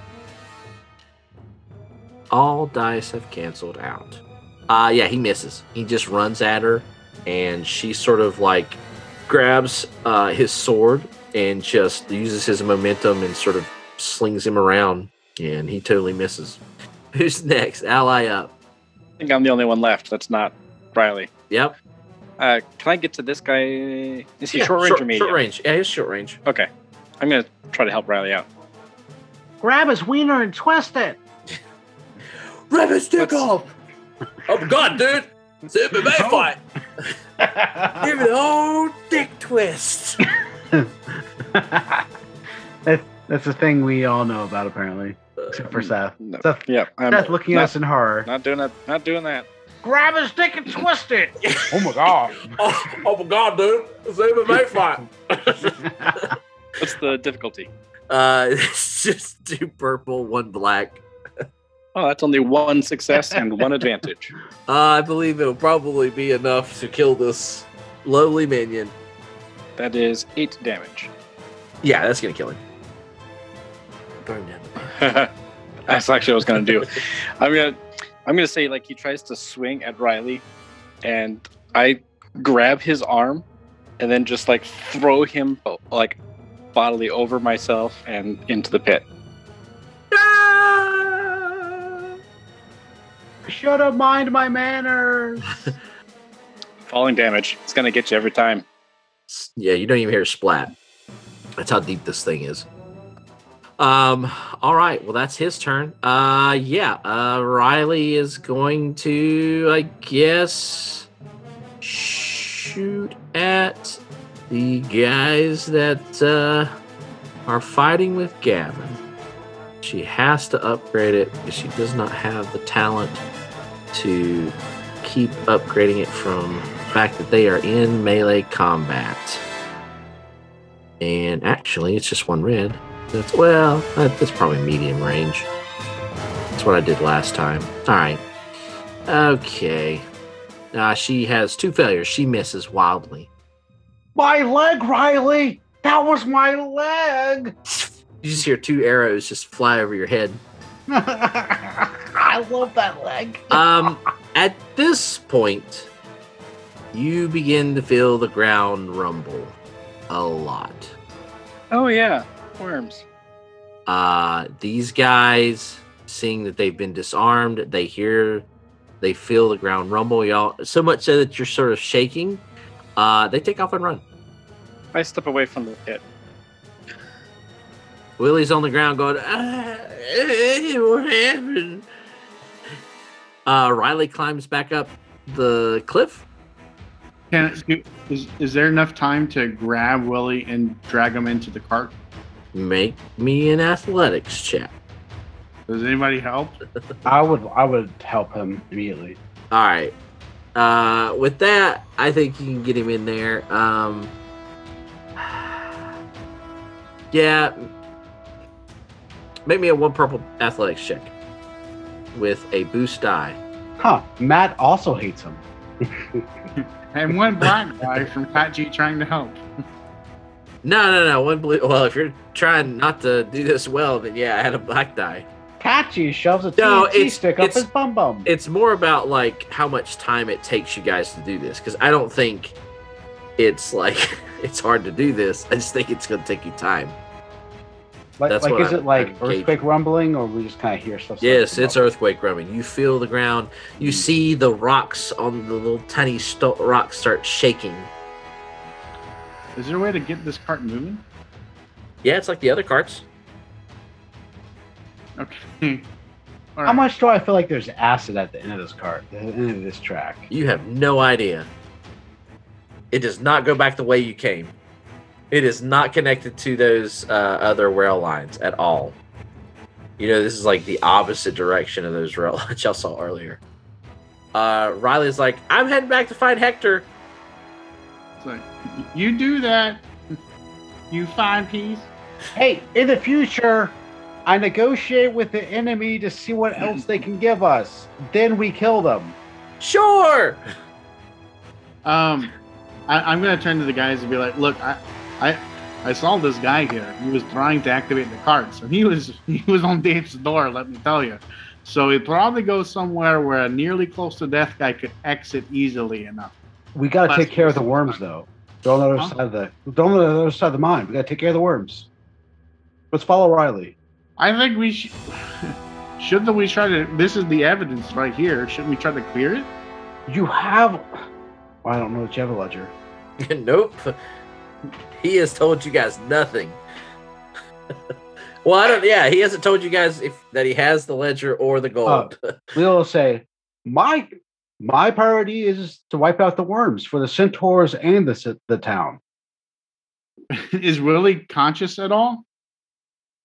All 2.31 2.67
dice 2.67 3.11
have 3.13 3.29
canceled 3.31 3.79
out. 3.79 4.21
Uh, 4.69 4.91
yeah, 4.95 5.07
he 5.07 5.17
misses. 5.17 5.63
He 5.75 5.85
just 5.85 6.09
runs 6.09 6.43
at 6.43 6.63
her, 6.63 6.83
and 7.27 7.67
she 7.67 7.93
sort 7.93 8.21
of 8.21 8.39
like 8.41 8.75
grabs 9.27 9.87
uh, 10.05 10.29
his 10.29 10.53
sword 10.53 11.03
and 11.35 11.63
just 11.63 12.11
uses 12.11 12.45
his 12.45 12.63
momentum 12.63 13.23
and 13.23 13.35
sort 13.35 13.57
of 13.57 13.67
slings 13.97 14.47
him 14.47 14.59
around, 14.59 15.09
and 15.41 15.69
he 15.69 15.81
totally 15.81 16.13
misses. 16.13 16.59
Who's 17.13 17.45
next? 17.45 17.85
Ally 17.85 18.27
up. 18.27 18.53
I 19.15 19.19
think 19.19 19.31
I'm 19.31 19.43
the 19.43 19.51
only 19.51 19.65
one 19.65 19.81
left. 19.81 20.11
That's 20.11 20.29
not 20.29 20.53
Riley. 20.95 21.31
Yep. 21.49 21.77
Uh, 22.39 22.61
can 22.79 22.93
I 22.93 22.97
get 22.97 23.13
to 23.15 23.23
this 23.23 23.41
guy? 23.41 24.25
Is 24.41 24.51
he 24.51 24.59
Yeah, 24.59 24.65
short 24.67 24.83
range 24.83 25.01
or 25.01 25.05
medium? 25.05 25.27
Short 25.27 25.35
range. 25.35 25.63
Yeah, 25.65 25.77
he's 25.77 25.87
short 25.87 26.09
range. 26.09 26.39
Okay, 26.47 26.67
I'm 27.21 27.29
gonna 27.31 27.47
try 27.73 27.85
to 27.85 27.91
help 27.91 28.09
Riley 28.09 28.33
out. 28.33 28.47
Grab 29.61 29.89
his 29.89 30.07
wiener 30.07 30.43
and 30.43 30.53
twist 30.53 30.97
it. 30.97 31.19
Rip 32.71 32.91
his 32.91 33.09
dick 33.09 33.33
off! 33.33 33.65
Oh 34.49 34.59
my 34.59 34.67
god, 34.67 34.99
dude! 34.99 35.25
It's 35.63 35.75
an 35.77 35.89
MMA 35.89 36.13
Oh. 36.21 36.29
fight! 36.31 36.59
Give 38.05 38.21
it 38.21 38.31
a 38.31 38.37
whole 38.37 38.91
dick 39.11 39.31
twist! 39.39 40.19
that's 42.85 43.03
that's 43.29 43.45
the 43.45 43.53
thing 43.55 43.85
we 43.85 44.05
all 44.05 44.25
know 44.25 44.45
about 44.45 44.67
apparently, 44.67 45.17
except 45.49 45.73
for 45.73 45.83
Seth. 45.83 46.15
No. 46.21 46.39
Seth, 46.43 46.69
Yeah, 46.69 46.87
I'm 46.99 47.13
Seth 47.13 47.29
looking 47.29 47.55
at 47.57 47.63
us 47.65 47.77
in 47.77 47.83
horror. 47.83 48.25
not 48.27 48.43
doing 48.43 48.59
that. 48.59 48.71
Not 48.87 49.05
doing 49.05 49.25
that. 49.25 49.47
Grab 49.87 50.17
his 50.17 50.33
dick 50.33 50.57
and 50.57 50.69
twist 50.69 51.13
it. 51.13 51.31
oh 51.73 51.79
my 51.79 51.93
god. 51.93 52.35
oh, 52.59 52.95
oh 53.05 53.17
my 53.19 53.23
god, 53.23 53.57
dude! 53.57 53.85
It's 54.05 54.19
an 54.19 54.31
MMA 54.31 54.67
fight! 54.67 54.99
What's 56.81 56.95
the 56.97 57.19
difficulty? 57.19 57.69
Uh, 58.11 58.49
it's 58.51 59.05
just 59.05 59.47
two 59.47 59.69
purple, 59.69 60.27
one 60.27 60.51
black. 60.51 61.01
Oh, 61.95 62.09
that's 62.09 62.25
only 62.25 62.41
one 62.41 62.83
success 62.83 63.33
and 63.33 63.61
one 63.61 63.73
advantage. 63.73 64.35
Uh, 64.69 64.73
I 64.73 65.03
believe 65.03 65.41
it'll 65.41 65.55
probably 65.55 66.11
be 66.11 66.33
enough 66.33 66.81
to 66.81 66.89
kill 66.89 67.15
this 67.15 67.65
lowly 68.05 68.45
minion. 68.45 68.91
That 69.77 69.95
is 69.95 70.27
eight 70.37 70.59
damage. 70.65 71.09
Yeah, 71.85 72.05
that's 72.05 72.21
gonna 72.21 72.35
kill 72.35 72.49
him. 72.49 72.59
Burn 74.25 74.45
down. 74.49 75.31
That's 75.87 76.11
actually 76.11 76.33
what 76.33 76.35
I 76.35 76.35
was 76.35 76.45
gonna 76.45 76.63
do. 76.63 76.85
I'm 77.39 77.55
gonna 77.55 77.77
I'm 78.27 78.35
gonna 78.35 78.49
say 78.49 78.69
like 78.69 78.87
he 78.87 78.95
tries 78.95 79.23
to 79.25 79.37
swing 79.37 79.85
at 79.85 79.99
Riley, 80.01 80.41
and 81.05 81.47
I 81.75 82.01
grab 82.43 82.81
his 82.81 83.03
arm, 83.03 83.45
and 84.01 84.11
then 84.11 84.25
just 84.25 84.49
like 84.49 84.65
throw 84.65 85.25
him 85.25 85.61
like 85.93 86.19
bodily 86.73 87.09
over 87.09 87.39
myself 87.39 88.03
and 88.07 88.39
into 88.49 88.71
the 88.71 88.81
pit. 88.81 89.05
Ah! 90.13 92.17
Should 93.49 93.81
have 93.81 93.97
mind 93.97 94.33
my 94.33 94.49
manners. 94.49 95.41
Falling 96.87 97.15
damage. 97.15 97.57
It's 97.63 97.73
gonna 97.73 97.93
get 97.93 98.11
you 98.11 98.17
every 98.17 98.33
time. 98.33 98.65
Yeah, 99.57 99.75
you 99.75 99.87
don't 99.87 99.99
even 99.99 100.13
hear 100.13 100.23
a 100.23 100.27
splat. 100.27 100.75
That's 101.57 101.71
how 101.71 101.81
deep 101.81 102.05
this 102.05 102.25
thing 102.25 102.43
is. 102.43 102.67
Um. 103.79 104.31
All 104.63 104.75
right. 104.75 105.03
Well, 105.05 105.13
that's 105.13 105.37
his 105.37 105.59
turn. 105.59 105.93
Uh. 106.03 106.59
Yeah. 106.61 106.95
Uh. 107.05 107.43
Riley 107.43 108.15
is 108.15 108.39
going 108.39 108.95
to, 108.97 109.69
I 109.71 109.83
guess, 109.83 111.09
shoot 111.81 113.15
at 113.35 114.01
the 114.51 114.81
guys 114.81 115.67
that 115.67 116.23
uh, 116.23 116.69
are 117.47 117.61
fighting 117.61 118.17
with 118.17 118.39
Gavin. 118.41 118.89
She 119.81 120.03
has 120.03 120.49
to 120.49 120.63
upgrade 120.65 121.15
it 121.15 121.33
because 121.33 121.55
she 121.55 121.69
does 121.69 121.95
not 121.95 122.11
have 122.11 122.53
the 122.53 122.59
talent 122.61 123.11
to 123.95 124.53
keep 125.05 125.31
upgrading 125.47 126.03
it 126.03 126.09
from 126.09 126.55
the 126.55 126.61
fact 126.93 127.19
that 127.19 127.31
they 127.31 127.49
are 127.49 127.59
in 127.59 128.03
melee 128.03 128.43
combat. 128.43 129.17
And 131.01 131.45
actually, 131.45 131.97
it's 131.97 132.09
just 132.09 132.27
one 132.27 132.43
red. 132.43 132.77
That's 133.17 133.33
well, 133.35 133.79
that- 133.97 134.19
that's 134.19 134.31
probably 134.31 134.59
medium 134.59 135.03
range. 135.03 135.45
That's 136.51 136.65
what 136.65 136.75
I 136.75 136.81
did 136.81 137.01
last 137.01 137.35
time. 137.35 137.63
All 137.89 137.95
right. 137.95 138.19
Okay. 139.09 140.01
Uh, 140.75 140.95
she 140.95 141.25
has 141.27 141.57
two 141.57 141.73
failures. 141.73 142.07
She 142.09 142.27
misses 142.27 142.71
wildly. 142.71 143.31
My 144.15 144.43
leg, 144.43 144.83
Riley. 144.83 145.61
That 145.83 146.05
was 146.05 146.25
my 146.27 146.55
leg. 146.55 147.55
You 148.23 148.31
just 148.31 148.45
hear 148.45 148.57
two 148.57 148.83
arrows 148.85 149.29
just 149.29 149.47
fly 149.47 149.81
over 149.81 149.95
your 149.95 150.07
head. 150.07 150.33
I 150.89 152.45
love 152.51 152.75
that 152.75 153.03
leg. 153.05 153.39
Um, 153.51 153.99
at 154.35 154.55
this 154.75 155.19
point, 155.19 155.89
you 156.93 157.29
begin 157.29 157.75
to 157.77 157.83
feel 157.83 158.19
the 158.19 158.29
ground 158.29 158.91
rumble 158.97 159.47
a 160.11 160.23
lot. 160.23 160.75
Oh 161.71 161.87
yeah, 161.89 162.25
worms. 162.59 163.05
Uh, 163.87 164.49
these 164.61 164.93
guys, 164.93 165.79
seeing 166.07 166.45
that 166.45 166.57
they've 166.57 166.77
been 166.77 166.93
disarmed, 166.93 167.67
they 167.69 167.87
hear, 167.87 168.43
they 169.01 169.13
feel 169.13 169.49
the 169.49 169.57
ground 169.57 169.91
rumble. 169.91 170.25
Y'all, 170.25 170.55
so 170.65 170.83
much 170.83 171.03
so 171.03 171.19
that 171.19 171.39
you're 171.39 171.47
sort 171.47 171.73
of 171.73 171.79
shaking. 171.79 172.39
Uh, 172.97 173.29
they 173.29 173.41
take 173.41 173.61
off 173.61 173.73
and 173.73 173.85
run. 173.85 174.01
I 174.95 175.03
step 175.03 175.27
away 175.27 175.47
from 175.47 175.67
the 175.67 175.73
pit. 175.85 176.01
Willie's 178.19 178.51
on 178.51 178.63
the 178.63 178.71
ground 178.71 178.99
going, 178.99 179.19
ah, 179.21 179.77
what 180.79 181.13
happened? 181.13 181.83
Uh, 183.47 183.71
Riley 183.73 184.09
climbs 184.09 184.47
back 184.47 184.73
up 184.73 184.89
the 185.35 185.83
cliff. 185.87 186.27
Can 187.31 187.53
is 188.09 188.29
is 188.39 188.53
there 188.53 188.69
enough 188.69 188.95
time 188.95 189.27
to 189.29 189.49
grab 189.49 190.05
Willie 190.05 190.45
and 190.45 190.81
drag 190.83 191.15
him 191.15 191.27
into 191.27 191.51
the 191.51 191.61
cart? 191.61 191.93
Make 192.57 192.95
me 193.19 193.51
an 193.51 193.61
athletics 193.61 194.41
check. 194.41 194.71
Does 195.67 195.83
anybody 195.83 196.21
help? 196.21 196.49
I 197.05 197.21
would 197.21 197.47
I 197.55 197.65
would 197.65 197.91
help 198.03 198.33
him 198.33 198.63
immediately. 198.71 199.19
All 199.53 199.67
right. 199.67 199.93
Uh, 200.55 201.15
with 201.19 201.39
that, 201.41 201.85
I 201.99 202.11
think 202.13 202.41
you 202.41 202.47
can 202.47 202.63
get 202.63 202.75
him 202.75 202.89
in 202.89 203.05
there. 203.05 203.45
Um, 203.53 204.09
yeah. 207.13 207.55
Make 209.45 209.61
me 209.61 209.69
a 209.69 209.75
one 209.75 209.93
purple 209.93 210.23
athletics 210.41 210.85
check 210.85 211.03
with 212.17 212.43
a 212.55 212.65
boost 212.65 213.03
die. 213.03 213.37
Huh. 213.79 214.01
Matt 214.19 214.59
also 214.59 214.95
hates 214.95 215.23
him. 215.23 215.37
And 216.97 217.15
one 217.15 217.35
black 217.35 217.79
guy 217.79 218.07
from 218.07 218.25
Pat 218.25 218.55
G 218.55 218.71
trying 218.71 218.99
to 219.01 219.05
help. 219.05 219.31
No, 220.67 220.91
no, 220.91 221.07
no. 221.09 221.23
One 221.23 221.39
blue. 221.39 221.61
Well, 221.63 221.85
if 221.85 221.95
you're 221.95 222.13
trying 222.35 222.77
not 222.77 223.01
to 223.03 223.23
do 223.25 223.45
this 223.45 223.69
well, 223.69 224.01
then 224.01 224.17
yeah, 224.17 224.37
I 224.37 224.43
had 224.43 224.55
a 224.55 224.59
black 224.59 224.97
die. 224.97 225.25
Kachi 225.61 226.13
shoves 226.13 226.45
a 226.45 226.51
No, 226.59 226.87
TNT 226.87 226.95
it's- 226.97 227.15
stick 227.15 227.39
up 227.39 227.53
his 227.53 227.65
bum 227.65 227.95
bum. 227.95 228.23
It's 228.27 228.49
more 228.49 228.73
about 228.73 229.09
like 229.09 229.51
how 229.53 229.69
much 229.69 229.97
time 229.97 230.29
it 230.29 230.43
takes 230.43 230.77
you 230.77 230.83
guys 230.83 231.13
to 231.15 231.21
do 231.21 231.39
this 231.39 231.59
because 231.61 231.77
I 231.81 231.91
don't 231.91 232.13
think 232.13 232.53
it's 233.39 233.73
like 233.73 234.19
it's 234.43 234.59
hard 234.59 234.83
to 234.85 234.91
do 234.91 235.13
this. 235.13 235.47
I 235.51 235.55
just 235.55 235.73
think 235.73 235.89
it's 235.91 236.07
going 236.09 236.21
to 236.21 236.27
take 236.27 236.45
you 236.45 236.51
time. 236.53 236.89
like, 238.19 238.31
that's 238.31 238.45
like 238.45 238.61
is 238.61 238.73
I'm- 238.73 238.81
it 238.81 238.85
like 238.85 239.07
I'm 239.09 239.15
gauging. 239.15 239.39
earthquake 239.41 239.63
rumbling, 239.63 240.17
or 240.17 240.27
we 240.27 240.43
just 240.45 240.59
kind 240.59 240.77
of 240.79 240.85
hear 240.85 240.99
stuff? 240.99 241.23
Yes, 241.23 241.59
it's 241.59 241.75
come 241.75 241.85
earthquake 241.85 242.21
rumbling. 242.25 242.53
You 242.53 242.65
feel 242.65 242.99
the 242.99 243.07
ground. 243.07 243.49
You 243.79 243.91
Mm. 243.91 243.95
see 243.95 244.35
the 244.35 244.53
rocks 244.53 245.13
on 245.13 245.47
the 245.47 245.55
little 245.55 245.79
tiny 245.87 246.19
sto- 246.19 246.57
rocks 246.57 246.99
start 246.99 247.25
shaking. 247.25 247.75
Is 249.57 249.67
there 249.67 249.77
a 249.77 249.79
way 249.79 249.93
to 249.93 250.01
get 250.01 250.25
this 250.25 250.39
cart 250.39 250.63
moving? 250.63 251.03
Yeah, 252.03 252.17
it's 252.17 252.29
like 252.29 252.41
the 252.41 252.51
other 252.51 252.63
carts. 252.63 253.03
Okay. 255.19 255.83
All 256.57 256.63
up? 256.63 256.67
How 256.67 256.73
much 256.73 256.99
do 256.99 257.09
I 257.09 257.19
feel 257.19 257.35
like 257.35 257.49
there's 257.49 257.69
acid 257.69 258.17
at 258.17 258.33
the 258.33 258.43
end 258.43 258.53
of 258.53 258.59
this 258.59 258.73
cart, 258.73 259.05
the 259.11 259.19
end 259.19 259.51
of 259.51 259.63
this 259.63 259.79
track? 259.81 260.17
You 260.31 260.47
have 260.47 260.67
no 260.67 260.99
idea. 260.99 261.47
It 262.93 263.01
does 263.01 263.21
not 263.21 263.45
go 263.45 263.55
back 263.55 263.77
the 263.77 263.85
way 263.85 263.99
you 263.99 264.15
came. 264.15 264.49
It 265.31 265.45
is 265.45 265.61
not 265.61 265.93
connected 265.93 266.37
to 266.39 266.57
those 266.57 267.09
uh, 267.11 267.13
other 267.13 267.71
rail 267.71 267.99
lines 267.99 268.39
at 268.39 268.59
all. 268.59 268.93
You 269.99 270.09
know, 270.09 270.23
this 270.23 270.35
is 270.35 270.45
like 270.45 270.65
the 270.65 270.81
opposite 270.83 271.35
direction 271.35 271.85
of 271.85 271.93
those 271.93 272.17
rail 272.17 272.35
lines 272.49 272.63
y'all 272.63 272.75
saw 272.75 272.99
earlier. 273.01 273.41
Uh, 274.35 274.73
Riley's 274.77 275.19
like, 275.19 275.37
I'm 275.51 275.67
heading 275.67 275.89
back 275.89 276.09
to 276.09 276.15
find 276.15 276.39
Hector. 276.39 276.85
It's 278.27 278.43
like, 278.77 278.97
you 278.97 279.17
do 279.17 279.41
that, 279.41 279.79
you 280.91 281.07
find 281.07 281.49
peace. 281.49 281.79
Hey, 282.35 282.63
in 282.75 282.87
the 282.89 282.97
future, 282.97 283.71
I 284.25 284.39
negotiate 284.39 285.13
with 285.13 285.31
the 285.31 285.45
enemy 285.45 285.99
to 286.01 286.11
see 286.11 286.33
what 286.33 286.61
else 286.61 286.85
they 286.85 286.99
can 286.99 287.19
give 287.19 287.43
us. 287.43 287.87
Then 288.13 288.37
we 288.37 288.51
kill 288.51 288.83
them. 288.83 289.15
Sure. 289.61 290.37
Um, 291.85 292.33
I, 292.89 293.13
I'm 293.13 293.23
gonna 293.23 293.41
turn 293.41 293.59
to 293.61 293.65
the 293.65 293.73
guys 293.73 294.01
and 294.01 294.11
be 294.11 294.17
like, 294.17 294.37
look, 294.37 294.61
I, 294.61 294.77
I, 295.21 295.39
I 295.85 295.93
saw 295.93 296.17
this 296.17 296.37
guy 296.39 296.67
here. 296.67 296.93
He 297.05 297.11
was 297.11 297.23
trying 297.31 297.63
to 297.63 297.71
activate 297.71 298.11
the 298.11 298.17
cart, 298.19 298.53
so 298.53 298.67
he 298.67 298.85
was 298.85 299.13
he 299.27 299.45
was 299.47 299.63
on 299.63 299.83
Dave's 299.83 300.15
door. 300.15 300.51
Let 300.51 300.69
me 300.69 300.79
tell 300.79 301.05
you. 301.05 301.19
So 301.63 301.91
it 301.91 302.05
probably 302.05 302.43
goes 302.43 302.71
somewhere 302.71 303.21
where 303.21 303.45
a 303.45 303.49
nearly 303.49 303.87
close 303.87 304.17
to 304.17 304.27
death 304.27 304.55
guy 304.59 304.73
could 304.73 304.93
exit 305.05 305.45
easily 305.53 306.07
enough. 306.07 306.33
We 306.77 306.89
got 306.89 307.07
to 307.09 307.17
take 307.17 307.31
care 307.31 307.47
of 307.47 307.55
the 307.55 307.63
worms, 307.63 307.99
though. 307.99 308.27
Don't 308.63 308.81
on 308.81 308.89
the 308.89 308.95
other 308.95 308.99
Huh? 309.03 309.09
side 309.09 309.21
of 309.21 309.33
the 309.33 309.51
don't 309.73 309.93
on 309.93 309.99
the 309.99 310.21
other 310.21 310.31
side 310.31 310.49
of 310.49 310.53
the 310.53 310.59
mine. 310.59 310.87
We 310.87 310.93
got 310.93 311.03
to 311.03 311.09
take 311.09 311.19
care 311.19 311.29
of 311.31 311.35
the 311.35 311.41
worms. 311.41 311.87
Let's 312.93 313.05
follow 313.05 313.31
Riley. 313.31 313.77
I 314.19 314.37
think 314.37 314.59
we 314.59 314.73
should. 314.73 314.91
Shouldn't 316.01 316.35
we 316.35 316.47
try 316.47 316.69
to? 316.69 316.85
This 316.97 317.17
is 317.17 317.25
the 317.27 317.43
evidence 317.45 317.93
right 317.93 318.15
here. 318.15 318.49
Shouldn't 318.49 318.69
we 318.71 318.77
try 318.77 318.93
to 318.93 319.01
clear 319.13 319.35
it? 319.35 319.45
You 320.13 320.27
have. 320.27 320.73
Well, 321.65 321.75
I 321.75 321.79
don't 321.79 321.95
know 321.95 322.07
that 322.07 322.17
you 322.17 322.21
have 322.23 322.31
a 322.31 322.39
ledger. 322.39 322.69
nope. 323.31 323.75
He 325.03 325.17
has 325.17 325.33
told 325.33 325.65
you 325.65 325.71
guys 325.73 325.99
nothing. 326.01 326.53
well, 328.45 328.55
I 328.61 328.69
don't. 328.69 328.85
Yeah, 328.85 329.09
he 329.09 329.21
hasn't 329.21 329.43
told 329.43 329.63
you 329.63 329.71
guys 329.71 330.01
if 330.03 330.13
that 330.33 330.45
he 330.47 330.55
has 330.55 330.87
the 330.87 330.95
ledger 330.95 331.35
or 331.35 331.61
the 331.61 331.69
gold. 331.71 332.19
Uh, 332.23 332.33
we'll 332.55 332.85
say 332.85 333.27
my 333.65 334.09
my 334.59 334.91
priority 334.91 335.45
is 335.45 335.81
to 335.91 335.99
wipe 335.99 336.21
out 336.21 336.37
the 336.37 336.43
worms 336.43 336.85
for 336.85 337.01
the 337.01 337.09
centaurs 337.09 337.75
and 337.75 338.09
the 338.09 338.39
the 338.49 338.59
town. 338.59 339.01
is 340.53 340.81
Willie 340.81 341.27
conscious 341.29 341.79
at 341.79 341.93
all? 341.93 342.27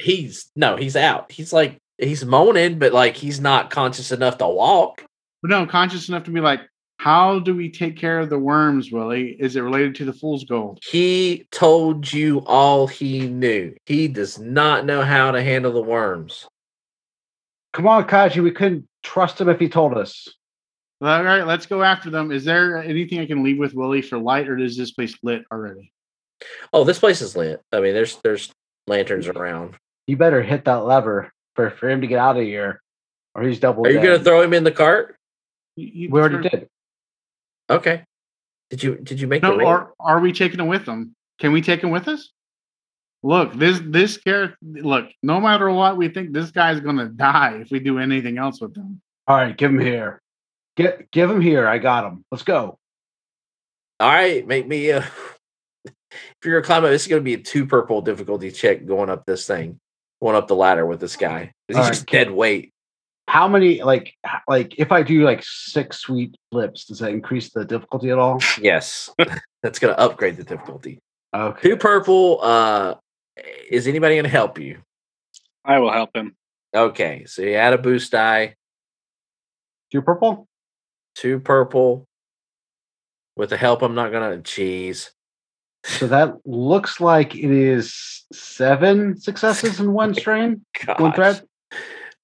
he's 0.01 0.51
no, 0.55 0.75
he's 0.75 0.95
out. 0.95 1.31
He's 1.31 1.53
like 1.53 1.77
he's 1.97 2.25
moaning, 2.25 2.79
but 2.79 2.93
like 2.93 3.15
he's 3.15 3.39
not 3.39 3.69
conscious 3.69 4.11
enough 4.11 4.37
to 4.39 4.47
walk. 4.47 5.05
No, 5.43 5.65
conscious 5.65 6.09
enough 6.09 6.23
to 6.25 6.31
be 6.31 6.41
like, 6.41 6.61
how 6.97 7.39
do 7.39 7.55
we 7.55 7.71
take 7.71 7.97
care 7.97 8.19
of 8.19 8.29
the 8.29 8.37
worms, 8.37 8.91
Willie? 8.91 9.35
Is 9.39 9.55
it 9.55 9.61
related 9.61 9.95
to 9.95 10.05
the 10.05 10.13
fool's 10.13 10.43
gold? 10.43 10.79
He 10.87 11.47
told 11.51 12.11
you 12.11 12.43
all 12.45 12.85
he 12.85 13.27
knew. 13.27 13.73
He 13.85 14.07
does 14.07 14.37
not 14.37 14.85
know 14.85 15.01
how 15.01 15.31
to 15.31 15.41
handle 15.41 15.73
the 15.73 15.81
worms. 15.81 16.47
Come 17.73 17.87
on, 17.87 18.03
Kachi. 18.03 18.43
We 18.43 18.51
couldn't 18.51 18.87
trust 19.01 19.41
him 19.41 19.49
if 19.49 19.59
he 19.59 19.69
told 19.69 19.97
us. 19.97 20.27
All 21.01 21.23
right, 21.23 21.47
let's 21.47 21.65
go 21.65 21.81
after 21.81 22.11
them. 22.11 22.31
Is 22.31 22.45
there 22.45 22.77
anything 22.77 23.19
I 23.19 23.25
can 23.25 23.43
leave 23.43 23.57
with 23.57 23.73
Willie 23.73 24.03
for 24.03 24.19
light, 24.19 24.47
or 24.47 24.57
is 24.59 24.77
this 24.77 24.91
place 24.91 25.17
lit 25.23 25.43
already? 25.51 25.91
Oh, 26.73 26.83
this 26.83 26.99
place 26.99 27.21
is 27.21 27.35
lit. 27.35 27.59
I 27.71 27.79
mean, 27.79 27.93
there's 27.93 28.17
there's 28.17 28.51
lanterns 28.85 29.25
mm-hmm. 29.25 29.37
around. 29.37 29.75
You 30.05 30.17
better 30.17 30.43
hit 30.43 30.65
that 30.65 30.85
lever 30.85 31.31
for, 31.55 31.71
for 31.71 31.89
him 31.89 32.01
to 32.01 32.07
get 32.07 32.19
out 32.19 32.37
of 32.37 32.43
here, 32.43 32.81
or 33.33 33.43
he's 33.43 33.59
double. 33.59 33.85
Are 33.85 33.89
you 33.89 34.01
gonna 34.01 34.19
throw 34.19 34.41
him 34.41 34.53
in 34.53 34.63
the 34.63 34.71
cart? 34.71 35.15
You- 35.75 35.91
you- 35.93 36.09
We 36.09 36.19
already 36.19 36.49
did. 36.49 36.67
Okay. 37.69 38.03
Did 38.69 38.83
you 38.83 38.95
did 38.97 39.19
you 39.19 39.27
make 39.27 39.41
No, 39.41 39.55
ring? 39.55 39.67
or 39.67 39.93
are 39.99 40.19
we 40.19 40.31
taking 40.33 40.59
him 40.59 40.67
with 40.67 40.85
them? 40.85 41.15
Can 41.39 41.51
we 41.51 41.61
take 41.61 41.83
him 41.83 41.89
with 41.89 42.07
us? 42.07 42.31
Look, 43.23 43.53
this 43.53 43.81
this 43.83 44.17
character. 44.17 44.57
Look, 44.61 45.09
no 45.23 45.41
matter 45.41 45.69
what, 45.69 45.97
we 45.97 46.09
think 46.09 46.31
this 46.31 46.51
guy's 46.51 46.79
gonna 46.79 47.07
die 47.07 47.59
if 47.61 47.71
we 47.71 47.79
do 47.79 47.97
anything 47.97 48.37
else 48.37 48.61
with 48.61 48.75
him. 48.75 49.01
All 49.27 49.35
right, 49.35 49.55
give 49.57 49.71
him 49.71 49.79
here. 49.79 50.21
Get 50.81 51.11
give 51.11 51.29
him 51.29 51.41
here. 51.41 51.67
I 51.67 51.77
got 51.77 52.05
him. 52.05 52.25
Let's 52.31 52.43
go. 52.43 52.77
All 53.99 54.09
right, 54.09 54.45
make 54.47 54.67
me 54.67 54.89
a 54.89 54.99
if 55.85 56.45
you're 56.45 56.59
a 56.59 56.63
climber, 56.63 56.89
this 56.89 57.03
is 57.03 57.07
gonna 57.07 57.21
be 57.21 57.35
a 57.35 57.37
two 57.37 57.65
purple 57.65 58.01
difficulty 58.01 58.51
check 58.51 58.85
going 58.85 59.09
up 59.09 59.25
this 59.25 59.45
thing, 59.45 59.79
going 60.21 60.35
up 60.35 60.47
the 60.47 60.55
ladder 60.55 60.85
with 60.85 60.99
this 60.99 61.15
guy. 61.15 61.53
He's 61.67 61.77
Alright, 61.77 61.93
just 61.93 62.07
dead 62.07 62.31
weight. 62.31 62.73
How 63.27 63.47
many 63.47 63.83
like 63.83 64.13
like 64.47 64.79
if 64.79 64.91
I 64.91 65.03
do 65.03 65.23
like 65.23 65.43
six 65.43 65.99
sweet 65.99 66.35
flips, 66.51 66.85
does 66.85 66.99
that 66.99 67.11
increase 67.11 67.51
the 67.51 67.65
difficulty 67.65 68.09
at 68.09 68.17
all? 68.17 68.39
Yes, 68.61 69.09
that's 69.63 69.79
gonna 69.79 69.93
upgrade 69.93 70.37
the 70.37 70.43
difficulty. 70.43 70.99
Okay. 71.33 71.69
Two 71.69 71.77
purple. 71.77 72.39
Uh, 72.41 72.95
is 73.69 73.87
anybody 73.87 74.15
gonna 74.15 74.29
help 74.29 74.59
you? 74.59 74.79
I 75.63 75.79
will 75.79 75.91
help 75.91 76.15
him. 76.15 76.35
Okay, 76.75 77.25
so 77.25 77.41
you 77.41 77.53
add 77.53 77.73
a 77.73 77.77
boost 77.77 78.11
die. 78.11 78.55
Two 79.91 80.01
purple? 80.01 80.47
Two 81.21 81.39
purple. 81.39 82.07
With 83.35 83.51
the 83.51 83.57
help, 83.57 83.83
I'm 83.83 83.93
not 83.93 84.11
gonna. 84.11 84.41
cheese. 84.41 85.11
So 85.83 86.07
that 86.07 86.33
looks 86.45 86.99
like 86.99 87.35
it 87.35 87.51
is 87.51 88.25
seven 88.33 89.19
successes 89.19 89.79
in 89.79 89.93
one 89.93 90.13
strain, 90.15 90.65
one 90.97 91.11
Gosh. 91.11 91.15
thread. 91.15 91.41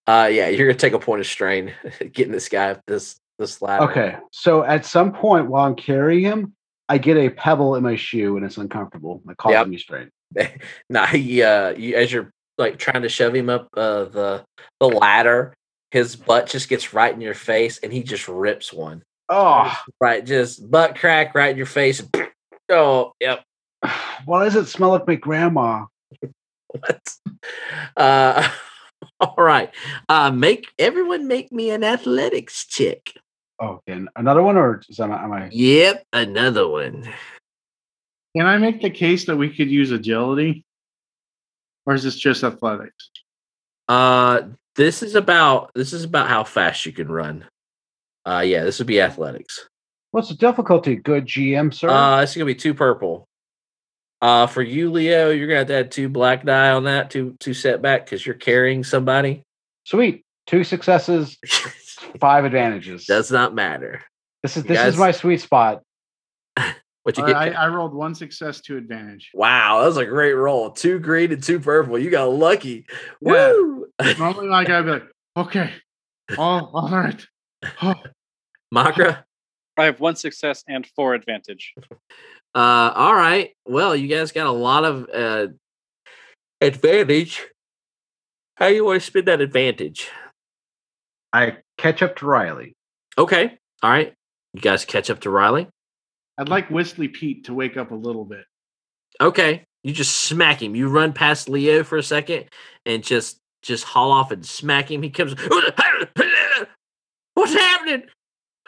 Uh, 0.07 0.29
yeah, 0.31 0.47
you're 0.47 0.67
gonna 0.67 0.79
take 0.79 0.93
a 0.93 0.99
point 0.99 1.21
of 1.21 1.27
strain 1.27 1.73
getting 2.11 2.31
this 2.31 2.49
guy 2.49 2.71
up 2.71 2.81
this 2.87 3.19
this 3.37 3.61
ladder. 3.61 3.91
Okay. 3.91 4.15
So 4.31 4.63
at 4.63 4.83
some 4.83 5.13
point 5.13 5.47
while 5.47 5.65
I'm 5.67 5.75
carrying 5.75 6.23
him, 6.23 6.55
I 6.89 6.97
get 6.97 7.17
a 7.17 7.29
pebble 7.29 7.75
in 7.75 7.83
my 7.83 7.97
shoe 7.97 8.35
and 8.35 8.43
it's 8.43 8.57
uncomfortable. 8.57 9.21
That 9.25 9.37
causes 9.37 9.53
Yep. 9.57 9.67
me 9.67 9.77
strain. 9.77 10.09
nah, 10.89 11.05
he 11.05 11.43
uh, 11.43 11.69
you, 11.69 11.95
as 11.95 12.11
you're 12.11 12.31
like 12.57 12.79
trying 12.79 13.03
to 13.03 13.09
shove 13.09 13.35
him 13.35 13.49
up 13.51 13.67
uh 13.77 14.05
the 14.05 14.43
the 14.79 14.87
ladder, 14.87 15.53
his 15.91 16.15
butt 16.15 16.47
just 16.47 16.69
gets 16.69 16.93
right 16.93 17.13
in 17.13 17.21
your 17.21 17.33
face, 17.33 17.79
and 17.79 17.91
he 17.91 18.03
just 18.03 18.27
rips 18.27 18.73
one. 18.73 19.03
Oh, 19.29 19.75
Right, 19.99 20.25
just 20.25 20.69
butt 20.69 20.97
crack 20.97 21.35
right 21.35 21.51
in 21.51 21.57
your 21.57 21.65
face. 21.65 22.01
Oh, 22.69 23.13
yep. 23.21 23.45
why 24.25 24.43
does 24.43 24.57
it 24.57 24.65
smell 24.65 24.89
like 24.89 25.07
my 25.07 25.15
grandma? 25.15 25.85
What? 26.67 27.15
Uh, 27.95 28.49
all 29.21 29.35
right. 29.37 29.73
Uh, 30.09 30.31
make 30.31 30.67
everyone 30.77 31.27
make 31.27 31.49
me 31.49 31.69
an 31.69 31.85
athletics 31.85 32.65
check. 32.65 33.13
Oh, 33.61 33.79
and 33.87 34.09
another 34.17 34.43
one, 34.43 34.57
or 34.57 34.81
is 34.89 34.97
that, 34.97 35.09
am 35.09 35.31
I? 35.31 35.47
Yep, 35.49 36.05
another 36.11 36.67
one. 36.67 37.07
Can 38.35 38.45
I 38.45 38.57
make 38.57 38.81
the 38.81 38.89
case 38.89 39.25
that 39.25 39.37
we 39.37 39.49
could 39.49 39.71
use 39.71 39.91
agility? 39.91 40.65
Or 41.85 41.93
is 41.93 42.03
this 42.03 42.17
just 42.17 42.43
athletics? 42.43 43.09
Uh, 43.87 44.41
this 44.77 45.03
is 45.03 45.15
about 45.15 45.71
this 45.75 45.91
is 45.91 46.03
about 46.05 46.29
how 46.29 46.43
fast 46.43 46.85
you 46.85 46.93
can 46.93 47.11
run. 47.11 47.45
Uh, 48.25 48.43
yeah, 48.45 48.63
this 48.63 48.77
would 48.77 48.87
be 48.87 49.01
athletics. 49.01 49.67
What's 50.11 50.29
the 50.29 50.35
difficulty? 50.35 50.95
Good 50.95 51.25
GM, 51.25 51.73
sir. 51.73 51.89
Uh, 51.89 52.21
it's 52.21 52.35
gonna 52.35 52.45
be 52.45 52.55
two 52.55 52.73
purple. 52.73 53.27
Uh, 54.21 54.47
for 54.47 54.61
you, 54.61 54.91
Leo, 54.91 55.31
you're 55.31 55.47
gonna 55.47 55.59
have 55.59 55.67
to 55.67 55.75
add 55.75 55.91
two 55.91 56.09
black 56.09 56.45
die 56.45 56.71
on 56.71 56.85
that, 56.85 57.09
two 57.09 57.35
two 57.39 57.53
setback 57.53 58.05
because 58.05 58.25
you're 58.25 58.35
carrying 58.35 58.83
somebody. 58.83 59.43
Sweet. 59.83 60.23
Two 60.45 60.63
successes, 60.63 61.37
five 62.21 62.45
advantages. 62.45 63.05
Does 63.05 63.31
not 63.31 63.53
matter. 63.53 64.01
this 64.43 64.55
is 64.55 64.63
you 64.63 64.69
this 64.69 64.77
guys- 64.77 64.93
is 64.93 64.99
my 64.99 65.11
sweet 65.11 65.41
spot. 65.41 65.83
What 67.07 67.15
you 67.17 67.23
All 67.23 67.29
get? 67.29 67.35
right, 67.37 67.55
I, 67.55 67.63
I 67.63 67.67
rolled 67.69 67.93
one 67.93 68.13
success 68.13 68.59
to 68.63 68.75
advantage. 68.75 69.31
wow, 69.33 69.79
that 69.79 69.87
was 69.87 69.95
a 69.95 70.05
great 70.05 70.33
roll. 70.33 70.71
Two 70.71 70.99
green 70.99 71.31
and 71.31 71.41
two 71.41 71.57
purple. 71.57 71.97
You 71.97 72.09
got 72.09 72.25
lucky. 72.25 72.85
Yeah. 73.21 73.53
Woo! 73.53 73.87
Normally, 74.19 74.49
like 74.49 74.69
I'd 74.69 74.81
be 74.83 74.91
like, 74.91 75.03
okay, 75.37 75.71
all, 76.37 76.69
all 76.73 76.89
right. 76.89 77.25
Oh, 77.81 77.93
Makra. 78.75 79.23
I 79.77 79.85
have 79.85 80.01
one 80.01 80.17
success 80.17 80.65
and 80.67 80.85
four 80.97 81.13
advantage. 81.13 81.73
Uh, 82.53 82.91
all 82.93 83.15
right. 83.15 83.51
Well, 83.65 83.95
you 83.95 84.09
guys 84.09 84.33
got 84.33 84.47
a 84.47 84.51
lot 84.51 84.83
of 84.83 85.07
uh 85.13 85.47
advantage. 86.59 87.41
How 88.55 88.65
you 88.65 88.83
want 88.83 88.99
to 89.01 89.07
spend 89.07 89.27
that 89.27 89.39
advantage? 89.39 90.09
I 91.31 91.59
catch 91.77 92.01
up 92.01 92.17
to 92.17 92.25
Riley. 92.25 92.75
Okay. 93.17 93.57
All 93.81 93.89
right. 93.91 94.13
You 94.53 94.59
guys 94.59 94.83
catch 94.83 95.09
up 95.09 95.21
to 95.21 95.29
Riley. 95.29 95.69
I'd 96.37 96.49
like 96.49 96.69
Whistly 96.69 97.07
Pete 97.07 97.45
to 97.45 97.53
wake 97.53 97.77
up 97.77 97.91
a 97.91 97.95
little 97.95 98.25
bit. 98.25 98.45
Okay. 99.19 99.63
You 99.83 99.93
just 99.93 100.21
smack 100.21 100.61
him. 100.61 100.75
You 100.75 100.89
run 100.89 101.13
past 101.13 101.49
Leo 101.49 101.83
for 101.83 101.97
a 101.97 102.03
second 102.03 102.45
and 102.85 103.03
just 103.03 103.39
just 103.61 103.83
haul 103.83 104.11
off 104.11 104.31
and 104.31 104.45
smack 104.45 104.91
him. 104.91 105.01
He 105.01 105.09
comes. 105.09 105.35
What's 107.33 107.53
happening? 107.53 108.03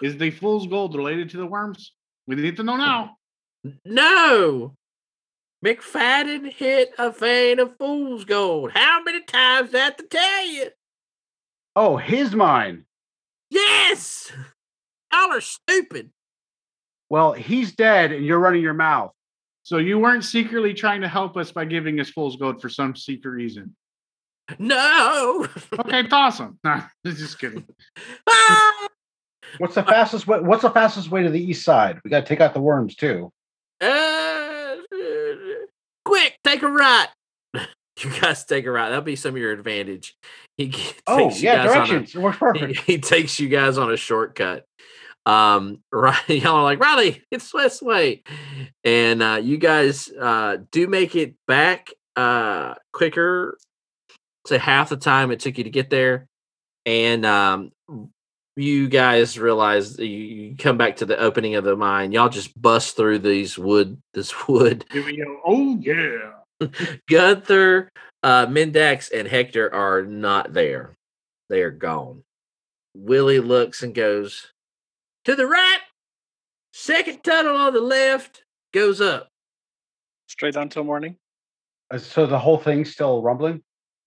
Is 0.01 0.17
the 0.17 0.31
fool's 0.31 0.67
gold 0.67 0.95
related 0.95 1.29
to 1.31 1.37
the 1.37 1.45
worms? 1.45 1.93
We 2.27 2.35
need 2.35 2.57
to 2.57 2.63
know 2.63 2.77
now. 2.77 3.17
No. 3.85 4.75
McFadden 5.65 6.53
hit 6.53 6.93
a 6.97 7.11
vein 7.11 7.59
of 7.59 7.75
fool's 7.77 8.23
gold. 8.23 8.71
How 8.73 9.03
many 9.03 9.21
times 9.23 9.71
that 9.71 9.97
to 9.97 10.05
tell 10.05 10.45
you? 10.45 10.69
Oh, 11.75 11.97
his 11.97 12.33
mine. 12.33 12.85
Yes. 13.49 14.31
Y'all 15.11 15.33
are 15.33 15.41
stupid. 15.41 16.11
Well, 17.09 17.33
he's 17.33 17.71
dead, 17.73 18.11
and 18.11 18.25
you're 18.25 18.39
running 18.39 18.61
your 18.61 18.73
mouth. 18.73 19.11
So 19.63 19.77
you 19.77 19.99
weren't 19.99 20.23
secretly 20.23 20.73
trying 20.73 21.01
to 21.01 21.07
help 21.07 21.37
us 21.37 21.51
by 21.51 21.65
giving 21.65 21.99
us 21.99 22.09
fool's 22.09 22.35
gold 22.37 22.61
for 22.61 22.69
some 22.69 22.95
secret 22.95 23.31
reason. 23.31 23.75
No. 24.57 25.47
Okay, 25.79 26.07
toss 26.07 26.39
him. 26.39 26.57
Nah, 26.63 26.83
just 27.05 27.37
kidding. 27.39 27.65
What's 29.57 29.75
the 29.75 29.83
fastest 29.83 30.27
way? 30.27 30.39
What's 30.39 30.61
the 30.61 30.69
fastest 30.69 31.09
way 31.11 31.23
to 31.23 31.29
the 31.29 31.41
east 31.43 31.63
side? 31.65 31.99
We 32.03 32.09
got 32.09 32.21
to 32.21 32.25
take 32.25 32.41
out 32.41 32.53
the 32.53 32.61
worms 32.61 32.95
too. 32.95 33.31
Uh, 33.81 34.75
quick, 36.05 36.37
take 36.43 36.61
a 36.63 36.67
right. 36.69 37.07
You 38.01 38.09
guys 38.21 38.45
take 38.45 38.65
a 38.65 38.71
right. 38.71 38.87
That'll 38.87 39.03
be 39.03 39.17
some 39.17 39.35
of 39.35 39.41
your 39.41 39.51
advantage. 39.51 40.15
He 40.55 40.73
Oh 41.05 41.17
takes 41.17 41.41
you 41.41 41.49
yeah, 41.49 41.65
guys 41.65 41.75
on 41.75 41.81
a- 41.83 41.85
directions. 41.87 42.15
It 42.15 42.21
works 42.21 42.37
he, 42.57 42.93
he 42.93 42.97
takes 42.99 43.39
you 43.41 43.49
guys 43.49 43.77
on 43.77 43.91
a 43.91 43.97
shortcut. 43.97 44.63
Um, 45.25 45.83
right, 45.91 46.29
y'all 46.29 46.55
are 46.55 46.63
like 46.63 46.79
Riley, 46.79 47.21
it's 47.31 47.51
this 47.51 47.81
way, 47.81 48.23
and 48.83 49.21
uh, 49.21 49.39
you 49.41 49.57
guys 49.57 50.09
uh, 50.09 50.57
do 50.71 50.87
make 50.87 51.15
it 51.15 51.35
back 51.47 51.89
uh, 52.15 52.75
quicker. 52.93 53.57
to 54.47 54.57
half 54.57 54.89
the 54.89 54.97
time 54.97 55.31
it 55.31 55.39
took 55.39 55.57
you 55.57 55.63
to 55.65 55.69
get 55.69 55.89
there, 55.89 56.27
and 56.85 57.25
um, 57.25 57.71
you 58.59 58.89
guys 58.89 59.39
realize 59.39 59.97
you, 59.97 60.05
you 60.05 60.55
come 60.57 60.77
back 60.77 60.97
to 60.97 61.05
the 61.05 61.17
opening 61.17 61.55
of 61.55 61.63
the 61.63 61.75
mine. 61.75 62.11
Y'all 62.11 62.29
just 62.29 62.59
bust 62.61 62.95
through 62.95 63.19
these 63.19 63.57
wood, 63.57 64.01
this 64.13 64.47
wood. 64.47 64.85
Here 64.91 65.05
we 65.05 65.17
go. 65.17 65.39
Oh 65.45 65.77
yeah. 65.79 66.67
Gunther, 67.09 67.89
uh, 68.21 68.47
Mindax, 68.47 69.11
and 69.17 69.27
Hector 69.27 69.73
are 69.73 70.03
not 70.03 70.53
there. 70.53 70.93
They 71.49 71.61
are 71.61 71.71
gone. 71.71 72.23
Willie 72.93 73.39
looks 73.39 73.81
and 73.81 73.95
goes 73.95 74.51
to 75.29 75.35
the 75.35 75.45
right. 75.45 75.79
Second 76.73 77.23
tunnel 77.23 77.55
on 77.55 77.73
the 77.73 77.81
left 77.81 78.43
goes 78.73 78.99
up. 78.99 79.29
Straight 80.27 80.57
on 80.57 80.69
till 80.69 80.83
morning. 80.83 81.17
Uh, 81.91 81.97
So 81.99 82.25
the 82.25 82.39
whole 82.39 82.57
thing's 82.57 82.91
still 82.91 83.21
rumbling. 83.21 83.61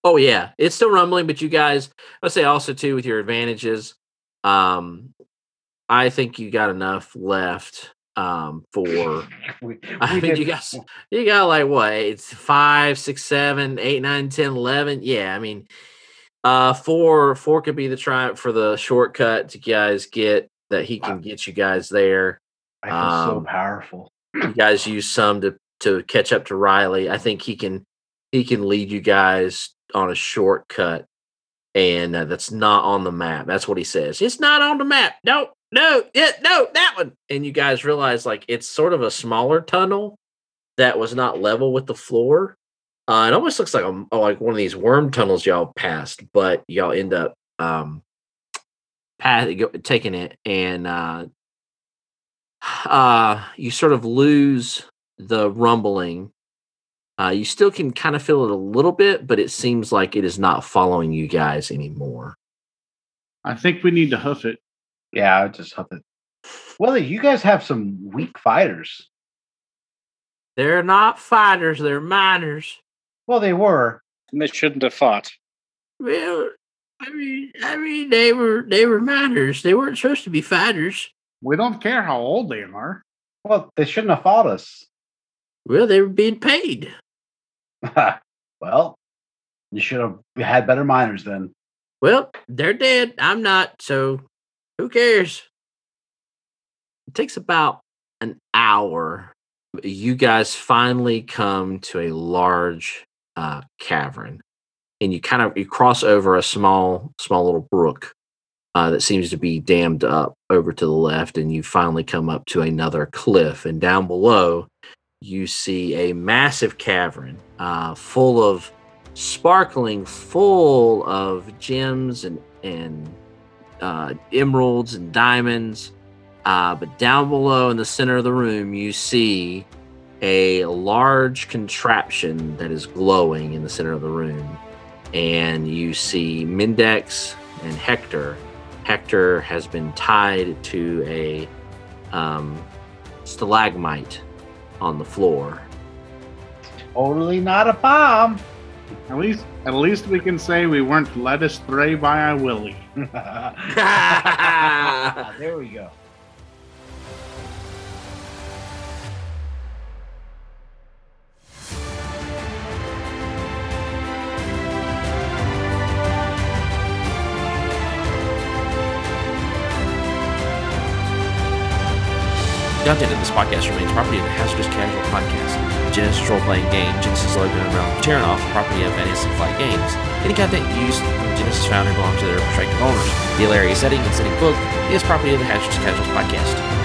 Oh 0.04 0.16
yeah, 0.16 0.50
it's 0.58 0.74
still 0.74 0.90
rumbling, 0.90 1.28
but 1.28 1.40
you 1.40 1.48
guys, 1.48 1.90
let's 2.22 2.34
say 2.34 2.42
also 2.42 2.74
too 2.74 2.96
with 2.96 3.06
your 3.06 3.20
advantages. 3.20 3.94
Um, 4.42 5.14
I 5.88 6.10
think 6.10 6.40
you 6.40 6.50
got 6.50 6.70
enough 6.70 7.14
left. 7.14 7.94
Um, 8.16 8.64
for 8.72 8.82
We, 9.62 9.78
I 10.00 10.14
we 10.16 10.20
mean, 10.20 10.30
did- 10.30 10.38
you 10.38 10.44
guys, 10.44 10.74
you 11.10 11.24
got 11.24 11.44
like 11.44 11.68
what? 11.68 11.92
It's 11.92 12.32
five, 12.34 12.98
six, 12.98 13.24
seven, 13.24 13.78
eight, 13.78 14.02
nine, 14.02 14.28
ten, 14.28 14.48
eleven. 14.48 15.00
Yeah, 15.02 15.34
I 15.34 15.38
mean, 15.38 15.68
uh, 16.42 16.74
four, 16.74 17.36
four 17.36 17.62
could 17.62 17.76
be 17.76 17.86
the 17.86 17.96
try 17.96 18.34
for 18.34 18.50
the 18.50 18.76
shortcut 18.76 19.50
to 19.50 19.58
guys 19.58 20.06
get 20.06 20.50
that 20.72 20.84
he 20.84 20.98
can 20.98 21.20
get 21.20 21.46
you 21.46 21.52
guys 21.52 21.88
there. 21.88 22.40
I 22.82 22.88
feel 22.88 23.30
so 23.32 23.36
um, 23.38 23.44
powerful. 23.44 24.12
You 24.34 24.52
guys 24.52 24.86
use 24.86 25.08
some 25.08 25.40
to 25.42 25.56
to 25.80 26.02
catch 26.04 26.32
up 26.32 26.46
to 26.46 26.56
Riley. 26.56 27.08
I 27.08 27.18
think 27.18 27.42
he 27.42 27.56
can 27.56 27.84
he 28.32 28.44
can 28.44 28.68
lead 28.68 28.90
you 28.90 29.00
guys 29.00 29.70
on 29.94 30.10
a 30.10 30.14
shortcut, 30.14 31.06
and 31.74 32.16
uh, 32.16 32.24
that's 32.24 32.50
not 32.50 32.84
on 32.84 33.04
the 33.04 33.12
map. 33.12 33.46
That's 33.46 33.68
what 33.68 33.78
he 33.78 33.84
says. 33.84 34.20
It's 34.20 34.40
not 34.40 34.62
on 34.62 34.78
the 34.78 34.84
map. 34.84 35.14
No, 35.24 35.50
no, 35.70 36.04
yeah, 36.14 36.32
no, 36.42 36.68
that 36.74 36.94
one. 36.96 37.12
And 37.30 37.46
you 37.46 37.52
guys 37.52 37.84
realize 37.84 38.26
like 38.26 38.44
it's 38.48 38.68
sort 38.68 38.92
of 38.92 39.02
a 39.02 39.10
smaller 39.10 39.60
tunnel 39.60 40.16
that 40.78 40.98
was 40.98 41.14
not 41.14 41.40
level 41.40 41.72
with 41.72 41.86
the 41.86 41.94
floor. 41.94 42.56
Uh, 43.08 43.26
it 43.28 43.34
almost 43.34 43.58
looks 43.58 43.74
like 43.74 43.84
a 43.84 44.16
like 44.16 44.40
one 44.40 44.52
of 44.52 44.58
these 44.58 44.76
worm 44.76 45.10
tunnels 45.10 45.44
y'all 45.44 45.72
passed, 45.76 46.22
but 46.32 46.62
y'all 46.68 46.92
end 46.92 47.12
up 47.12 47.34
um 47.58 48.02
path, 49.22 49.56
go, 49.56 49.68
taking 49.68 50.14
it, 50.14 50.36
and 50.44 50.86
uh, 50.86 51.26
uh, 52.84 53.44
you 53.56 53.70
sort 53.70 53.92
of 53.92 54.04
lose 54.04 54.84
the 55.18 55.50
rumbling. 55.50 56.32
Uh, 57.20 57.28
you 57.28 57.44
still 57.44 57.70
can 57.70 57.92
kind 57.92 58.16
of 58.16 58.22
feel 58.22 58.44
it 58.44 58.50
a 58.50 58.56
little 58.56 58.90
bit, 58.90 59.26
but 59.26 59.38
it 59.38 59.50
seems 59.50 59.92
like 59.92 60.16
it 60.16 60.24
is 60.24 60.38
not 60.38 60.64
following 60.64 61.12
you 61.12 61.28
guys 61.28 61.70
anymore. 61.70 62.36
I 63.44 63.54
think 63.54 63.84
we 63.84 63.92
need 63.92 64.10
to 64.10 64.18
hoof 64.18 64.44
it. 64.44 64.58
Yeah, 65.12 65.42
I 65.42 65.48
just 65.48 65.74
hope 65.74 65.92
it. 65.92 66.02
Well, 66.80 66.98
you 66.98 67.20
guys 67.20 67.42
have 67.42 67.62
some 67.62 68.10
weak 68.10 68.38
fighters. 68.38 69.08
They're 70.56 70.82
not 70.82 71.18
fighters, 71.18 71.78
they're 71.78 72.00
miners. 72.00 72.78
Well, 73.26 73.40
they 73.40 73.52
were. 73.52 74.02
And 74.32 74.42
they 74.42 74.48
shouldn't 74.48 74.82
have 74.82 74.94
fought. 74.94 75.30
Well, 76.00 76.50
I 77.02 77.10
mean, 77.10 77.52
I 77.62 77.76
mean, 77.76 78.10
they 78.10 78.32
were 78.32 78.62
they 78.62 78.86
were 78.86 79.00
miners. 79.00 79.62
They 79.62 79.74
weren't 79.74 79.98
supposed 79.98 80.24
to 80.24 80.30
be 80.30 80.40
fighters. 80.40 81.10
We 81.42 81.56
don't 81.56 81.82
care 81.82 82.02
how 82.02 82.20
old 82.20 82.48
they 82.48 82.62
are. 82.62 83.02
Well, 83.44 83.70
they 83.76 83.84
shouldn't 83.84 84.12
have 84.12 84.22
fought 84.22 84.46
us. 84.46 84.86
Well, 85.66 85.86
they 85.88 86.00
were 86.00 86.08
being 86.08 86.38
paid. 86.38 86.94
well, 88.60 88.94
you 89.72 89.80
should 89.80 90.00
have 90.00 90.18
had 90.36 90.66
better 90.66 90.84
miners 90.84 91.24
then. 91.24 91.52
Well, 92.00 92.30
they're 92.48 92.74
dead. 92.74 93.14
I'm 93.18 93.42
not, 93.42 93.80
so 93.80 94.20
who 94.78 94.88
cares? 94.88 95.42
It 97.08 97.14
takes 97.14 97.36
about 97.36 97.80
an 98.20 98.38
hour. 98.54 99.32
You 99.82 100.14
guys 100.14 100.54
finally 100.54 101.22
come 101.22 101.78
to 101.80 102.00
a 102.00 102.10
large 102.10 103.04
uh, 103.36 103.62
cavern, 103.80 104.40
and 105.02 105.12
you 105.12 105.20
kind 105.20 105.42
of 105.42 105.56
you 105.56 105.66
cross 105.66 106.02
over 106.04 106.36
a 106.36 106.42
small, 106.42 107.12
small 107.18 107.44
little 107.44 107.66
brook 107.70 108.14
uh, 108.74 108.90
that 108.90 109.02
seems 109.02 109.30
to 109.30 109.36
be 109.36 109.58
dammed 109.58 110.04
up 110.04 110.34
over 110.48 110.72
to 110.72 110.86
the 110.86 110.92
left, 110.92 111.36
and 111.36 111.52
you 111.52 111.62
finally 111.62 112.04
come 112.04 112.28
up 112.30 112.46
to 112.46 112.62
another 112.62 113.06
cliff. 113.06 113.66
And 113.66 113.80
down 113.80 114.06
below, 114.06 114.68
you 115.20 115.46
see 115.46 116.10
a 116.10 116.14
massive 116.14 116.78
cavern 116.78 117.36
uh, 117.58 117.94
full 117.94 118.42
of 118.42 118.70
sparkling, 119.14 120.04
full 120.04 121.04
of 121.06 121.58
gems 121.58 122.24
and 122.24 122.40
and 122.62 123.12
uh, 123.80 124.14
emeralds 124.32 124.94
and 124.94 125.12
diamonds. 125.12 125.92
Uh, 126.44 126.74
but 126.74 126.96
down 126.98 127.28
below 127.28 127.70
in 127.70 127.76
the 127.76 127.84
center 127.84 128.16
of 128.16 128.24
the 128.24 128.32
room, 128.32 128.72
you 128.72 128.92
see 128.92 129.66
a 130.22 130.64
large 130.64 131.48
contraption 131.48 132.56
that 132.56 132.70
is 132.70 132.86
glowing 132.86 133.54
in 133.54 133.62
the 133.62 133.68
center 133.68 133.92
of 133.92 134.00
the 134.00 134.08
room. 134.08 134.58
And 135.14 135.68
you 135.68 135.94
see 135.94 136.44
Mindex 136.44 137.34
and 137.62 137.74
Hector. 137.74 138.36
Hector 138.84 139.40
has 139.42 139.66
been 139.66 139.92
tied 139.92 140.62
to 140.64 141.04
a 141.06 141.48
um, 142.12 142.62
stalagmite 143.24 144.20
on 144.80 144.98
the 144.98 145.04
floor. 145.04 145.62
Totally 146.94 147.40
not 147.40 147.68
a 147.68 147.74
bomb. 147.74 148.38
At 149.08 149.18
least, 149.18 149.44
at 149.64 149.74
least 149.74 150.06
we 150.06 150.20
can 150.20 150.38
say 150.38 150.66
we 150.66 150.82
weren't 150.82 151.16
led 151.16 151.42
astray 151.42 151.94
by 151.94 152.30
a 152.30 152.36
Willie. 152.36 152.76
there 155.38 155.58
we 155.58 155.68
go. 155.68 155.90
Content 172.82 173.12
of 173.12 173.18
this 173.22 173.30
podcast 173.30 173.70
remains 173.70 173.92
property 173.92 174.18
of 174.18 174.24
the 174.24 174.34
Hazardous 174.34 174.66
Casual 174.66 175.06
Podcast, 175.14 175.54
Genesys 175.94 176.28
role 176.28 176.40
playing 176.42 176.66
game, 176.74 176.90
Genesys 176.98 177.36
logo 177.36 177.54
and 177.54 177.74
realm 177.74 177.86
of 177.86 178.02
Terrinoth, 178.02 178.42
property 178.50 178.82
of 178.82 178.90
Fantasy 178.98 179.30
Flight 179.38 179.56
Games. 179.56 179.94
Any 180.26 180.34
content 180.34 180.66
used 180.74 180.98
from 180.98 181.30
Genesys 181.38 181.68
Foundry 181.70 181.94
belongs 181.94 182.18
to 182.18 182.26
their 182.26 182.42
respective 182.42 182.82
owners. 182.82 183.06
The 183.38 183.46
hilarious 183.46 183.78
setting 183.78 184.00
and 184.00 184.14
setting 184.14 184.34
book 184.42 184.58
is 184.90 185.00
property 185.04 185.32
of 185.32 185.38
the 185.38 185.46
Hazardous 185.46 185.78
Casuals 185.78 186.10
Podcast. 186.10 186.81